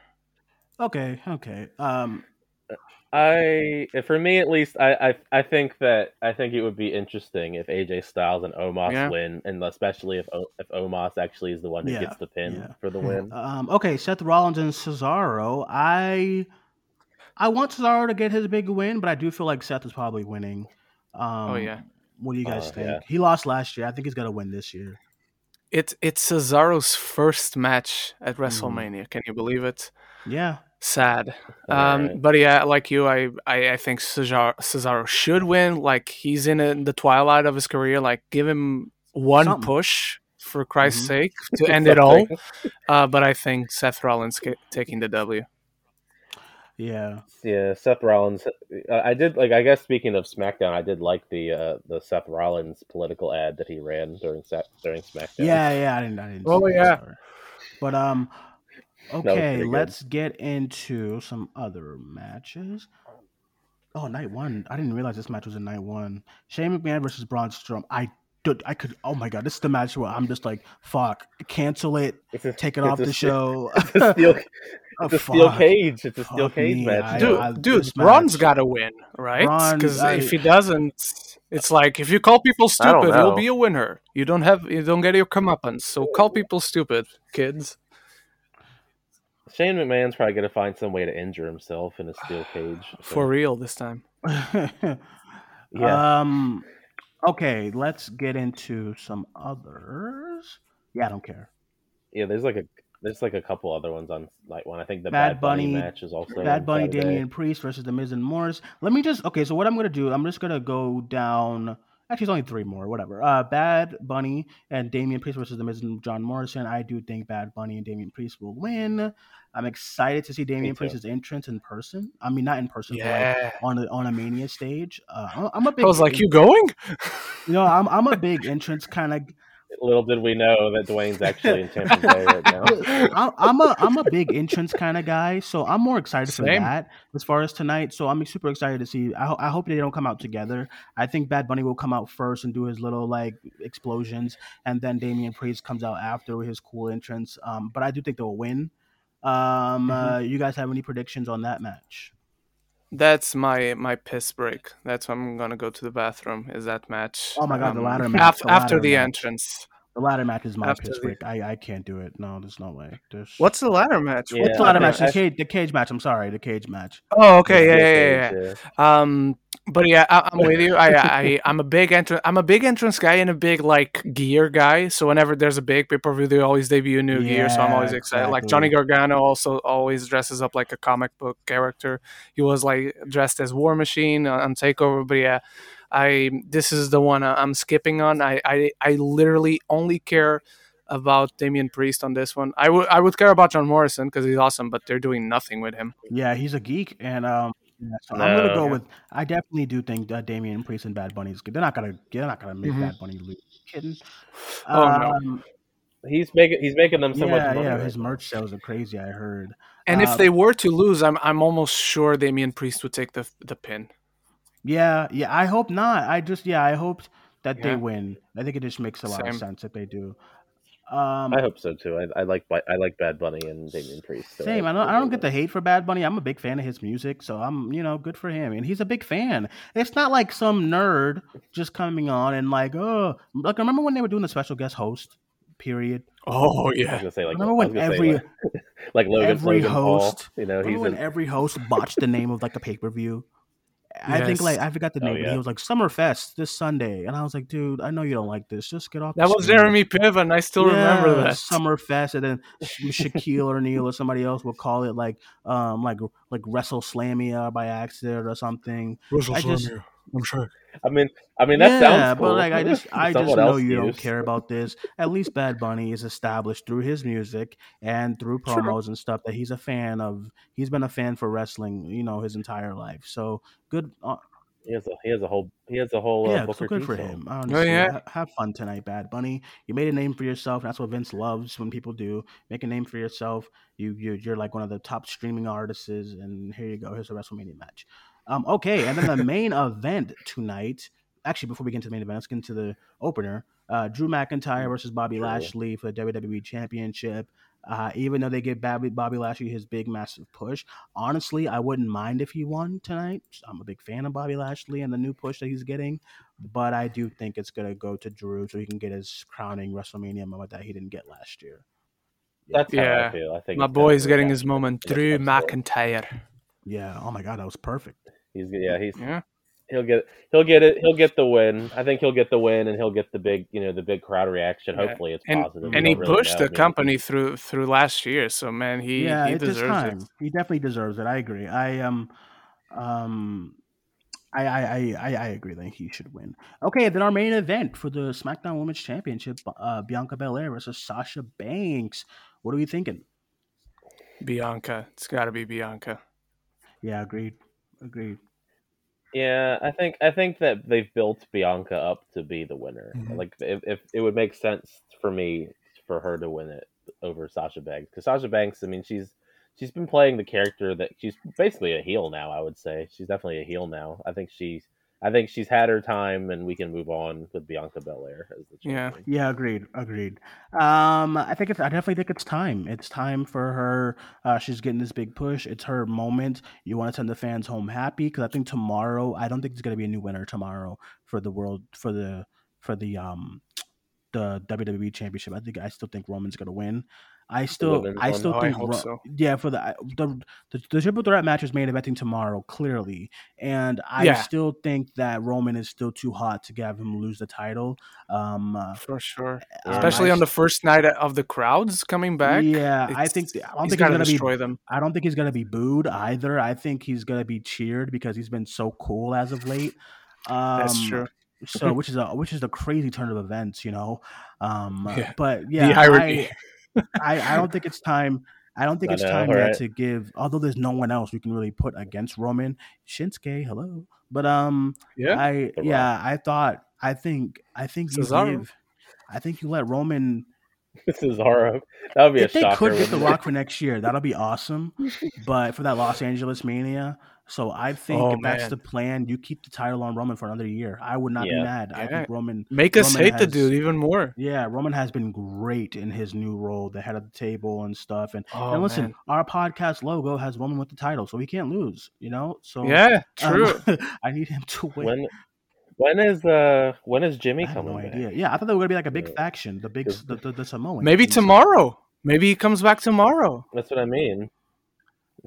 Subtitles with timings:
[0.79, 1.69] Okay, okay.
[1.77, 2.23] Um
[3.11, 6.93] I for me at least I, I I think that I think it would be
[6.93, 9.09] interesting if AJ Styles and Omos yeah.
[9.09, 10.27] win and especially if
[10.59, 12.73] if Omos actually is the one who yeah, gets the pin yeah.
[12.79, 13.33] for the win.
[13.33, 15.65] Um okay, Seth Rollins and Cesaro.
[15.67, 16.45] I
[17.35, 19.93] I want Cesaro to get his big win, but I do feel like Seth is
[19.93, 20.67] probably winning.
[21.13, 21.81] Um, oh yeah.
[22.21, 23.03] What do you guys uh, think?
[23.07, 23.87] He lost last year.
[23.87, 24.99] I think he's gonna win this year.
[25.71, 28.43] It's it's Cesaro's first match at mm-hmm.
[28.43, 29.03] WrestleMania.
[29.03, 29.09] Mm.
[29.09, 29.91] Can you believe it?
[30.25, 30.57] Yeah.
[30.81, 31.35] Sad.
[31.67, 32.21] Um, right.
[32.21, 35.75] But yeah, like you, I, I, I think Cesaro, Cesaro should win.
[35.75, 37.99] Like he's in, a, in the twilight of his career.
[37.99, 39.65] Like give him one Something.
[39.65, 41.07] push for Christ's mm-hmm.
[41.07, 42.25] sake, to end it all.
[42.87, 44.39] Uh, but I think Seth Rollins
[44.71, 45.43] taking the W.
[46.79, 47.73] Yeah, yeah.
[47.73, 48.47] Seth Rollins.
[48.47, 49.51] Uh, I did like.
[49.51, 53.57] I guess speaking of SmackDown, I did like the uh, the Seth Rollins political ad
[53.57, 54.41] that he ran during
[54.81, 55.39] during SmackDown.
[55.39, 55.97] Yeah, yeah.
[55.97, 56.19] I didn't.
[56.19, 56.43] I didn't.
[56.47, 57.01] Oh yeah.
[57.81, 58.29] But um,
[59.13, 59.61] okay.
[59.65, 62.87] Let's get into some other matches.
[63.93, 64.65] Oh, night one.
[64.69, 66.23] I didn't realize this match was in night one.
[66.47, 67.83] Shane McMahon versus Braun Strowman.
[67.91, 68.09] I
[68.65, 68.95] I could.
[69.03, 72.53] Oh my god, this is the match where I'm just like, fuck, cancel it, a,
[72.53, 73.69] take it off the show.
[73.75, 74.45] It's a steel, it's
[74.99, 76.05] a steel cage.
[76.05, 76.85] It's a steel fuck cage me.
[76.85, 77.19] match.
[77.19, 79.75] Dude, I, dude, Braun's got to win, right?
[79.75, 80.93] Because if he doesn't,
[81.51, 84.01] it's like if you call people stupid, you'll be a winner.
[84.13, 85.81] You don't have, you don't get your comeuppance.
[85.81, 87.77] So call people stupid, kids.
[89.53, 92.85] Shane McMahon's probably going to find some way to injure himself in a steel cage.
[92.91, 92.97] So.
[93.01, 94.03] For real this time.
[94.27, 94.99] yeah.
[96.19, 96.63] Um
[97.27, 100.59] Okay, let's get into some others.
[100.93, 101.49] Yeah, I don't care.
[102.13, 102.63] Yeah, there's like a
[103.01, 104.79] there's like a couple other ones on night one.
[104.79, 107.83] I think the Bad, Bad Bunny, Bunny, match is also Bad Bunny, Damian Priest versus
[107.83, 108.61] the Miz and Morris.
[108.81, 109.45] Let me just okay.
[109.45, 111.77] So what I'm gonna do, I'm just gonna go down.
[112.11, 112.87] Actually, it's only three more.
[112.87, 113.21] Whatever.
[113.23, 116.65] Uh, Bad Bunny and Damian Priest versus the Miz and John Morrison.
[116.65, 119.13] I do think Bad Bunny and Damian Priest will win.
[119.53, 122.11] I'm excited to see Damian Priest's entrance in person.
[122.21, 123.33] I mean, not in person, yeah.
[123.33, 125.01] but like on a on a Mania stage.
[125.09, 125.85] Uh, I'm a big.
[125.85, 126.69] I was like, "You going?"
[127.47, 129.21] You know, I'm I'm a big entrance kind of.
[129.81, 132.43] Little did we know that Dwayne's actually in Tampa Bay right
[133.11, 133.33] now.
[133.37, 136.45] I'm a I'm a big entrance kind of guy, so I'm more excited Same.
[136.45, 137.93] for that as far as tonight.
[137.93, 139.13] So I'm super excited to see.
[139.13, 140.67] I, I hope they don't come out together.
[140.97, 144.81] I think Bad Bunny will come out first and do his little like explosions, and
[144.81, 147.37] then Damian Priest comes out after with his cool entrance.
[147.43, 148.71] Um, but I do think they'll win.
[149.21, 149.91] Um, mm-hmm.
[149.91, 152.13] uh, you guys have any predictions on that match?
[152.91, 154.71] That's my my piss break.
[154.83, 156.49] That's when I'm gonna go to the bathroom.
[156.53, 157.35] Is that match?
[157.37, 158.21] Oh my god, um, the ladder match.
[158.21, 159.03] After the, ladder after the match.
[159.03, 159.67] entrance.
[159.95, 161.23] The ladder match is my piss break.
[161.23, 162.13] I, I can't do it.
[162.19, 162.99] No, there's no way.
[163.11, 163.33] There's...
[163.37, 164.31] What's the ladder match?
[164.31, 164.99] Yeah, What's the ladder match?
[164.99, 165.91] The cage, the cage match.
[165.91, 167.01] I'm sorry, the cage match.
[167.11, 169.01] Oh, okay, yeah, yeah, yeah, yeah.
[169.01, 169.35] Um,
[169.71, 170.75] but yeah, I, am with you.
[170.75, 172.21] I, I, I'm a big entrance.
[172.25, 174.87] I'm a big entrance guy and a big like gear guy.
[174.87, 177.49] So whenever there's a big pay per view, they always debut a new yeah, gear.
[177.49, 178.23] So I'm always excited.
[178.23, 178.31] Exactly.
[178.31, 182.01] Like Johnny Gargano also always dresses up like a comic book character.
[182.33, 185.05] He was like dressed as War Machine on Takeover.
[185.07, 185.39] But yeah,
[185.91, 188.21] I this is the one I'm skipping on.
[188.21, 190.41] I, I, I literally only care
[190.89, 192.51] about Damian Priest on this one.
[192.57, 195.61] I would I would care about John Morrison because he's awesome, but they're doing nothing
[195.61, 195.93] with him.
[196.09, 198.71] Yeah, he's a geek, and um, yeah, so no, I'm gonna go yeah.
[198.71, 198.81] with.
[199.11, 201.53] I definitely do think that Damian Priest and Bad Bunny is good.
[201.53, 201.93] They're not gonna.
[202.11, 202.81] They're not gonna make mm-hmm.
[202.81, 203.37] Bad Bunny lose.
[203.65, 203.95] Kidding.
[204.67, 205.43] Oh um,
[206.01, 206.09] no.
[206.09, 207.67] He's making he's making them so yeah, much money.
[207.67, 208.97] Yeah, his merch sales are crazy.
[208.97, 209.53] I heard.
[209.87, 213.13] And if um, they were to lose, I'm I'm almost sure Damian Priest would take
[213.13, 213.89] the the pin.
[214.63, 215.33] Yeah, yeah.
[215.33, 216.09] I hope not.
[216.09, 216.63] I just yeah.
[216.63, 217.03] I hope
[217.43, 217.63] that yeah.
[217.63, 218.17] they win.
[218.37, 219.29] I think it just makes a lot Same.
[219.29, 220.15] of sense if they do.
[220.91, 221.99] Um, I hope so too.
[221.99, 224.37] I, I, like I like Bad Bunny and Damian Priest.
[224.37, 224.65] So same.
[224.65, 226.01] I don't I don't get the hate for Bad Bunny.
[226.03, 228.53] I'm a big fan of his music, so I'm you know good for him.
[228.53, 229.49] And he's a big fan.
[229.75, 231.21] It's not like some nerd
[231.51, 234.75] just coming on and like oh like remember when they were doing the special guest
[234.75, 235.17] host
[235.59, 236.01] period.
[236.25, 236.89] Oh yeah.
[236.89, 238.63] I was gonna say like remember when every say, like,
[238.95, 240.97] like Logan, every Logan host Paul, you know he's when in...
[240.97, 243.25] every host botched the name of like the pay per view.
[244.03, 245.15] I think like I forgot the oh, name.
[245.15, 245.31] Oh, yeah.
[245.31, 248.27] He was like Summerfest this Sunday, and I was like, dude, I know you don't
[248.27, 248.69] like this.
[248.69, 249.15] Just get off.
[249.15, 250.31] That was Jeremy Piven.
[250.31, 254.83] I still yeah, remember that Summerfest, and then Shaquille O'Neal or somebody else will call
[254.83, 258.99] it like um like like Wrestle Slamia by accident or something.
[259.11, 259.69] Wrestle I just,
[260.13, 260.51] I'm sure.
[260.83, 261.09] I mean,
[261.39, 262.29] I mean that yeah, sounds cool.
[262.29, 264.75] but like I just, I just know you don't care about this.
[264.97, 269.33] At least Bad Bunny is established through his music and through promos and stuff that
[269.33, 270.29] he's a fan of.
[270.53, 273.03] He's been a fan for wrestling, you know, his entire life.
[273.05, 273.91] So good.
[274.03, 274.17] Uh,
[274.69, 276.51] he has a he has a whole he has a whole uh, yeah.
[276.51, 277.23] so good for him.
[277.27, 277.99] Honestly, oh, yeah.
[278.07, 279.41] have fun tonight, Bad Bunny.
[279.67, 280.63] You made a name for yourself.
[280.63, 283.47] That's what Vince loves when people do make a name for yourself.
[283.77, 286.93] You you you're like one of the top streaming artists, and here you go.
[286.93, 287.87] Here's a WrestleMania match.
[288.29, 290.89] Um, okay, and then the main event tonight.
[291.25, 293.43] Actually, before we get into the main event, let's get into the opener.
[293.67, 297.27] Uh, Drew McIntyre versus Bobby Lashley for the WWE Championship.
[297.67, 300.63] Uh, even though they give Bobby, Bobby Lashley his big, massive push,
[300.95, 303.21] honestly, I wouldn't mind if he won tonight.
[303.47, 305.99] I'm a big fan of Bobby Lashley and the new push that he's getting,
[306.53, 309.25] but I do think it's going to go to Drew so he can get his
[309.27, 311.65] crowning WrestleMania moment that he didn't get last year.
[312.47, 313.07] That's yeah.
[313.07, 313.33] I feel.
[313.33, 314.81] I think my boy's getting his moment.
[314.81, 316.05] Drew McIntyre.
[316.63, 316.99] Yeah.
[317.03, 318.09] Oh my God, that was perfect.
[318.33, 319.21] He's yeah, he's yeah.
[319.69, 320.77] He'll get he'll get it.
[320.81, 321.69] He'll get the win.
[321.75, 324.01] I think he'll get the win, and he'll get the big you know the big
[324.01, 324.75] crowd reaction.
[324.75, 324.87] Yeah.
[324.87, 325.73] Hopefully, it's and, positive.
[325.73, 326.47] And he really pushed know.
[326.47, 328.29] the company through through last year.
[328.29, 329.97] So man, he yeah, he it's deserves time.
[329.99, 330.03] it.
[330.19, 331.05] He definitely deserves it.
[331.05, 331.47] I agree.
[331.47, 332.09] I um
[332.71, 333.55] um
[334.31, 336.35] I, I, I, I agree that he should win.
[336.61, 341.23] Okay, then our main event for the SmackDown Women's Championship, uh, Bianca Belair versus Sasha
[341.23, 342.05] Banks.
[342.43, 343.01] What are we thinking?
[344.23, 344.87] Bianca.
[344.93, 345.99] It's got to be Bianca.
[346.81, 347.33] Yeah, agreed.
[347.81, 348.17] Agreed.
[349.13, 352.93] Yeah, I think I think that they've built Bianca up to be the winner.
[352.95, 353.15] Mm-hmm.
[353.15, 354.69] Like if, if it would make sense
[355.01, 355.49] for me
[355.87, 356.67] for her to win it
[357.01, 359.15] over Sasha Banks because Sasha Banks, I mean, she's
[359.57, 362.31] she's been playing the character that she's basically a heel now.
[362.31, 364.01] I would say she's definitely a heel now.
[364.05, 364.67] I think she's
[365.01, 368.45] I think she's had her time, and we can move on with Bianca Belair as
[368.51, 369.03] the champion.
[369.07, 370.19] Yeah, yeah, agreed, agreed.
[370.51, 372.67] Um, I think it's, I definitely think it's time.
[372.67, 373.97] It's time for her.
[374.25, 375.47] Uh, she's getting this big push.
[375.47, 376.41] It's her moment.
[376.65, 379.13] You want to send the fans home happy because I think tomorrow.
[379.13, 382.25] I don't think there's gonna be a new winner tomorrow for the world for the
[382.59, 383.41] for the um
[384.11, 385.33] the WWE Championship.
[385.33, 386.83] I think I still think Roman's gonna win.
[387.31, 388.97] I still, I still oh, think, I so.
[389.15, 390.19] yeah, for the, the
[390.49, 394.15] the, the triple threat match is main eventing tomorrow, clearly, and I yeah.
[394.15, 397.77] still think that Roman is still too hot to have him lose the title.
[398.09, 402.17] Um, uh, for sure, um, especially I, on the first night of the crowds coming
[402.17, 402.43] back.
[402.43, 404.59] Yeah, I think I don't think he's gonna destroy be, them.
[404.67, 406.39] I don't think he's gonna be booed either.
[406.39, 409.75] I think he's gonna be cheered because he's been so cool as of late.
[410.27, 411.07] Um, That's true
[411.45, 414.01] so which is a which is a crazy turn of events, you know.
[414.41, 415.13] Um, yeah.
[415.15, 416.29] but yeah, I,
[417.01, 418.23] I, I don't think it's time.
[418.55, 419.55] I don't think I it's know, time yet right.
[419.55, 420.11] to give.
[420.15, 422.57] Although there's no one else we can really put against Roman
[422.87, 423.45] Shinsuke.
[423.45, 426.63] Hello, but um, yeah, I yeah, I thought.
[426.81, 427.41] I think.
[427.55, 428.53] I think you give.
[429.09, 430.25] I think you let Roman.
[430.89, 431.61] Cesaro.
[431.95, 434.13] That would be if a they could get the Rock for next year, that'll be
[434.13, 434.73] awesome.
[435.25, 436.97] but for that Los Angeles Mania,
[437.29, 438.37] so I think oh, if man.
[438.37, 440.79] that's the plan, you keep the title on Roman for another year.
[440.81, 441.33] I would not yeah.
[441.33, 441.71] be mad.
[441.71, 441.81] Yeah.
[441.81, 444.13] I think Roman make us Roman hate has, the dude even more.
[444.17, 447.75] Yeah, Roman has been great in his new role, the head of the table and
[447.75, 448.15] stuff.
[448.15, 448.93] And oh, and listen, man.
[449.07, 451.91] our podcast logo has Roman with the title, so he can't lose.
[451.99, 453.61] You know, so yeah, um, true.
[453.67, 454.85] Um, I need him to win.
[454.85, 455.07] When,
[455.77, 457.73] when is uh when is Jimmy coming?
[457.73, 457.93] No back?
[457.93, 458.11] idea.
[458.11, 459.15] Yeah, I thought they were gonna be like a big yeah.
[459.15, 460.83] faction, the big the, the, the Samoan.
[460.83, 461.79] Maybe tomorrow.
[462.03, 463.45] Maybe he comes back tomorrow.
[463.53, 464.29] That's what I mean.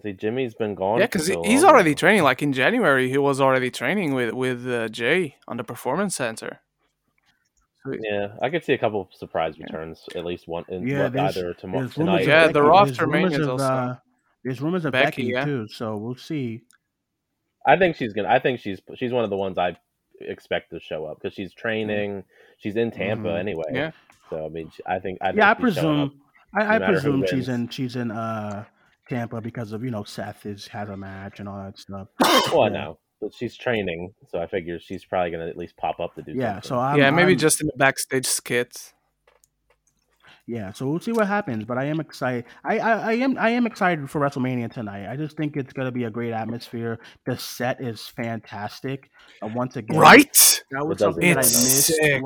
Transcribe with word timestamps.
See, 0.02 0.12
Jimmy's 0.12 0.54
been 0.54 0.74
gone. 0.74 0.98
Yeah, 0.98 1.06
because 1.06 1.26
so 1.26 1.42
he's 1.42 1.64
already 1.64 1.94
training. 1.94 2.22
Like 2.22 2.42
in 2.42 2.52
January, 2.52 3.10
he 3.10 3.18
was 3.18 3.40
already 3.40 3.70
training 3.70 4.14
with 4.14 4.32
with 4.32 4.66
uh, 4.66 4.88
Jey 4.88 5.36
on 5.46 5.58
the 5.58 5.64
performance 5.64 6.16
center. 6.16 6.60
Yeah, 7.84 8.28
I 8.40 8.48
could 8.48 8.64
see 8.64 8.72
a 8.72 8.78
couple 8.78 9.00
of 9.02 9.08
surprise 9.12 9.58
returns, 9.58 10.04
yeah. 10.12 10.20
at 10.20 10.24
least 10.24 10.46
one. 10.46 10.64
In, 10.68 10.86
yeah, 10.86 11.08
what, 11.08 11.18
either 11.18 11.52
tomorrow 11.54 11.88
tonight. 11.88 12.26
Yeah, 12.26 12.46
the 12.46 12.62
roster 12.62 13.06
main 13.06 13.32
is 13.32 13.46
also. 13.46 13.64
Uh, 13.64 13.96
there's 14.44 14.60
rumors 14.60 14.84
of 14.84 14.92
Becky, 14.92 15.22
Becky 15.22 15.32
yeah. 15.32 15.44
too, 15.44 15.68
so 15.68 15.96
we'll 15.96 16.16
see. 16.16 16.62
I 17.66 17.76
think 17.76 17.96
she's 17.96 18.12
gonna. 18.12 18.28
I 18.28 18.38
think 18.38 18.60
she's 18.60 18.80
she's 18.94 19.12
one 19.12 19.24
of 19.24 19.30
the 19.30 19.36
ones 19.36 19.58
I 19.58 19.76
expect 20.20 20.70
to 20.70 20.80
show 20.80 21.06
up 21.06 21.18
because 21.20 21.34
she's 21.34 21.52
training. 21.52 22.10
Mm. 22.10 22.24
She's 22.58 22.76
in 22.76 22.92
Tampa 22.92 23.28
mm-hmm. 23.28 23.36
anyway. 23.36 23.70
Yeah. 23.72 23.90
So 24.30 24.46
I 24.46 24.48
mean, 24.48 24.70
I 24.86 24.98
think. 24.98 25.18
I 25.20 25.32
yeah, 25.32 25.50
I 25.50 25.54
presume. 25.54 26.20
I, 26.54 26.76
I 26.76 26.78
presume 26.78 27.26
she's 27.26 27.48
in. 27.48 27.68
She's 27.68 27.96
in. 27.96 28.10
Uh, 28.10 28.64
Tampa 29.08 29.40
because 29.40 29.72
of 29.72 29.84
you 29.84 29.90
know 29.90 30.04
Seth 30.04 30.46
is 30.46 30.66
has 30.68 30.88
a 30.88 30.96
match 30.96 31.40
and 31.40 31.48
all 31.48 31.62
that 31.62 31.78
stuff. 31.78 32.08
well, 32.52 32.62
I 32.62 32.68
know, 32.68 32.98
but 33.20 33.34
she's 33.34 33.56
training, 33.56 34.12
so 34.28 34.40
I 34.40 34.46
figure 34.46 34.78
she's 34.78 35.04
probably 35.04 35.30
gonna 35.30 35.48
at 35.48 35.56
least 35.56 35.76
pop 35.76 36.00
up 36.00 36.14
to 36.16 36.22
do. 36.22 36.32
Yeah, 36.32 36.54
something. 36.54 36.68
so 36.68 36.78
I'm, 36.78 36.98
yeah, 36.98 37.10
maybe 37.10 37.32
I'm, 37.32 37.38
just 37.38 37.60
in 37.60 37.66
the 37.66 37.76
backstage 37.76 38.26
skits. 38.26 38.94
Yeah, 40.46 40.72
so 40.72 40.88
we'll 40.88 41.00
see 41.00 41.12
what 41.12 41.28
happens, 41.28 41.64
but 41.64 41.78
I 41.78 41.84
am 41.84 42.00
excited. 42.00 42.46
I, 42.64 42.78
I, 42.78 42.92
I 42.92 43.12
am 43.14 43.38
I 43.38 43.50
am 43.50 43.64
excited 43.64 44.10
for 44.10 44.20
WrestleMania 44.20 44.72
tonight. 44.72 45.10
I 45.10 45.16
just 45.16 45.36
think 45.36 45.56
it's 45.56 45.72
gonna 45.72 45.92
be 45.92 46.04
a 46.04 46.10
great 46.10 46.32
atmosphere. 46.32 46.98
The 47.26 47.38
set 47.38 47.80
is 47.80 48.08
fantastic. 48.08 49.10
Uh, 49.40 49.48
once 49.54 49.76
again, 49.76 49.96
right? 49.96 50.51
That 50.72 50.86
was 50.86 50.98
something 50.98 51.28
that 51.28 51.38
I 51.38 51.40
missed. 51.40 51.86
Sick 51.86 52.22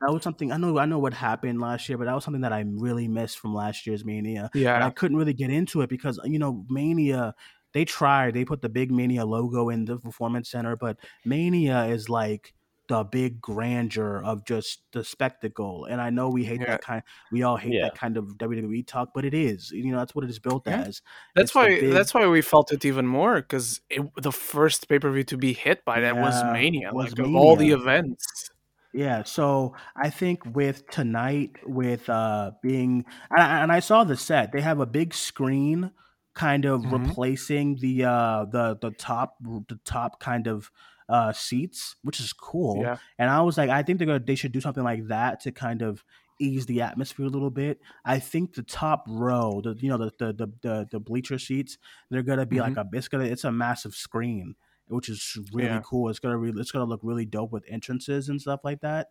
that 0.00 0.12
was 0.12 0.22
something 0.22 0.52
I 0.52 0.58
know 0.58 0.78
I 0.78 0.84
know 0.84 0.98
what 0.98 1.14
happened 1.14 1.60
last 1.60 1.88
year, 1.88 1.96
but 1.96 2.04
that 2.04 2.14
was 2.14 2.24
something 2.24 2.42
that 2.42 2.52
I 2.52 2.64
really 2.66 3.08
missed 3.08 3.38
from 3.38 3.54
last 3.54 3.86
year's 3.86 4.04
Mania. 4.04 4.50
Yeah, 4.54 4.74
and 4.74 4.84
I 4.84 4.90
couldn't 4.90 5.16
really 5.16 5.32
get 5.32 5.50
into 5.50 5.80
it 5.80 5.88
because 5.88 6.20
you 6.24 6.38
know 6.38 6.64
Mania. 6.68 7.34
They 7.72 7.84
tried. 7.84 8.32
They 8.32 8.46
put 8.46 8.62
the 8.62 8.70
big 8.70 8.90
Mania 8.90 9.26
logo 9.26 9.68
in 9.68 9.84
the 9.84 9.98
performance 9.98 10.50
center, 10.50 10.76
but 10.76 10.96
Mania 11.26 11.84
is 11.84 12.08
like 12.08 12.54
the 12.88 13.04
big 13.04 13.40
grandeur 13.40 14.22
of 14.24 14.44
just 14.44 14.80
the 14.92 15.04
spectacle. 15.04 15.86
And 15.86 16.00
I 16.00 16.10
know 16.10 16.28
we 16.28 16.44
hate 16.44 16.60
yeah. 16.60 16.68
that 16.68 16.82
kind. 16.82 17.02
We 17.32 17.42
all 17.42 17.56
hate 17.56 17.74
yeah. 17.74 17.84
that 17.84 17.96
kind 17.96 18.16
of 18.16 18.36
WWE 18.38 18.86
talk, 18.86 19.10
but 19.14 19.24
it 19.24 19.34
is. 19.34 19.70
You 19.70 19.92
know, 19.92 19.98
that's 19.98 20.14
what 20.14 20.24
it 20.24 20.30
is 20.30 20.38
built 20.38 20.64
yeah. 20.66 20.82
as. 20.82 21.02
That's 21.34 21.50
it's 21.50 21.54
why. 21.54 21.68
Big... 21.68 21.92
That's 21.92 22.14
why 22.14 22.26
we 22.26 22.42
felt 22.42 22.72
it 22.72 22.84
even 22.84 23.06
more 23.06 23.36
because 23.36 23.80
the 24.16 24.32
first 24.32 24.88
pay 24.88 24.98
per 24.98 25.10
view 25.10 25.24
to 25.24 25.36
be 25.36 25.52
hit 25.52 25.84
by 25.84 26.00
that 26.00 26.16
was 26.16 26.42
Mania. 26.52 26.92
Was 26.92 27.10
like 27.10 27.18
Mania. 27.18 27.38
of 27.38 27.44
all 27.44 27.56
the 27.56 27.70
events. 27.70 28.50
Yeah, 28.96 29.24
so 29.24 29.74
I 29.94 30.08
think 30.08 30.40
with 30.56 30.88
tonight, 30.88 31.56
with 31.66 32.08
uh 32.08 32.52
being, 32.62 33.04
and 33.30 33.42
I, 33.42 33.62
and 33.62 33.70
I 33.70 33.80
saw 33.80 34.04
the 34.04 34.16
set, 34.16 34.52
they 34.52 34.62
have 34.62 34.80
a 34.80 34.86
big 34.86 35.12
screen, 35.12 35.90
kind 36.32 36.64
of 36.64 36.80
mm-hmm. 36.80 37.08
replacing 37.08 37.76
the 37.76 38.04
uh 38.04 38.46
the 38.46 38.78
the 38.80 38.92
top 38.92 39.36
the 39.42 39.78
top 39.84 40.18
kind 40.18 40.46
of 40.46 40.70
uh 41.08 41.32
seats, 41.32 41.96
which 42.02 42.20
is 42.20 42.32
cool. 42.32 42.82
Yeah. 42.82 42.96
And 43.18 43.30
I 43.30 43.40
was 43.42 43.58
like, 43.58 43.70
I 43.70 43.82
think 43.82 43.98
they're 43.98 44.06
gonna 44.06 44.20
they 44.20 44.34
should 44.34 44.52
do 44.52 44.60
something 44.60 44.84
like 44.84 45.06
that 45.08 45.40
to 45.40 45.52
kind 45.52 45.82
of 45.82 46.04
ease 46.38 46.66
the 46.66 46.82
atmosphere 46.82 47.26
a 47.26 47.30
little 47.30 47.50
bit. 47.50 47.80
I 48.04 48.18
think 48.18 48.54
the 48.54 48.62
top 48.62 49.06
row, 49.08 49.60
the 49.62 49.76
you 49.78 49.88
know 49.88 49.98
the 49.98 50.12
the 50.18 50.32
the 50.32 50.52
the, 50.62 50.88
the 50.92 51.00
bleacher 51.00 51.38
seats, 51.38 51.78
they're 52.10 52.22
gonna 52.22 52.46
be 52.46 52.56
mm-hmm. 52.56 52.74
like 52.74 52.86
a 52.86 52.96
it's 52.96 53.08
gonna 53.08 53.24
it's 53.24 53.44
a 53.44 53.52
massive 53.52 53.94
screen 53.94 54.56
which 54.88 55.08
is 55.08 55.38
really 55.52 55.68
yeah. 55.68 55.80
cool. 55.84 56.08
It's 56.08 56.18
gonna 56.18 56.38
re- 56.38 56.52
it's 56.56 56.70
gonna 56.70 56.84
look 56.84 57.00
really 57.02 57.26
dope 57.26 57.52
with 57.52 57.64
entrances 57.68 58.28
and 58.28 58.40
stuff 58.40 58.60
like 58.64 58.80
that. 58.80 59.08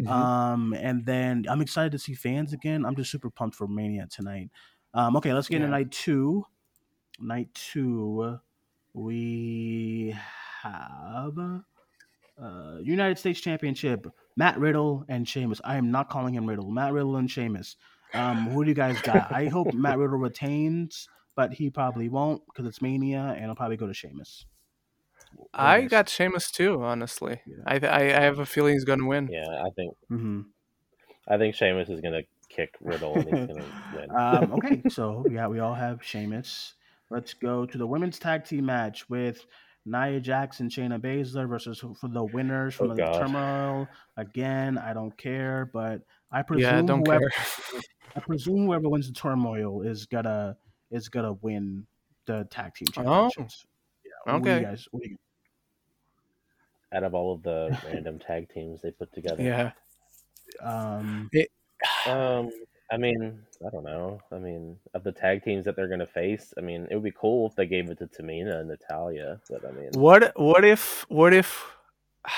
Mm-hmm. 0.00 0.10
Um, 0.10 0.74
and 0.74 1.06
then 1.06 1.44
I'm 1.48 1.60
excited 1.60 1.92
to 1.92 1.98
see 1.98 2.14
fans 2.14 2.52
again. 2.52 2.84
I'm 2.84 2.96
just 2.96 3.10
super 3.10 3.30
pumped 3.30 3.56
for 3.56 3.68
Mania 3.68 4.06
tonight. 4.10 4.50
Um, 4.92 5.16
okay, 5.16 5.32
let's 5.32 5.48
get 5.48 5.58
yeah. 5.58 5.66
into 5.66 5.76
night 5.76 5.90
two. 5.90 6.44
Night 7.20 7.48
two, 7.54 8.38
we 8.92 10.16
have 10.64 11.38
uh, 12.42 12.78
United 12.82 13.18
States 13.18 13.40
Championship. 13.40 14.06
Matt 14.36 14.58
Riddle 14.58 15.04
and 15.08 15.28
Sheamus. 15.28 15.60
I 15.64 15.76
am 15.76 15.90
not 15.90 16.10
calling 16.10 16.34
him 16.34 16.46
Riddle. 16.46 16.70
Matt 16.70 16.92
Riddle 16.92 17.16
and 17.16 17.30
Sheamus. 17.30 17.76
Um, 18.12 18.48
who 18.48 18.64
do 18.64 18.70
you 18.70 18.74
guys 18.74 19.00
got? 19.00 19.32
I 19.32 19.46
hope 19.46 19.72
Matt 19.74 19.98
Riddle 19.98 20.18
retains, 20.18 21.08
but 21.36 21.52
he 21.52 21.70
probably 21.70 22.08
won't 22.08 22.42
because 22.46 22.66
it's 22.66 22.82
Mania, 22.82 23.36
and 23.38 23.46
I'll 23.46 23.56
probably 23.56 23.76
go 23.76 23.86
to 23.86 23.94
Sheamus. 23.94 24.46
I 25.52 25.82
got 25.82 26.08
Sheamus 26.08 26.50
too. 26.50 26.82
Honestly, 26.82 27.40
yeah. 27.46 27.56
I, 27.66 27.78
I, 27.86 28.00
I 28.18 28.20
have 28.22 28.38
a 28.38 28.46
feeling 28.46 28.74
he's 28.74 28.84
going 28.84 29.00
to 29.00 29.06
win. 29.06 29.28
Yeah, 29.30 29.62
I 29.64 29.70
think. 29.76 29.94
Mm-hmm. 30.10 30.40
I 31.26 31.38
think 31.38 31.54
Sheamus 31.54 31.88
is 31.88 32.00
going 32.00 32.14
to 32.14 32.22
kick 32.48 32.74
Riddle 32.80 33.14
and 33.14 33.24
he's 33.24 33.46
going 33.46 33.48
to 33.56 33.64
win. 33.96 34.10
Um, 34.10 34.52
okay, 34.52 34.82
so 34.88 35.24
yeah, 35.30 35.46
we 35.46 35.60
all 35.60 35.74
have 35.74 36.04
Sheamus. 36.04 36.74
Let's 37.10 37.34
go 37.34 37.66
to 37.66 37.78
the 37.78 37.86
women's 37.86 38.18
tag 38.18 38.44
team 38.44 38.66
match 38.66 39.08
with 39.08 39.44
Nia 39.86 40.20
Jackson, 40.20 40.68
Shayna 40.68 41.00
Baszler 41.00 41.48
versus 41.48 41.78
for 41.78 42.08
the 42.08 42.24
winners 42.24 42.74
from 42.74 42.90
oh, 42.90 42.94
the 42.94 43.02
God. 43.02 43.20
turmoil. 43.20 43.88
Again, 44.16 44.78
I 44.78 44.94
don't 44.94 45.16
care, 45.16 45.70
but 45.72 46.02
I 46.32 46.42
presume 46.42 46.62
yeah, 46.62 46.82
don't 46.82 47.06
whoever, 47.06 47.28
care. 47.28 47.80
I 48.16 48.20
presume 48.20 48.66
whoever 48.66 48.88
wins 48.88 49.08
the 49.08 49.14
turmoil 49.14 49.82
is 49.82 50.06
gonna 50.06 50.56
is 50.90 51.08
gonna 51.08 51.34
win 51.34 51.86
the 52.26 52.46
tag 52.50 52.74
team 52.74 52.86
oh. 52.96 53.28
championships. 53.30 53.66
Oh. 53.66 53.70
Yeah, 54.04 54.34
okay. 54.36 54.38
What 54.38 54.44
do 54.44 54.50
you 54.50 54.66
guys? 54.66 54.88
What 54.90 55.02
do 55.02 55.08
you, 55.10 55.16
out 56.94 57.04
of 57.04 57.14
all 57.14 57.34
of 57.34 57.42
the 57.42 57.76
random 57.84 58.18
tag 58.18 58.48
teams 58.52 58.80
they 58.80 58.90
put 58.90 59.12
together. 59.12 59.42
Yeah. 59.42 59.72
Um, 60.62 61.28
it, 61.32 61.50
um, 62.06 62.50
I 62.90 62.96
mean, 62.96 63.40
I 63.66 63.70
don't 63.70 63.84
know. 63.84 64.20
I 64.30 64.38
mean, 64.38 64.76
of 64.92 65.04
the 65.04 65.12
tag 65.12 65.42
teams 65.42 65.64
that 65.64 65.74
they're 65.76 65.88
going 65.88 66.00
to 66.00 66.06
face, 66.06 66.52
I 66.58 66.60
mean, 66.60 66.86
it 66.90 66.94
would 66.94 67.04
be 67.04 67.12
cool 67.18 67.46
if 67.46 67.54
they 67.56 67.66
gave 67.66 67.88
it 67.90 67.98
to 67.98 68.06
Tamina 68.06 68.60
and 68.60 68.68
Natalya. 68.68 69.40
But 69.48 69.64
I 69.66 69.72
mean, 69.72 69.90
what 69.94 70.38
what 70.38 70.64
if 70.64 71.04
what 71.08 71.32
if? 71.32 71.64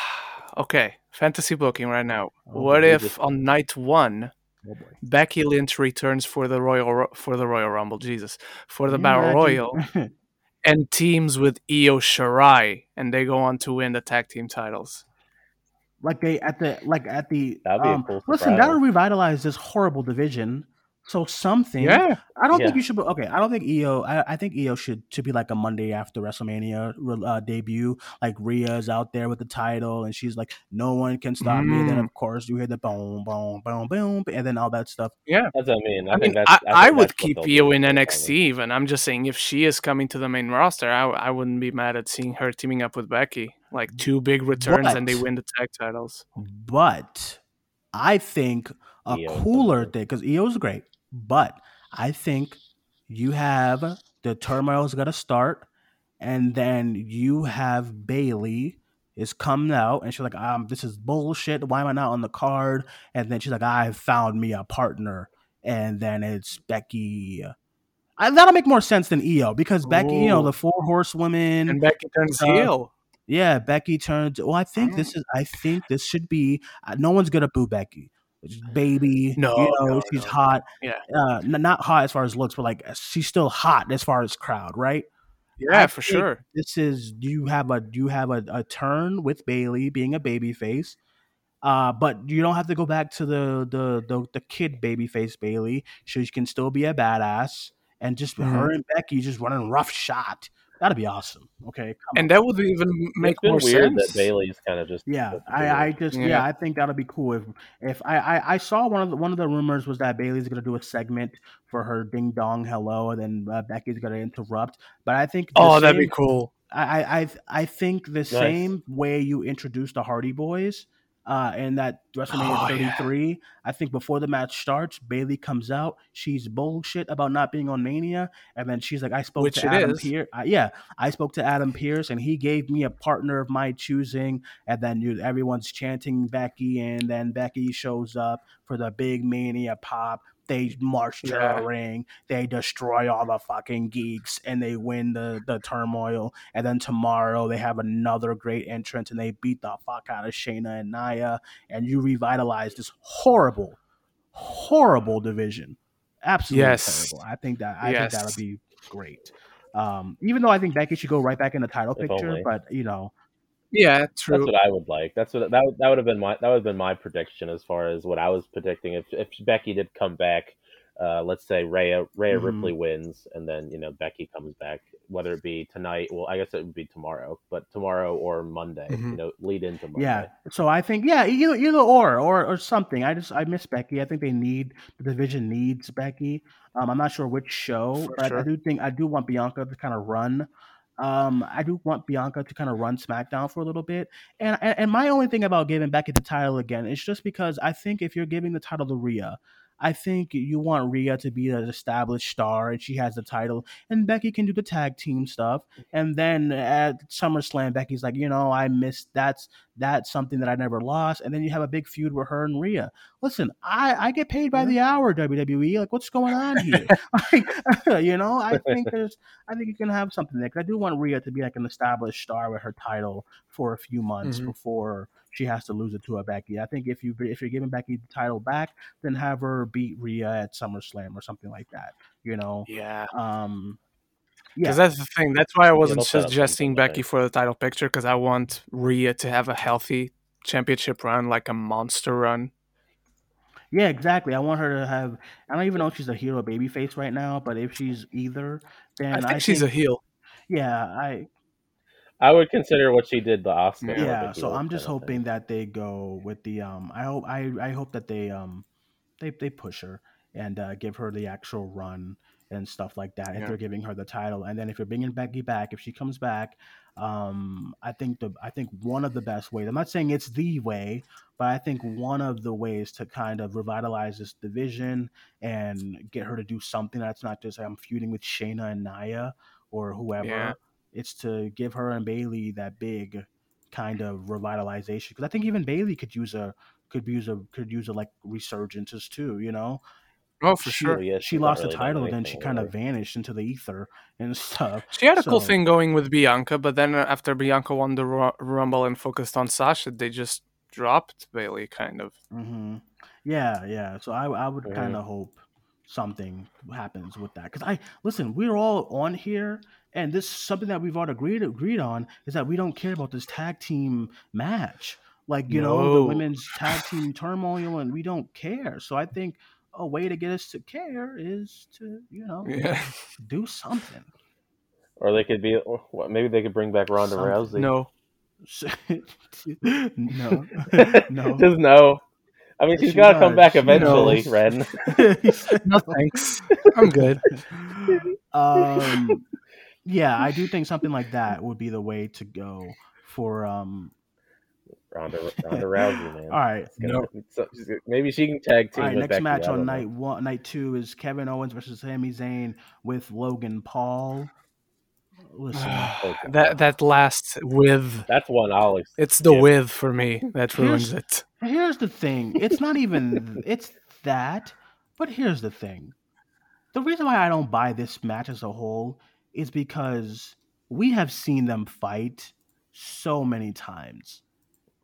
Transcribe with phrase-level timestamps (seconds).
[0.59, 2.31] Okay, fantasy booking right now.
[2.47, 4.31] Oh, what if just- on night one,
[4.67, 4.75] oh.
[5.03, 7.99] Becky Lynch returns for the Royal for the Royal Rumble?
[7.99, 9.79] Jesus, for the Battle Royal,
[10.65, 15.05] and teams with Io Shirai, and they go on to win the tag team titles.
[16.07, 19.43] Like they at the like at the That'd be a um, cool listen that'll revitalize
[19.43, 20.65] this horrible division
[21.07, 24.33] so something Yeah, i don't think you should be okay i don't think Io i,
[24.33, 26.93] I think Io should should be like a monday after wrestlemania
[27.25, 31.35] uh, debut like Rhea's out there with the title and she's like no one can
[31.35, 32.05] stop me and then Mm.
[32.05, 35.49] of course you hear the boom boom boom boom and then all that stuff yeah.
[35.55, 36.09] that's what I mean.
[36.09, 36.51] I, I, mean, think that's.
[36.51, 38.71] I, think I, would that's what keep they'll do Io in with it, NXT even.
[38.73, 41.71] I'm just saying, if she is coming to the main roster, I, I wouldn't be
[41.71, 43.55] mad at seeing her teaming up with Becky.
[43.73, 46.25] Like two big returns, and they win the tag titles.
[46.37, 47.39] but
[47.95, 48.71] i think
[49.07, 49.93] a Io is cooler something.
[49.93, 50.83] thing because Io is great
[51.27, 51.59] but
[51.93, 52.57] i think
[53.09, 55.67] you have the turmoil's got to start
[56.21, 58.79] and then you have Bayley
[59.17, 61.65] is coming out and she's like, um, this is bullshit.
[61.65, 62.85] Why am I not on the card?
[63.15, 65.31] And then she's like, I found me a partner.
[65.63, 67.45] And then it's Becky.
[68.19, 71.69] I, that'll make more sense than Io because Becky, you know, the four horsewomen.
[71.69, 72.93] And Becky turns uh, heel.
[73.27, 74.41] yeah, Becky turns.
[74.41, 75.25] Well, I think this is.
[75.35, 76.63] I think this should be.
[76.87, 78.11] Uh, no one's gonna boo Becky.
[78.47, 80.63] It's baby, No, you know, no, she's no, hot.
[80.83, 80.95] Yeah.
[81.15, 84.35] uh, not hot as far as looks, but like she's still hot as far as
[84.37, 85.05] crowd, right?
[85.59, 86.45] Yeah, I for sure.
[86.55, 90.53] This is you have a you have a, a turn with Bayley being a baby
[90.53, 90.97] face.
[91.63, 95.07] Uh, but you don't have to go back to the the the, the kid baby
[95.07, 95.85] face Bayley.
[96.05, 97.71] She can still be a badass
[98.01, 98.53] and just Mm-hmm.
[98.55, 100.51] her and Becky just running rough shot.
[100.81, 101.49] That'd be awesome.
[101.69, 101.95] Okay.
[101.95, 102.29] Come And on.
[102.35, 104.13] that would even make it's more weird sense.
[104.13, 105.05] that Bayley's kind of just.
[105.07, 105.69] yeah, I.
[105.87, 106.27] I just yeah.
[106.27, 106.45] Yeah.
[106.45, 107.43] I think that'll be cool if
[107.81, 110.49] if I, I I saw one of the one of the rumors was that Bayley's
[110.49, 111.33] gonna do a segment
[111.67, 114.79] for her ding dong hello and then uh, Becky's gonna interrupt.
[115.05, 116.53] But I think the oh, that'd be cool.
[116.71, 120.87] I I I- I think the same way you introduced the Hardy Boys,
[121.27, 122.95] uh, and that WrestleMania Oh, yeah.
[122.97, 123.41] 33.
[123.65, 125.97] I think before the match starts, Bayley comes out.
[126.13, 129.67] She's bullshit about not being on Mania, and then she's like, "I spoke Which to
[129.67, 129.97] Adam.
[129.97, 130.29] Pierce.
[130.33, 133.73] Uh, yeah, I spoke to Adam Pearce, and he gave me a partner of my
[133.73, 139.25] choosing." And then you, everyone's chanting Becky, and then Becky shows up for the big
[139.25, 140.23] Mania pop.
[140.49, 141.59] They march to Yeah.
[141.59, 142.07] the ring.
[142.29, 146.35] They destroy all the fucking geeks, and they win the the turmoil.
[146.55, 150.33] And then tomorrow they have another great entrance, and they beat the fuck out of
[150.35, 151.41] Shayna and Nia,
[151.71, 153.79] and you revitalize this horrible,
[154.31, 155.77] horrible division.
[156.23, 156.85] Absolutely Yes.
[156.87, 157.21] terrible.
[157.21, 157.99] I think that I Yes.
[158.01, 159.33] think that'll be great.
[159.75, 162.29] Um, even though I think Becky should go right back in the title If picture,
[162.29, 162.43] only.
[162.43, 163.13] but you know,
[163.77, 164.39] Yeah, true.
[164.39, 165.13] That's what I would like.
[165.15, 167.49] That's what that would, that would have been my that would have been my prediction
[167.49, 168.95] as far as what I was predicting.
[168.95, 170.55] If if Becky did come back,
[171.03, 172.45] uh, let's say Rhea Rhea Mhm.
[172.45, 176.09] Ripley wins, and then you know Becky comes back, whether it be tonight.
[176.13, 178.89] Well, I guess it would be tomorrow, but tomorrow or Monday.
[178.91, 179.11] Mhm.
[179.11, 180.03] You know, lead into Monday.
[180.03, 180.29] Yeah.
[180.51, 183.05] So I think yeah, either either or or or something.
[183.05, 184.01] I just I miss Becky.
[184.01, 186.43] I think they need the division needs Becky.
[186.75, 188.45] Um, I'm not sure which show, For but I sure.
[188.45, 190.47] do think I do want Bianca to kind of run.
[190.99, 194.09] Um, I do want Bianca to kind of run SmackDown for a little bit.
[194.41, 197.73] And, and my only thing about giving Becky the title again is just because I
[197.73, 199.39] think if you're giving the title to Rhea,
[199.79, 203.67] I think you want Rhea to be an established star and she has the title,
[203.91, 205.63] and Becky can do the tag team stuff.
[205.73, 205.83] Mm-hmm.
[205.93, 209.49] And then at SummerSlam, Becky's like, you know, I missed that's
[209.79, 211.21] that's something that I never lost.
[211.21, 212.91] And then you have a big feud with her and Rhea.
[213.23, 214.71] Listen, I I get paid by mm-hmm.
[214.71, 215.79] the hour, WWE.
[215.79, 216.87] Like, what's going on here?
[217.33, 217.45] like,
[218.03, 219.17] you know, I think there's
[219.49, 220.49] I think you can have something there.
[220.49, 223.73] 'Cause I do want Rhea to be like an established star with her title for
[223.73, 224.47] a few months Mhm.
[224.47, 226.61] before she has to lose it to a Becky.
[226.61, 228.71] I think if you if you're giving Becky the title back,
[229.03, 231.95] then have her beat Rhea at SummerSlam or something like that.
[232.23, 233.07] You know, Yeah.
[233.15, 233.79] um,
[234.55, 235.33] yeah, Because that's the thing.
[235.35, 238.15] That's why I wasn't they'll set up suggesting Becky for the title picture because I
[238.15, 240.13] want Rhea to have a healthy
[240.45, 242.53] championship run, like a monster run.
[243.73, 244.33] yeah, exactly.
[244.33, 245.19] I want her to have.
[245.51, 248.07] I don't even know if she's a heel or babyface right now, but if she's
[248.13, 248.61] either,
[248.97, 250.03] then I think she's a heel.
[250.49, 250.85] yeah.
[250.87, 251.29] I
[252.21, 253.97] I would consider what she did the Asuka.
[253.97, 257.51] Yeah, yeah so i'm just hoping that they go with the um i hope i
[257.61, 258.65] i hope that they um
[259.21, 260.01] they they push her
[260.35, 262.17] and uh, give her the actual run
[262.51, 265.11] and stuff like that if they're giving her the title and then if you're bringing
[265.11, 266.59] becky back if she comes back
[266.97, 270.29] um i think the i think one of the best ways i'm not saying it's
[270.29, 271.03] the way
[271.39, 275.11] but i think one of the ways to kind of revitalize this division
[275.43, 279.35] and get her to do something that's not just i'm feuding with shayna and nia
[279.71, 280.53] or whoever Yeah.
[280.97, 283.25] It's to give her and Bayley that big
[283.71, 286.55] kind of revitalization because I think even Bayley could use a
[286.89, 289.39] could use a could use a like resurgences too.
[289.39, 289.83] You know.
[290.43, 291.01] Oh, for she, sure.
[291.01, 293.89] Yeah, she lost really the title, and then she kind of vanished into the ether
[294.19, 294.85] and stuff.
[294.91, 298.05] She had a so, cool thing going with Bianca, but then after Bianca won the
[298.05, 302.13] Rumble and focused on Sasha, they just dropped Bayley, kind of.
[302.33, 302.77] Mm-hmm.
[303.25, 303.99] Yeah, yeah.
[303.99, 304.75] So I, I would mm-hmm.
[304.75, 305.41] kind of hope
[305.87, 308.35] something happens with that because I listen.
[308.35, 309.61] We're all on here,
[309.97, 312.93] and this is something that we've all agreed agreed on is that we don't care
[312.93, 314.99] about this tag team match.
[315.27, 315.81] Like you no.
[315.81, 318.79] know the women's tag team turmoil, and we don't care.
[318.79, 319.37] So I think
[319.75, 322.81] a way to get us to care is to you know yeah.
[323.27, 324.05] do something.
[324.99, 325.59] Or they could be,
[326.09, 327.61] maybe they could bring back Ronda something.
[327.61, 327.61] Rousey.
[327.61, 327.91] No,
[329.97, 330.47] no,
[331.11, 331.99] no, just no.
[332.59, 334.65] I mean, she's she got to come back eventually, Ren.
[335.67, 336.41] no thanks,
[336.77, 337.21] I'm good.
[338.33, 339.27] Um,
[339.87, 342.69] yeah, I do think something like that would be the way to go
[343.07, 343.91] for um
[344.95, 346.25] Ronda, Ronda Rousey, man.
[346.25, 347.47] All right, gonna, so,
[347.87, 348.85] maybe she can tag team.
[348.85, 350.01] All right, next Becky, match on night know.
[350.01, 354.29] one, night two is Kevin Owens versus Sami Zayn with Logan Paul.
[355.33, 355.71] Listen,
[356.31, 358.81] that that last with that's one I'll.
[358.99, 361.25] It's the with for me that ruins here's, it.
[361.43, 363.73] Here's the thing: it's not even it's
[364.05, 364.53] that,
[364.99, 365.93] but here's the thing:
[366.75, 368.99] the reason why I don't buy this match as a whole
[369.37, 370.37] is because
[370.69, 372.33] we have seen them fight
[372.73, 374.23] so many times.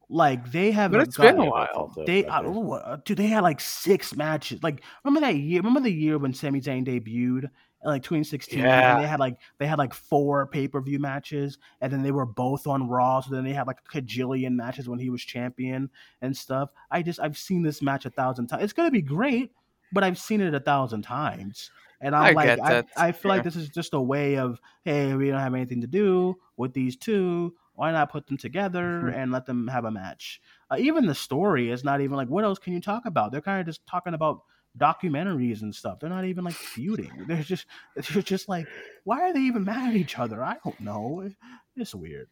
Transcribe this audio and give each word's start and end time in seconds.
Like 0.08 0.52
they 0.52 0.72
have, 0.72 0.92
but 0.92 1.00
it's 1.00 1.16
been 1.16 1.38
a 1.38 1.46
while. 1.46 1.90
They, 2.06 2.26
uh, 2.26 2.96
dude, 3.04 3.16
they 3.16 3.28
had 3.28 3.42
like 3.42 3.60
six 3.60 4.14
matches. 4.14 4.62
Like 4.62 4.82
remember 5.04 5.26
that 5.26 5.36
year? 5.36 5.60
Remember 5.60 5.80
the 5.80 5.92
year 5.92 6.18
when 6.18 6.34
Sami 6.34 6.60
Zayn 6.60 6.86
debuted, 6.86 7.48
like 7.82 8.02
2016? 8.02 8.58
Yeah. 8.58 9.00
they 9.00 9.06
had 9.06 9.20
like 9.20 9.38
they 9.58 9.66
had 9.66 9.78
like 9.78 9.94
four 9.94 10.46
pay 10.48 10.68
per 10.68 10.82
view 10.82 10.98
matches, 10.98 11.56
and 11.80 11.90
then 11.90 12.02
they 12.02 12.12
were 12.12 12.26
both 12.26 12.66
on 12.66 12.88
Raw. 12.88 13.20
So 13.22 13.34
then 13.34 13.42
they 13.42 13.54
had 13.54 13.66
like 13.66 13.78
a 13.86 14.00
cajillion 14.00 14.54
matches 14.54 14.86
when 14.86 14.98
he 14.98 15.08
was 15.08 15.22
champion 15.22 15.88
and 16.20 16.36
stuff. 16.36 16.68
I 16.90 17.00
just 17.00 17.18
I've 17.18 17.38
seen 17.38 17.62
this 17.62 17.80
match 17.80 18.04
a 18.04 18.10
thousand 18.10 18.48
times. 18.48 18.64
It's 18.64 18.74
gonna 18.74 18.90
be 18.90 19.00
great, 19.00 19.50
but 19.92 20.04
I've 20.04 20.18
seen 20.18 20.42
it 20.42 20.52
a 20.52 20.60
thousand 20.60 21.02
times. 21.02 21.70
And 22.02 22.16
I'm 22.16 22.36
I 22.36 22.44
like, 22.44 22.60
I, 22.60 22.84
I, 22.96 23.12
feel 23.12 23.30
yeah. 23.30 23.36
like 23.36 23.44
this 23.44 23.56
is 23.56 23.68
just 23.68 23.94
a 23.94 24.00
way 24.00 24.36
of, 24.36 24.60
hey, 24.84 25.14
we 25.14 25.30
don't 25.30 25.38
have 25.38 25.54
anything 25.54 25.80
to 25.82 25.86
do 25.86 26.36
with 26.56 26.74
these 26.74 26.96
two 26.96 27.54
why 27.74 27.90
not 27.90 28.12
put 28.12 28.26
them 28.26 28.36
together 28.36 29.02
mm-hmm. 29.04 29.18
and 29.18 29.32
let 29.32 29.46
them 29.46 29.68
have 29.68 29.84
a 29.84 29.90
match? 29.90 30.40
Uh, 30.70 30.76
even 30.78 31.06
the 31.06 31.14
story 31.14 31.70
is 31.70 31.84
not 31.84 32.00
even 32.00 32.16
like 32.16 32.28
what 32.28 32.44
else 32.44 32.58
can 32.58 32.72
you 32.72 32.80
talk 32.80 33.06
about? 33.06 33.32
They're 33.32 33.40
kind 33.40 33.60
of 33.60 33.66
just 33.66 33.86
talking 33.86 34.14
about 34.14 34.42
documentaries 34.78 35.62
and 35.62 35.74
stuff. 35.74 35.98
They're 36.00 36.10
not 36.10 36.24
even 36.24 36.44
like 36.44 36.54
feuding. 36.54 37.10
They're 37.26 37.42
just 37.42 37.66
they're 37.96 38.22
just 38.22 38.48
like 38.48 38.66
why 39.04 39.22
are 39.22 39.32
they 39.32 39.40
even 39.40 39.64
mad 39.64 39.90
at 39.90 39.96
each 39.96 40.18
other? 40.18 40.42
I 40.44 40.56
don't 40.64 40.80
know. 40.80 41.28
It's 41.76 41.94
weird. 41.94 42.28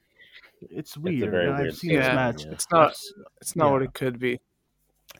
It's 0.61 0.97
weird. 0.97 1.35
It's 1.35 1.61
I've 1.61 1.77
seen 1.77 1.91
yeah, 1.93 2.01
this 2.01 2.14
match. 2.14 2.53
It's 2.53 2.66
not. 2.71 2.95
It's 3.41 3.57
not 3.57 3.66
yeah. 3.66 3.73
what 3.73 3.83
it 3.83 3.95
could 3.95 4.18
be. 4.18 4.41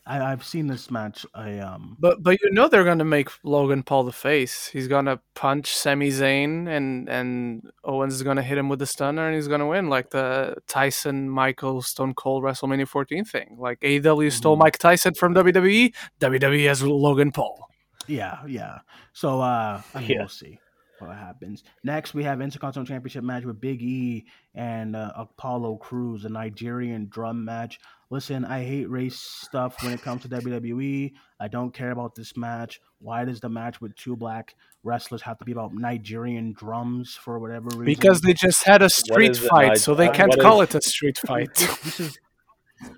I, 0.07 0.31
have 0.31 0.45
seen 0.45 0.67
this 0.67 0.91
match. 0.91 1.25
I 1.35 1.59
um, 1.59 1.97
but 2.01 2.23
but 2.23 2.41
you 2.43 2.51
know 2.51 2.69
they're 2.69 2.85
gonna 2.85 3.05
make 3.05 3.29
Logan 3.45 3.83
Paul 3.83 4.05
the 4.05 4.13
face. 4.13 4.67
He's 4.67 4.89
gonna 4.89 5.21
punch 5.35 5.75
Sami 5.75 6.09
Zayn, 6.09 6.69
and 6.69 7.09
and 7.09 7.71
Owens 7.85 8.15
is 8.15 8.23
gonna 8.23 8.43
hit 8.43 8.59
him 8.59 8.69
with 8.69 8.79
the 8.79 8.87
stunner, 8.87 9.27
and 9.27 9.35
he's 9.35 9.49
gonna 9.49 9.69
win 9.69 9.89
like 9.89 10.11
the 10.11 10.57
Tyson 10.67 11.29
Michael 11.29 11.83
Stone 11.83 12.15
Cold 12.15 12.43
WrestleMania 12.43 12.89
14 12.89 13.25
thing. 13.25 13.57
Like 13.59 13.81
AEW 13.81 14.03
mm-hmm. 14.03 14.29
stole 14.31 14.57
Mike 14.57 14.79
Tyson 14.79 15.15
from 15.15 15.35
WWE. 15.35 15.95
WWE 16.21 16.67
has 16.67 16.83
Logan 16.83 17.31
Paul. 17.31 17.69
Yeah, 18.07 18.39
yeah. 18.47 18.79
So 19.13 19.41
uh, 19.41 19.81
I 19.95 20.01
mean, 20.01 20.11
yeah. 20.11 20.19
we'll 20.19 20.29
see 20.29 20.59
what 21.01 21.17
happens. 21.17 21.65
Next, 21.85 22.15
we 22.15 22.25
have 22.25 22.41
Intercontinental 22.41 22.93
Championship 22.93 23.25
match 23.25 23.45
with 23.45 23.61
Big 23.61 23.83
E 23.83 24.27
and 24.55 24.97
uh, 24.97 25.13
Apollo 25.17 25.77
Crews, 25.77 26.25
a 26.25 26.29
Nigerian 26.29 27.09
drum 27.09 27.45
match. 27.45 27.79
Listen, 28.11 28.45
I 28.45 28.65
hate 28.65 28.91
race 28.91 29.19
stuff 29.19 29.83
when 29.83 29.93
it 29.93 30.03
comes 30.03 30.23
to 30.23 30.29
WWE. 30.29 31.13
I 31.39 31.49
don't 31.49 31.73
care 31.73 31.93
about 31.93 32.15
this 32.15 32.37
match. 32.37 32.81
Why 32.99 33.25
does 33.25 33.41
the 33.41 33.49
match 33.49 33.81
with 33.81 33.95
two 33.95 34.17
black 34.17 34.55
wrestlers 34.83 35.23
have 35.23 35.39
to 35.39 35.45
be 35.45 35.53
about 35.53 35.73
Nigerian 35.75 36.53
drums 36.53 37.15
for 37.15 37.39
whatever 37.39 37.69
reason? 37.69 37.85
Because 37.85 38.21
they 38.21 38.35
just 38.35 38.65
had 38.65 38.83
a 38.83 38.91
street 38.91 39.37
fight, 39.37 39.79
so 39.79 39.95
they 39.95 40.09
can't 40.09 40.37
call 40.41 40.61
it 40.61 40.75
a 40.75 40.83
street 40.83 41.19
fight. 41.27 41.55
this 41.55 42.01
is 42.01 42.19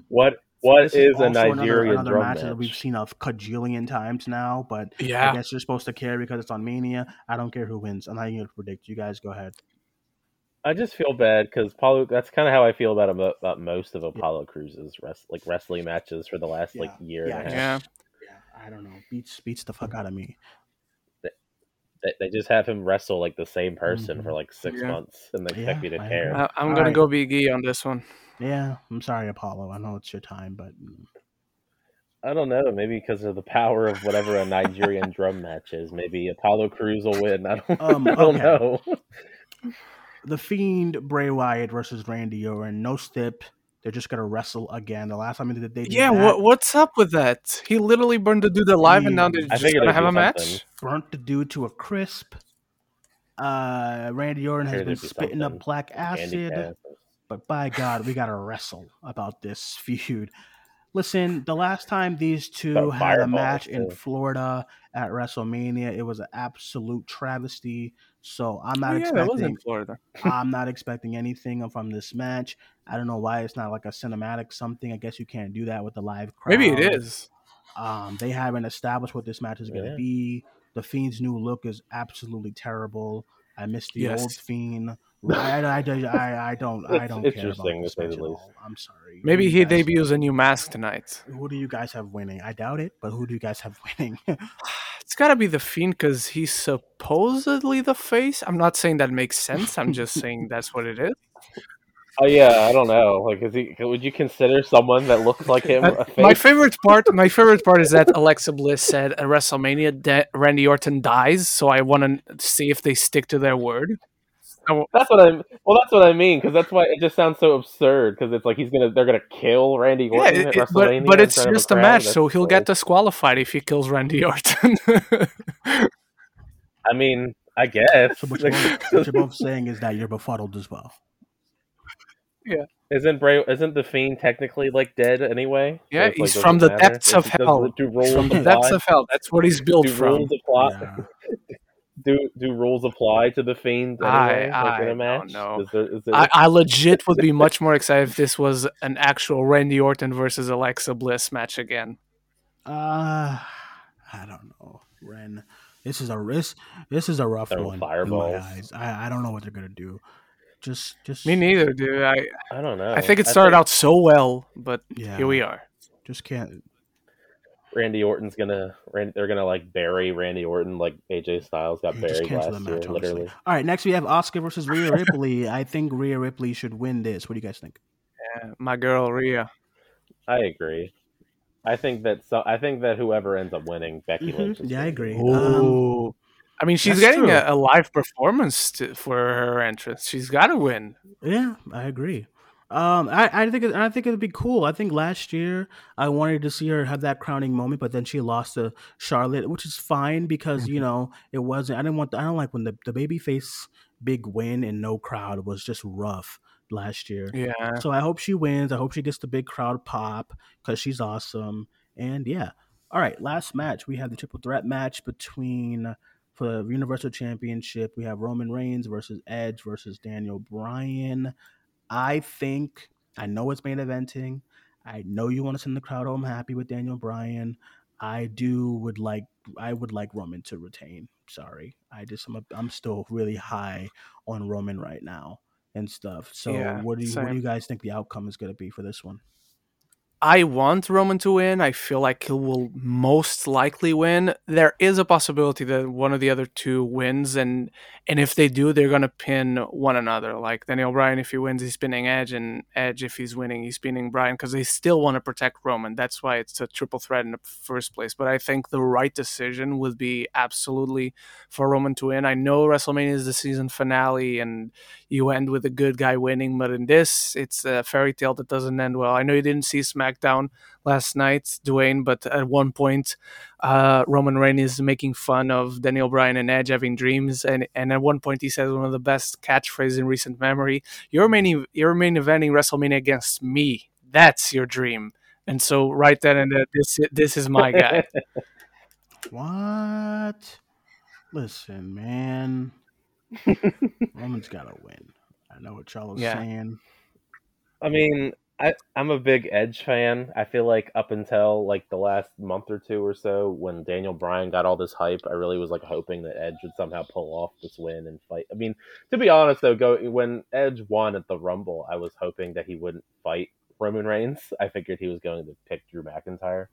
what 0.09 0.34
what 0.62 0.84
is, 0.84 0.94
is 0.94 1.20
a 1.20 1.28
Nigerian 1.28 1.58
another, 1.58 1.92
another 1.92 2.10
drum 2.10 2.22
match, 2.22 2.36
match, 2.36 2.44
that 2.44 2.56
we've 2.56 2.74
seen 2.74 2.94
a 2.94 3.04
cajillion 3.04 3.86
times 3.86 4.26
now? 4.26 4.66
But 4.68 4.94
yeah, 5.00 5.30
I 5.30 5.34
guess 5.34 5.52
you're 5.52 5.60
supposed 5.60 5.86
to 5.86 5.92
care 5.92 6.18
because 6.18 6.40
it's 6.40 6.50
on 6.50 6.64
Mania. 6.64 7.12
I 7.28 7.36
don't 7.36 7.50
care 7.50 7.66
who 7.66 7.78
wins. 7.78 8.06
I'm 8.06 8.16
not 8.16 8.28
even 8.28 8.38
going 8.38 8.48
to 8.48 8.54
predict. 8.54 8.88
You 8.88 8.96
guys 8.96 9.20
go 9.20 9.30
ahead. 9.30 9.54
I 10.64 10.74
just 10.74 10.94
feel 10.94 11.12
bad 11.12 11.46
because 11.46 11.72
Apollo. 11.72 12.06
That's 12.06 12.30
kind 12.30 12.46
of 12.46 12.54
how 12.54 12.64
I 12.64 12.72
feel 12.72 12.92
about 12.92 13.08
about 13.10 13.60
most 13.60 13.96
of 13.96 14.04
Apollo 14.04 14.40
yeah. 14.40 14.52
Crews's 14.52 14.96
rest, 15.02 15.26
like 15.30 15.42
wrestling 15.46 15.84
matches 15.84 16.28
for 16.28 16.38
the 16.38 16.46
last 16.46 16.74
yeah. 16.74 16.82
like 16.82 16.92
year. 17.00 17.28
Yeah, 17.28 17.50
yeah. 17.50 17.78
I 18.64 18.70
don't 18.70 18.84
know. 18.84 18.94
Beats 19.10 19.40
beats 19.40 19.64
the 19.64 19.72
fuck 19.72 19.94
out 19.94 20.06
of 20.06 20.12
me. 20.12 20.36
They, 21.22 22.12
they 22.20 22.28
just 22.30 22.48
have 22.48 22.66
him 22.66 22.84
wrestle 22.84 23.20
like 23.20 23.36
the 23.36 23.46
same 23.46 23.76
person 23.76 24.18
mm-hmm. 24.18 24.26
for 24.26 24.32
like 24.32 24.52
six 24.52 24.80
yeah. 24.80 24.88
months, 24.88 25.30
and 25.32 25.46
they 25.46 25.56
expect 25.56 25.82
me 25.82 25.88
to 25.90 25.98
care. 25.98 26.34
I, 26.34 26.62
am 26.62 26.74
gonna 26.74 26.86
right. 26.86 26.94
go 26.94 27.06
Big 27.08 27.32
E 27.32 27.50
on 27.50 27.62
this 27.62 27.84
one. 27.84 28.04
Yeah, 28.39 28.76
I'm 28.91 29.03
sorry, 29.03 29.28
Apollo. 29.28 29.70
I 29.70 29.78
know 29.78 29.97
it's 29.97 30.12
your 30.12 30.20
time, 30.20 30.55
but 30.55 30.72
mm. 30.80 31.05
I 32.24 32.35
don't 32.35 32.49
know. 32.49 32.70
Maybe 32.72 33.01
because 33.01 33.24
of 33.24 33.35
the 33.35 33.43
power 33.43 33.89
of 33.89 33.99
whatever 34.05 34.37
a 34.37 34.45
Nigerian 34.45 35.11
drum 35.14 35.43
match 35.43 35.72
is. 35.72 35.93
Maybe 35.93 36.28
Apollo 36.28 36.70
Crews 36.70 37.05
will 37.05 37.20
win. 37.20 37.47
I 37.47 37.57
don't, 37.57 37.80
um, 37.80 38.07
I 38.09 38.14
don't 38.14 38.41
okay. 38.41 38.43
know. 38.45 38.80
the 40.24 40.39
Fiend 40.39 41.03
Bray 41.03 41.30
Wyatt 41.30 41.70
versus 41.70 42.07
Randy 42.07 42.47
Orton. 42.47 42.83
No 42.83 42.97
stip. 42.97 43.45
They're 43.83 43.91
just 43.91 44.09
gonna 44.09 44.24
wrestle 44.24 44.70
again. 44.70 45.09
The 45.09 45.16
last 45.16 45.39
time 45.39 45.53
they 45.53 45.61
did, 45.61 45.74
they 45.74 45.83
did 45.83 45.93
yeah. 45.93 46.11
What, 46.11 46.41
what's 46.41 46.76
up 46.76 46.93
with 46.97 47.11
that? 47.12 47.62
He 47.66 47.78
literally 47.78 48.16
burned 48.16 48.45
the 48.45 48.51
dude 48.51 48.68
alive, 48.68 49.05
and 49.07 49.16
now 49.16 49.28
they're 49.28 49.43
just 49.43 49.74
gonna 49.74 49.93
have 49.93 50.05
a 50.05 50.12
match. 50.12 50.64
Burnt 50.80 51.11
the 51.11 51.16
dude 51.16 51.51
to 51.51 51.64
a 51.64 51.70
crisp. 51.70 52.37
Uh, 53.37 54.11
Randy 54.12 54.47
Orton 54.47 54.68
has 54.68 54.85
been 54.85 54.95
spitting 54.95 55.43
up 55.43 55.59
black 55.59 55.91
acid. 55.93 56.76
But 57.33 57.49
by 57.49 57.70
God, 57.70 58.05
we 58.05 58.12
gotta 58.12 58.35
wrestle 58.35 58.85
about 59.03 59.41
this 59.41 59.74
feud. 59.80 60.30
Listen, 60.93 61.43
the 61.45 61.57
last 61.57 61.89
time 61.89 62.18
these 62.18 62.51
two 62.51 62.91
had 62.91 63.20
a 63.20 63.26
match 63.26 63.68
in 63.68 63.91
Florida 63.91 64.66
at 64.93 65.09
WrestleMania, 65.09 65.97
it 65.97 66.03
was 66.03 66.20
an 66.20 66.26
absolute 66.35 67.07
travesty. 67.07 67.95
So 68.20 68.61
I'm 68.62 68.78
not 68.78 68.97
oh, 68.97 68.99
yeah, 68.99 69.09
expecting 69.09 69.57
Florida. 69.57 69.99
I'm 70.24 70.51
not 70.51 70.68
expecting 70.68 71.16
anything 71.16 71.66
from 71.70 71.89
this 71.89 72.12
match. 72.14 72.59
I 72.87 72.99
don't 72.99 73.07
know 73.07 73.16
why 73.16 73.41
it's 73.41 73.57
not 73.57 73.70
like 73.70 73.87
a 73.87 73.89
cinematic 73.89 74.53
something. 74.53 74.93
I 74.93 74.99
guess 74.99 75.18
you 75.18 75.24
can't 75.24 75.55
do 75.55 75.64
that 75.64 75.83
with 75.83 75.95
the 75.95 76.03
live 76.03 76.37
crowd. 76.37 76.59
Maybe 76.59 76.68
it 76.68 76.93
is. 76.95 77.30
Um, 77.78 78.18
they 78.20 78.28
haven't 78.28 78.66
established 78.66 79.14
what 79.14 79.24
this 79.24 79.41
match 79.41 79.62
is 79.62 79.70
going 79.70 79.87
to 79.87 79.97
be. 79.97 80.45
The 80.74 80.83
Fiend's 80.83 81.22
new 81.22 81.39
look 81.39 81.64
is 81.64 81.80
absolutely 81.91 82.53
terrible. 82.53 83.24
I 83.57 83.64
miss 83.64 83.91
the 83.91 84.01
yes. 84.01 84.20
old 84.20 84.33
Fiend. 84.35 84.99
I, 85.30 85.60
I, 85.60 85.78
I, 85.78 86.50
I 86.50 86.54
don't 86.56 86.84
I 86.90 87.06
don't 87.06 87.22
care 87.22 87.50
about 87.50 87.82
this 87.82 87.96
match 87.96 88.12
at 88.12 88.18
all. 88.18 88.52
I'm 88.64 88.76
sorry. 88.76 89.20
Maybe 89.22 89.50
he 89.50 89.64
debuts 89.64 90.10
a 90.10 90.18
new 90.18 90.32
mask 90.32 90.72
tonight. 90.72 91.22
Who 91.26 91.48
do 91.48 91.54
you 91.54 91.68
guys 91.68 91.92
have 91.92 92.08
winning? 92.08 92.40
I 92.42 92.52
doubt 92.52 92.80
it, 92.80 92.94
but 93.00 93.10
who 93.10 93.26
do 93.26 93.34
you 93.34 93.40
guys 93.40 93.60
have 93.60 93.78
winning? 93.98 94.18
it's 95.00 95.14
got 95.14 95.28
to 95.28 95.36
be 95.36 95.46
the 95.46 95.60
Fiend 95.60 95.92
because 95.92 96.28
he's 96.28 96.52
supposedly 96.52 97.80
the 97.80 97.94
face. 97.94 98.42
I'm 98.44 98.58
not 98.58 98.76
saying 98.76 98.96
that 98.96 99.10
makes 99.10 99.38
sense. 99.38 99.78
I'm 99.78 99.92
just 99.92 100.14
saying 100.20 100.48
that's 100.50 100.74
what 100.74 100.86
it 100.86 100.98
is. 100.98 101.12
Oh 102.20 102.26
yeah, 102.26 102.66
I 102.68 102.72
don't 102.72 102.88
know. 102.88 103.22
Like, 103.22 103.42
is 103.42 103.54
he? 103.54 103.74
Would 103.78 104.02
you 104.02 104.12
consider 104.12 104.62
someone 104.62 105.06
that 105.06 105.20
looks 105.20 105.48
like 105.48 105.64
him? 105.64 105.84
Uh, 105.84 106.04
my 106.18 106.34
favorite 106.34 106.76
part. 106.84 107.12
My 107.14 107.28
favorite 107.36 107.64
part 107.64 107.80
is 107.80 107.90
that 107.90 108.14
Alexa 108.14 108.52
Bliss 108.52 108.82
said 108.82 109.12
at 109.12 109.24
WrestleMania 109.24 110.02
that 110.02 110.28
Randy 110.34 110.66
Orton 110.66 111.00
dies. 111.00 111.48
So 111.48 111.68
I 111.68 111.80
want 111.80 112.02
to 112.26 112.46
see 112.46 112.70
if 112.70 112.82
they 112.82 112.94
stick 112.94 113.28
to 113.28 113.38
their 113.38 113.56
word. 113.56 113.98
That's 114.92 115.10
what 115.10 115.20
I'm. 115.20 115.42
Well, 115.64 115.78
that's 115.80 115.92
what 115.92 116.02
I 116.02 116.12
mean 116.12 116.38
because 116.40 116.54
that's 116.54 116.70
why 116.70 116.84
it 116.84 117.00
just 117.00 117.16
sounds 117.16 117.38
so 117.38 117.52
absurd. 117.52 118.16
Because 118.16 118.32
it's 118.32 118.44
like 118.44 118.56
he's 118.56 118.70
gonna, 118.70 118.90
they're 118.90 119.04
gonna 119.04 119.20
kill 119.30 119.78
Randy 119.78 120.08
Orton 120.08 120.34
yeah, 120.34 120.40
it, 120.40 120.46
at 120.48 120.54
WrestleMania. 120.54 121.04
But, 121.04 121.10
but 121.10 121.20
it's 121.20 121.44
just 121.44 121.70
a, 121.70 121.74
a 121.74 121.76
match, 121.76 122.04
so 122.04 122.28
he'll 122.28 122.46
get 122.46 122.66
disqualified 122.66 123.38
if 123.38 123.52
he 123.52 123.60
kills 123.60 123.90
Randy 123.90 124.24
Orton. 124.24 124.76
I 125.64 126.94
mean, 126.94 127.34
I 127.56 127.66
guess. 127.66 128.18
So 128.18 128.26
what, 128.26 128.40
you're 128.40 128.50
both, 128.50 128.82
what 128.92 129.06
you're 129.06 129.12
both 129.12 129.34
saying 129.34 129.66
is 129.66 129.80
that 129.80 129.96
you're 129.96 130.08
befuddled 130.08 130.56
as 130.56 130.70
well. 130.70 130.92
Yeah. 132.44 132.64
Isn't 132.90 133.18
Bray? 133.18 133.42
Isn't 133.48 133.74
the 133.74 133.82
Fiend 133.82 134.18
technically 134.20 134.70
like 134.70 134.94
dead 134.96 135.22
anyway? 135.22 135.80
Yeah, 135.90 136.08
so 136.08 136.12
he's 136.16 136.36
like, 136.36 136.42
from 136.42 136.58
the 136.58 136.68
matter? 136.68 136.90
depths 136.90 137.14
of 137.14 137.24
hell. 137.26 137.72
Do, 137.76 137.90
do 137.90 138.12
from 138.12 138.28
the 138.28 138.42
depths 138.42 138.70
of 138.70 138.82
hell. 138.86 139.06
That's 139.10 139.32
what 139.32 139.44
he's 139.44 139.60
built 139.62 139.86
do 139.86 139.92
from. 139.92 140.22
Apply, 140.24 140.70
yeah. 140.70 140.96
do 142.01 142.30
do 142.38 142.53
rules 142.53 142.84
apply 142.84 143.30
to 143.30 143.43
the 143.43 143.55
Fiend 143.55 143.99
anyway? 144.03 144.51
I, 144.51 144.62
like 144.62 144.80
I 144.80 144.82
in 144.82 144.88
a 144.88 144.95
match? 144.95 145.32
Don't 145.32 145.74
know. 145.74 146.01
I, 146.12 146.28
I 146.32 146.47
legit 146.47 147.07
would 147.07 147.18
be 147.18 147.32
much 147.32 147.61
more 147.61 147.74
excited 147.74 148.09
if 148.09 148.16
this 148.16 148.38
was 148.38 148.66
an 148.80 148.97
actual 148.97 149.45
Randy 149.45 149.78
Orton 149.80 150.14
versus 150.14 150.49
Alexa 150.49 150.95
Bliss 150.95 151.32
match 151.32 151.59
again. 151.59 151.99
Uh 152.64 153.38
I 154.14 154.26
don't 154.26 154.53
know, 154.61 154.80
Ren. 155.03 155.43
This 155.84 156.01
is 156.01 156.11
a 156.11 156.24
this 156.26 156.55
this 156.90 157.09
is 157.09 157.20
a 157.20 157.26
rough 157.26 157.51
one. 157.51 157.78
Fireballs. 157.78 158.34
In 158.34 158.40
my 158.40 158.47
eyes. 158.47 158.72
I, 158.72 159.07
I 159.07 159.09
don't 159.09 159.22
know 159.22 159.30
what 159.30 159.43
they're 159.43 159.51
gonna 159.51 159.68
do. 159.68 159.99
Just 160.61 160.97
just 161.05 161.26
me 161.26 161.34
neither, 161.34 161.72
dude. 161.72 162.03
I 162.03 162.14
I 162.53 162.62
don't 162.62 162.78
know. 162.78 162.95
I 162.95 163.01
think 163.01 163.18
it 163.18 163.26
started 163.26 163.51
think... 163.51 163.61
out 163.61 163.68
so 163.68 164.01
well, 164.01 164.47
but 164.55 164.82
yeah, 164.97 165.16
here 165.16 165.26
we 165.26 165.40
are. 165.40 165.62
Just 166.05 166.24
can't. 166.24 166.62
Randy 167.74 168.04
Orton's 168.04 168.34
gonna 168.36 168.76
they're 168.92 169.26
gonna 169.26 169.44
like 169.44 169.72
bury 169.72 170.12
Randy 170.12 170.44
Orton 170.44 170.78
like 170.78 170.94
AJ 171.10 171.44
Styles 171.44 171.80
got 171.80 172.00
buried 172.00 172.30
last 172.30 172.60
match, 172.60 172.84
year, 172.84 172.92
literally. 172.92 173.28
All 173.46 173.54
right, 173.54 173.64
next 173.64 173.84
we 173.84 173.92
have 173.92 174.04
Asuka 174.04 174.42
versus 174.42 174.68
Rhea 174.68 174.92
Ripley. 174.92 175.48
I 175.48 175.64
think 175.64 175.92
Rhea 175.92 176.18
Ripley 176.18 176.52
should 176.52 176.74
win 176.74 177.02
this. 177.02 177.28
What 177.28 177.34
do 177.34 177.38
you 177.38 177.42
guys 177.42 177.58
think? 177.58 177.80
Yeah, 178.36 178.50
my 178.58 178.76
girl 178.76 179.10
Rhea. 179.10 179.50
I 180.28 180.38
agree. 180.40 180.92
I 181.64 181.76
think 181.76 182.02
that 182.02 182.24
so. 182.28 182.42
I 182.44 182.58
think 182.58 182.82
that 182.82 182.98
whoever 182.98 183.36
ends 183.36 183.54
up 183.54 183.64
winning, 183.64 184.02
Becky 184.06 184.32
mm-hmm. 184.32 184.42
Lynch. 184.42 184.60
Yeah, 184.60 184.82
I 184.82 184.86
agree. 184.86 185.16
Um, 185.16 186.14
I 186.60 186.64
mean, 186.64 186.76
she's 186.76 187.00
getting 187.00 187.30
a, 187.30 187.44
a, 187.48 187.54
live 187.54 187.92
performance 187.92 188.70
to, 188.72 188.94
for 188.94 189.16
her 189.16 189.60
entrance. 189.60 190.08
She's 190.08 190.28
got 190.28 190.48
to 190.48 190.56
win. 190.56 190.96
Yeah, 191.20 191.56
I 191.72 191.84
agree. 191.84 192.26
Um, 192.72 193.08
I, 193.10 193.30
I 193.32 193.50
think 193.50 193.64
it, 193.64 193.74
I 193.74 193.88
think 193.90 194.06
it'd 194.06 194.18
be 194.18 194.28
cool. 194.28 194.64
I 194.64 194.72
think 194.72 194.92
last 194.92 195.32
year 195.32 195.68
I 195.98 196.08
wanted 196.08 196.42
to 196.42 196.50
see 196.50 196.68
her 196.68 196.86
have 196.86 197.02
that 197.02 197.20
crowning 197.20 197.52
moment, 197.52 197.80
but 197.80 197.92
then 197.92 198.04
she 198.04 198.20
lost 198.20 198.54
to 198.54 198.72
Charlotte, 198.96 199.48
which 199.50 199.66
is 199.66 199.76
fine 199.76 200.26
because 200.26 200.66
you 200.66 200.76
mm-hmm. 200.76 200.84
know 200.84 201.10
it 201.32 201.40
wasn't. 201.40 201.78
I 201.78 201.82
didn't 201.82 201.98
want. 201.98 202.12
The, 202.12 202.18
I 202.18 202.22
don't 202.22 202.36
like 202.36 202.54
when 202.54 202.64
the 202.64 202.76
the 202.86 202.92
baby 202.92 203.18
face 203.18 203.68
big 204.02 204.26
win 204.26 204.64
and 204.64 204.80
no 204.80 204.98
crowd 204.98 205.44
was 205.44 205.62
just 205.62 205.82
rough 205.84 206.40
last 206.70 207.10
year. 207.10 207.30
Yeah. 207.34 207.78
So 207.80 207.90
I 207.90 208.00
hope 208.00 208.18
she 208.18 208.34
wins. 208.34 208.72
I 208.72 208.78
hope 208.78 208.92
she 208.92 209.02
gets 209.02 209.18
the 209.18 209.26
big 209.26 209.46
crowd 209.46 209.84
pop 209.84 210.32
because 210.62 210.78
she's 210.78 211.00
awesome. 211.00 211.68
And 211.96 212.26
yeah. 212.26 212.50
All 212.90 213.00
right, 213.00 213.20
last 213.20 213.54
match. 213.54 213.86
We 213.86 213.96
have 213.96 214.10
the 214.10 214.16
triple 214.16 214.40
threat 214.42 214.66
match 214.66 215.04
between 215.04 215.94
for 216.34 216.62
the 216.62 216.68
Universal 216.68 217.10
Championship. 217.10 217.94
We 217.96 218.04
have 218.04 218.20
Roman 218.20 218.50
Reigns 218.50 218.86
versus 218.86 219.20
Edge 219.26 219.62
versus 219.62 219.98
Daniel 219.98 220.38
Bryan. 220.38 221.34
I 221.91 222.20
think 222.20 222.89
I 223.16 223.26
know 223.26 223.51
it's 223.51 223.64
main 223.64 223.78
eventing. 223.78 224.41
I 224.85 225.05
know 225.07 225.28
you 225.28 225.45
want 225.45 225.57
to 225.57 225.62
send 225.62 225.76
the 225.76 225.80
crowd 225.80 226.07
home 226.07 226.24
happy 226.24 226.55
with 226.55 226.68
Daniel 226.68 226.97
Bryan. 226.97 227.57
I 228.01 228.26
do 228.26 228.72
would 228.74 228.99
like 228.99 229.24
I 229.59 229.72
would 229.72 229.93
like 229.93 230.14
Roman 230.14 230.43
to 230.43 230.59
retain. 230.59 231.09
Sorry, 231.28 231.76
I 231.93 232.05
just 232.05 232.26
I'm 232.26 232.37
a, 232.37 232.45
I'm 232.55 232.70
still 232.70 233.07
really 233.11 233.37
high 233.37 233.89
on 234.26 234.49
Roman 234.49 234.80
right 234.80 235.03
now 235.03 235.41
and 235.74 235.91
stuff. 235.91 236.30
So 236.33 236.53
yeah, 236.53 236.83
what 236.83 236.99
do 236.99 237.05
you 237.05 237.11
same. 237.11 237.24
what 237.24 237.30
do 237.30 237.37
you 237.37 237.43
guys 237.43 237.66
think 237.66 237.80
the 237.80 237.93
outcome 237.93 238.28
is 238.28 238.37
going 238.37 238.53
to 238.53 238.57
be 238.57 238.70
for 238.70 238.83
this 238.83 239.05
one? 239.05 239.20
I 240.24 240.44
want 240.44 240.88
Roman 240.88 241.18
to 241.18 241.32
win. 241.32 241.60
I 241.60 241.72
feel 241.72 241.98
like 241.98 242.22
he 242.24 242.32
will 242.32 242.70
most 242.74 243.48
likely 243.48 243.92
win. 243.92 244.34
There 244.46 244.74
is 244.78 244.96
a 244.98 245.04
possibility 245.04 245.64
that 245.64 245.88
one 245.88 246.12
of 246.12 246.20
the 246.20 246.30
other 246.30 246.46
two 246.46 246.84
wins, 246.84 247.34
and 247.34 247.72
and 248.06 248.20
if 248.20 248.36
they 248.36 248.46
do, 248.46 248.72
they're 248.72 248.88
gonna 248.88 249.08
pin 249.08 249.56
one 249.70 249.96
another. 249.96 250.38
Like 250.38 250.66
Daniel 250.66 250.92
Bryan, 250.92 251.18
if 251.18 251.32
he 251.32 251.38
wins, 251.38 251.60
he's 251.60 251.76
pinning 251.76 252.06
Edge, 252.06 252.32
and 252.32 252.62
Edge, 252.76 253.02
if 253.02 253.16
he's 253.16 253.34
winning, 253.34 253.64
he's 253.64 253.78
pinning 253.78 254.12
Bryan 254.12 254.34
because 254.34 254.52
they 254.52 254.62
still 254.62 255.00
want 255.00 255.16
to 255.16 255.20
protect 255.20 255.56
Roman. 255.64 255.96
That's 255.96 256.22
why 256.22 256.36
it's 256.36 256.60
a 256.60 256.68
triple 256.68 257.00
threat 257.00 257.24
in 257.24 257.32
the 257.32 257.40
first 257.42 257.92
place. 257.92 258.14
But 258.14 258.28
I 258.28 258.38
think 258.38 258.68
the 258.68 258.80
right 258.80 259.12
decision 259.12 259.80
would 259.80 259.98
be 259.98 260.28
absolutely 260.36 261.14
for 261.50 261.68
Roman 261.68 261.96
to 261.96 262.06
win. 262.06 262.24
I 262.24 262.34
know 262.34 262.64
WrestleMania 262.66 263.10
is 263.10 263.26
the 263.26 263.32
season 263.32 263.68
finale, 263.70 264.38
and 264.38 264.70
you 265.12 265.28
end 265.28 265.50
with 265.50 265.64
a 265.66 265.70
good 265.70 265.98
guy 265.98 266.16
winning, 266.16 266.56
but 266.56 266.70
in 266.70 266.86
this, 266.86 267.36
it's 267.36 267.64
a 267.66 267.82
fairy 267.84 268.14
tale 268.14 268.32
that 268.34 268.48
doesn't 268.48 268.80
end 268.80 268.96
well. 268.96 269.14
I 269.14 269.22
know 269.22 269.34
you 269.34 269.42
didn't 269.42 269.66
see 269.66 269.80
SmackDown 269.80 270.48
last 270.84 271.14
night, 271.16 271.60
Duane, 271.64 272.02
but 272.02 272.24
at 272.26 272.48
one 272.48 272.72
point, 272.72 273.16
uh, 273.60 274.04
Roman 274.08 274.38
Reigns 274.38 274.60
is 274.60 274.80
making 274.80 275.14
fun 275.14 275.50
of 275.50 275.82
Daniel 275.82 276.08
Bryan 276.08 276.38
and 276.38 276.50
Edge 276.50 276.68
having 276.68 276.96
dreams, 276.96 277.44
and, 277.44 277.68
and 277.74 277.92
at 277.92 278.00
one 278.00 278.20
point 278.20 278.40
he 278.40 278.48
says 278.48 278.72
one 278.72 278.86
of 278.86 278.92
the 278.92 278.98
best 278.98 279.42
catchphrases 279.42 279.98
in 279.98 280.06
recent 280.06 280.40
memory: 280.40 280.82
"You're 281.10 281.28
main 281.28 281.66
you're 281.72 281.94
main 281.94 282.16
eventing 282.16 282.50
WrestleMania 282.50 282.96
against 282.96 283.42
me. 283.42 283.90
That's 284.10 284.54
your 284.54 284.64
dream." 284.66 285.12
And 285.46 285.60
so, 285.60 285.90
right 285.90 286.20
then 286.20 286.36
and 286.38 286.52
there, 286.52 286.64
this 286.72 286.98
this 287.12 287.36
is 287.36 287.50
my 287.50 287.72
guy. 287.72 288.04
what? 289.30 290.58
Listen, 291.34 291.94
man. 291.94 292.72
Roman's 294.14 294.49
got 294.49 294.68
to 294.68 294.74
win. 294.83 295.12
I 295.51 295.61
know 295.61 295.74
what 295.74 295.93
y'all 295.95 296.14
are 296.14 296.18
yeah. 296.18 296.35
saying. 296.35 296.78
I 297.80 297.89
mean, 297.89 298.33
I, 298.61 298.74
I'm 298.95 299.11
a 299.11 299.18
big 299.18 299.49
Edge 299.51 299.83
fan. 299.83 300.33
I 300.37 300.45
feel 300.45 300.64
like 300.64 300.93
up 300.95 301.11
until 301.11 301.66
like 301.66 301.89
the 301.89 301.97
last 301.97 302.30
month 302.39 302.70
or 302.70 302.78
two 302.78 303.05
or 303.05 303.12
so, 303.12 303.51
when 303.51 303.83
Daniel 303.83 304.12
Bryan 304.12 304.51
got 304.51 304.66
all 304.66 304.76
this 304.76 304.93
hype, 304.93 305.22
I 305.28 305.33
really 305.33 305.59
was 305.59 305.70
like 305.70 305.83
hoping 305.83 306.22
that 306.22 306.41
Edge 306.41 306.55
would 306.62 306.72
somehow 306.76 307.03
pull 307.12 307.35
off 307.35 307.53
this 307.61 307.76
win 307.76 308.07
and 308.07 308.20
fight. 308.28 308.47
I 308.53 308.55
mean, 308.55 308.76
to 309.11 309.18
be 309.18 309.28
honest 309.28 309.62
though, 309.62 309.74
go 309.74 309.97
when 310.09 310.45
Edge 310.53 310.83
won 310.89 311.16
at 311.16 311.26
the 311.26 311.39
Rumble, 311.39 311.87
I 311.91 311.97
was 311.97 312.12
hoping 312.20 312.53
that 312.55 312.66
he 312.66 312.76
wouldn't 312.76 313.05
fight 313.24 313.51
Roman 313.80 314.07
Reigns. 314.07 314.39
I 314.61 314.68
figured 314.68 315.01
he 315.01 315.09
was 315.09 315.18
going 315.18 315.45
to 315.45 315.57
pick 315.68 315.83
Drew 315.91 316.05
McIntyre, 316.05 316.66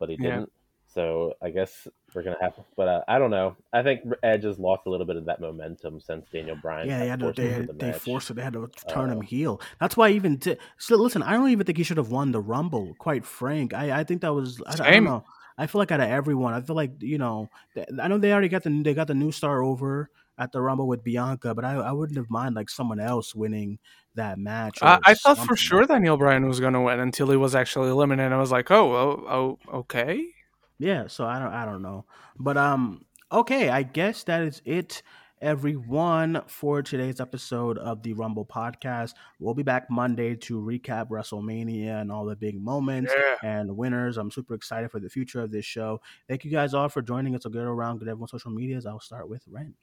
but 0.00 0.08
he 0.08 0.16
didn't. 0.16 0.50
So 0.92 1.34
I 1.40 1.50
guess 1.50 1.86
we're 2.14 2.24
gonna 2.24 2.36
have, 2.40 2.54
but 2.76 2.88
uh, 2.88 3.00
I 3.06 3.18
don't 3.18 3.30
know. 3.30 3.56
I 3.72 3.82
think 3.82 4.00
Edge 4.24 4.42
has 4.42 4.58
lost 4.58 4.82
a 4.86 4.90
little 4.90 5.06
bit 5.06 5.16
of 5.16 5.26
that 5.26 5.40
momentum 5.40 6.00
since 6.00 6.26
Daniel 6.32 6.56
Bryan. 6.56 6.88
Yeah, 6.88 6.98
they 6.98 7.08
had 7.08 7.20
to, 7.20 7.32
they, 7.32 7.48
the 7.66 7.72
they 7.74 7.92
forced 7.92 8.30
it. 8.30 8.34
They 8.34 8.42
had 8.42 8.54
to 8.54 8.68
turn 8.88 9.08
uh, 9.08 9.14
him 9.14 9.20
heel. 9.20 9.60
That's 9.78 9.96
why 9.96 10.10
even 10.10 10.38
t- 10.38 10.56
so. 10.78 10.96
Listen, 10.96 11.22
I 11.22 11.34
don't 11.34 11.48
even 11.50 11.64
think 11.64 11.78
he 11.78 11.84
should 11.84 11.96
have 11.96 12.10
won 12.10 12.32
the 12.32 12.40
Rumble. 12.40 12.94
Quite 12.98 13.24
frank, 13.24 13.72
I 13.72 14.00
I 14.00 14.04
think 14.04 14.22
that 14.22 14.34
was 14.34 14.60
I, 14.66 14.88
I 14.88 14.90
don't 14.94 15.04
know. 15.04 15.24
I 15.56 15.66
feel 15.66 15.78
like 15.78 15.92
out 15.92 16.00
of 16.00 16.08
everyone, 16.08 16.54
I 16.54 16.60
feel 16.60 16.74
like 16.74 16.92
you 17.00 17.18
know, 17.18 17.50
I 18.00 18.08
know 18.08 18.18
they 18.18 18.32
already 18.32 18.48
got 18.48 18.64
the 18.64 18.82
they 18.82 18.94
got 18.94 19.06
the 19.06 19.14
new 19.14 19.30
star 19.30 19.62
over 19.62 20.10
at 20.38 20.50
the 20.50 20.60
Rumble 20.60 20.88
with 20.88 21.04
Bianca, 21.04 21.54
but 21.54 21.64
I, 21.64 21.74
I 21.74 21.92
wouldn't 21.92 22.16
have 22.16 22.30
mind 22.30 22.56
like 22.56 22.70
someone 22.70 22.98
else 22.98 23.34
winning 23.34 23.78
that 24.14 24.38
match. 24.38 24.78
I, 24.82 24.98
I 25.04 25.14
thought 25.14 25.38
for 25.38 25.54
sure 25.54 25.84
Daniel 25.84 26.16
Bryan 26.16 26.48
was 26.48 26.58
going 26.58 26.72
to 26.72 26.80
win 26.80 26.98
until 26.98 27.30
he 27.30 27.36
was 27.36 27.54
actually 27.54 27.90
eliminated. 27.90 28.32
I 28.32 28.38
was 28.38 28.50
like, 28.50 28.70
oh, 28.70 28.92
oh, 28.92 29.58
oh 29.70 29.78
okay. 29.80 30.26
Yeah, 30.80 31.08
so 31.08 31.26
I 31.26 31.38
don't 31.38 31.52
I 31.52 31.66
don't 31.66 31.82
know. 31.82 32.06
But 32.38 32.56
um 32.56 33.04
okay, 33.30 33.68
I 33.68 33.82
guess 33.82 34.24
that 34.24 34.42
is 34.42 34.62
it 34.64 35.02
everyone 35.42 36.40
for 36.46 36.82
today's 36.82 37.20
episode 37.20 37.76
of 37.76 38.02
the 38.02 38.14
Rumble 38.14 38.46
podcast. 38.46 39.12
We'll 39.38 39.54
be 39.54 39.62
back 39.62 39.90
Monday 39.90 40.36
to 40.36 40.58
recap 40.58 41.08
WrestleMania 41.08 42.00
and 42.00 42.10
all 42.10 42.24
the 42.24 42.34
big 42.34 42.58
moments 42.62 43.12
yeah. 43.14 43.36
and 43.42 43.76
winners. 43.76 44.16
I'm 44.16 44.30
super 44.30 44.54
excited 44.54 44.90
for 44.90 45.00
the 45.00 45.10
future 45.10 45.42
of 45.42 45.50
this 45.50 45.66
show. 45.66 46.00
Thank 46.28 46.46
you 46.46 46.50
guys 46.50 46.72
all 46.72 46.88
for 46.88 47.02
joining 47.02 47.34
us. 47.34 47.44
I'll 47.44 47.52
get 47.52 47.62
around 47.62 48.00
to 48.00 48.06
everyone's 48.06 48.30
social 48.30 48.50
medias. 48.50 48.86
I'll 48.86 49.00
start 49.00 49.28
with 49.28 49.42
Ren 49.50 49.74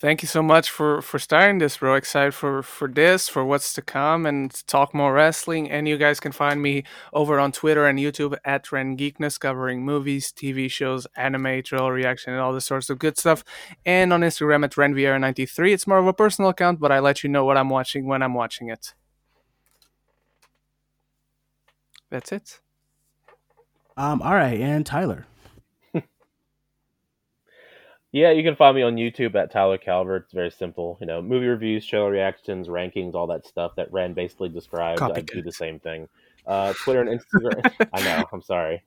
thank 0.00 0.22
you 0.22 0.28
so 0.28 0.42
much 0.42 0.70
for 0.70 1.02
for 1.02 1.18
starting 1.18 1.58
this 1.58 1.76
bro. 1.76 1.94
Excited 1.94 2.34
for 2.34 2.62
for 2.62 2.88
this 2.88 3.28
for 3.28 3.44
what's 3.44 3.72
to 3.74 3.82
come 3.82 4.26
and 4.26 4.66
talk 4.66 4.94
more 4.94 5.12
wrestling. 5.12 5.70
And 5.70 5.86
you 5.86 5.98
guys 5.98 6.18
can 6.18 6.32
find 6.32 6.60
me 6.62 6.84
over 7.12 7.38
on 7.38 7.52
twitter 7.52 7.86
and 7.86 7.98
youtube 7.98 8.36
at 8.44 8.72
ren 8.72 8.96
geekness 8.96 9.38
covering 9.38 9.84
movies 9.84 10.32
tv 10.32 10.70
shows 10.70 11.06
anime 11.16 11.62
trail 11.62 11.90
reaction 11.90 12.32
and 12.32 12.40
all 12.40 12.52
the 12.52 12.60
sorts 12.60 12.90
of 12.90 12.98
good 12.98 13.18
stuff. 13.18 13.44
And 13.84 14.12
on 14.12 14.22
instagram 14.22 14.64
at 14.64 14.72
renvr93 14.72 15.72
it's 15.72 15.86
more 15.86 15.98
of 15.98 16.06
a 16.06 16.14
personal 16.14 16.50
account 16.50 16.80
but 16.80 16.90
i 16.90 16.98
let 16.98 17.22
you 17.22 17.30
know 17.30 17.44
what 17.44 17.56
i'm 17.58 17.68
watching 17.68 18.06
when 18.06 18.22
i'm 18.22 18.34
watching 18.34 18.68
it. 18.68 18.94
That's 22.10 22.32
it. 22.32 22.60
Um 23.96 24.22
all 24.22 24.34
right. 24.34 24.60
And 24.60 24.84
tyler 24.86 25.26
yeah, 28.12 28.30
you 28.32 28.42
can 28.42 28.56
find 28.56 28.74
me 28.74 28.82
on 28.82 28.96
YouTube 28.96 29.34
at 29.36 29.52
Tyler 29.52 29.78
Calvert. 29.78 30.24
It's 30.24 30.32
very 30.32 30.50
simple. 30.50 30.98
You 31.00 31.06
know, 31.06 31.22
movie 31.22 31.46
reviews, 31.46 31.86
trailer 31.86 32.10
reactions, 32.10 32.68
rankings, 32.68 33.14
all 33.14 33.28
that 33.28 33.46
stuff 33.46 33.72
that 33.76 33.92
Ren 33.92 34.14
basically 34.14 34.48
described. 34.48 35.00
I 35.00 35.20
do 35.20 35.42
the 35.42 35.52
same 35.52 35.78
thing. 35.78 36.08
Uh, 36.46 36.72
Twitter 36.72 37.02
and 37.02 37.20
Instagram. 37.20 37.88
I 37.92 38.02
know. 38.02 38.24
I'm 38.32 38.42
sorry. 38.42 38.82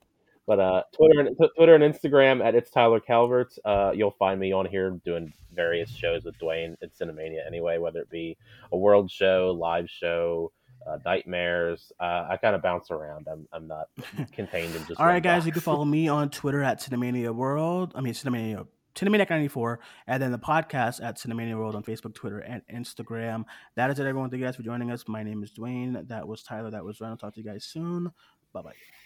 But 0.46 0.60
uh, 0.60 0.84
Twitter 0.94 1.22
and 1.22 1.38
Twitter 1.56 1.76
and 1.76 1.84
Instagram 1.84 2.44
at 2.44 2.54
it's 2.54 2.70
Tyler 2.70 3.00
Calvert. 3.00 3.54
Uh, 3.64 3.94
you'll 3.96 4.12
find 4.12 4.42
me 4.42 4.52
on 4.52 4.66
here 4.66 4.90
doing 5.06 5.32
various 5.54 5.90
shows 5.90 6.26
with 6.26 6.38
Duane 6.38 6.76
at 6.84 6.94
Cinemania 6.94 7.48
anyway, 7.48 7.78
whether 7.78 8.02
it 8.02 8.10
be 8.10 8.36
a 8.74 8.78
world 8.78 9.10
show, 9.10 9.56
live 9.58 9.90
show, 9.90 10.52
uh, 10.86 10.98
nightmares. 11.06 11.94
Uh, 11.98 12.28
I 12.30 12.36
kind 12.36 12.56
of 12.56 12.62
bounce 12.62 12.92
around. 12.92 13.28
I'm 13.32 13.48
I'm 13.54 13.68
not 13.68 13.88
contained 14.34 14.76
in 14.76 14.86
just. 14.86 15.00
All 15.00 15.06
right, 15.06 15.24
guys, 15.24 15.38
box. 15.38 15.46
you 15.46 15.52
can 15.54 15.62
follow 15.62 15.86
me 15.86 16.10
on 16.10 16.30
Twitter 16.30 16.62
at 16.62 16.82
Cinemania 16.82 17.34
World. 17.34 17.94
I 17.96 18.02
mean 18.02 18.14
Cinemania 18.14 18.68
Cinemaniac 18.96 19.30
94, 19.30 19.80
and 20.08 20.22
then 20.22 20.32
the 20.32 20.40
podcast 20.40 21.04
at 21.04 21.18
Cinemania 21.18 21.58
World 21.58 21.76
on 21.76 21.84
Facebook, 21.84 22.14
Twitter, 22.14 22.40
and 22.40 22.62
Instagram. 22.72 23.46
That 23.76 23.90
is 23.90 24.00
it, 24.00 24.06
everyone. 24.06 24.30
Thank 24.30 24.42
you 24.42 24.46
guys 24.46 24.56
for 24.56 24.64
joining 24.64 24.92
us. 24.92 25.06
My 25.08 25.24
name 25.24 25.44
is 25.44 25.52
Duane. 25.52 26.06
That 26.08 26.28
was 26.28 26.44
Tyler. 26.44 26.72
That 26.72 26.86
was 26.86 27.02
Ryan. 27.02 27.12
I'll 27.12 27.18
talk 27.18 27.34
to 27.34 27.42
you 27.42 27.46
guys 27.46 27.66
soon. 27.66 28.12
Bye 28.54 28.62
bye. 28.62 29.03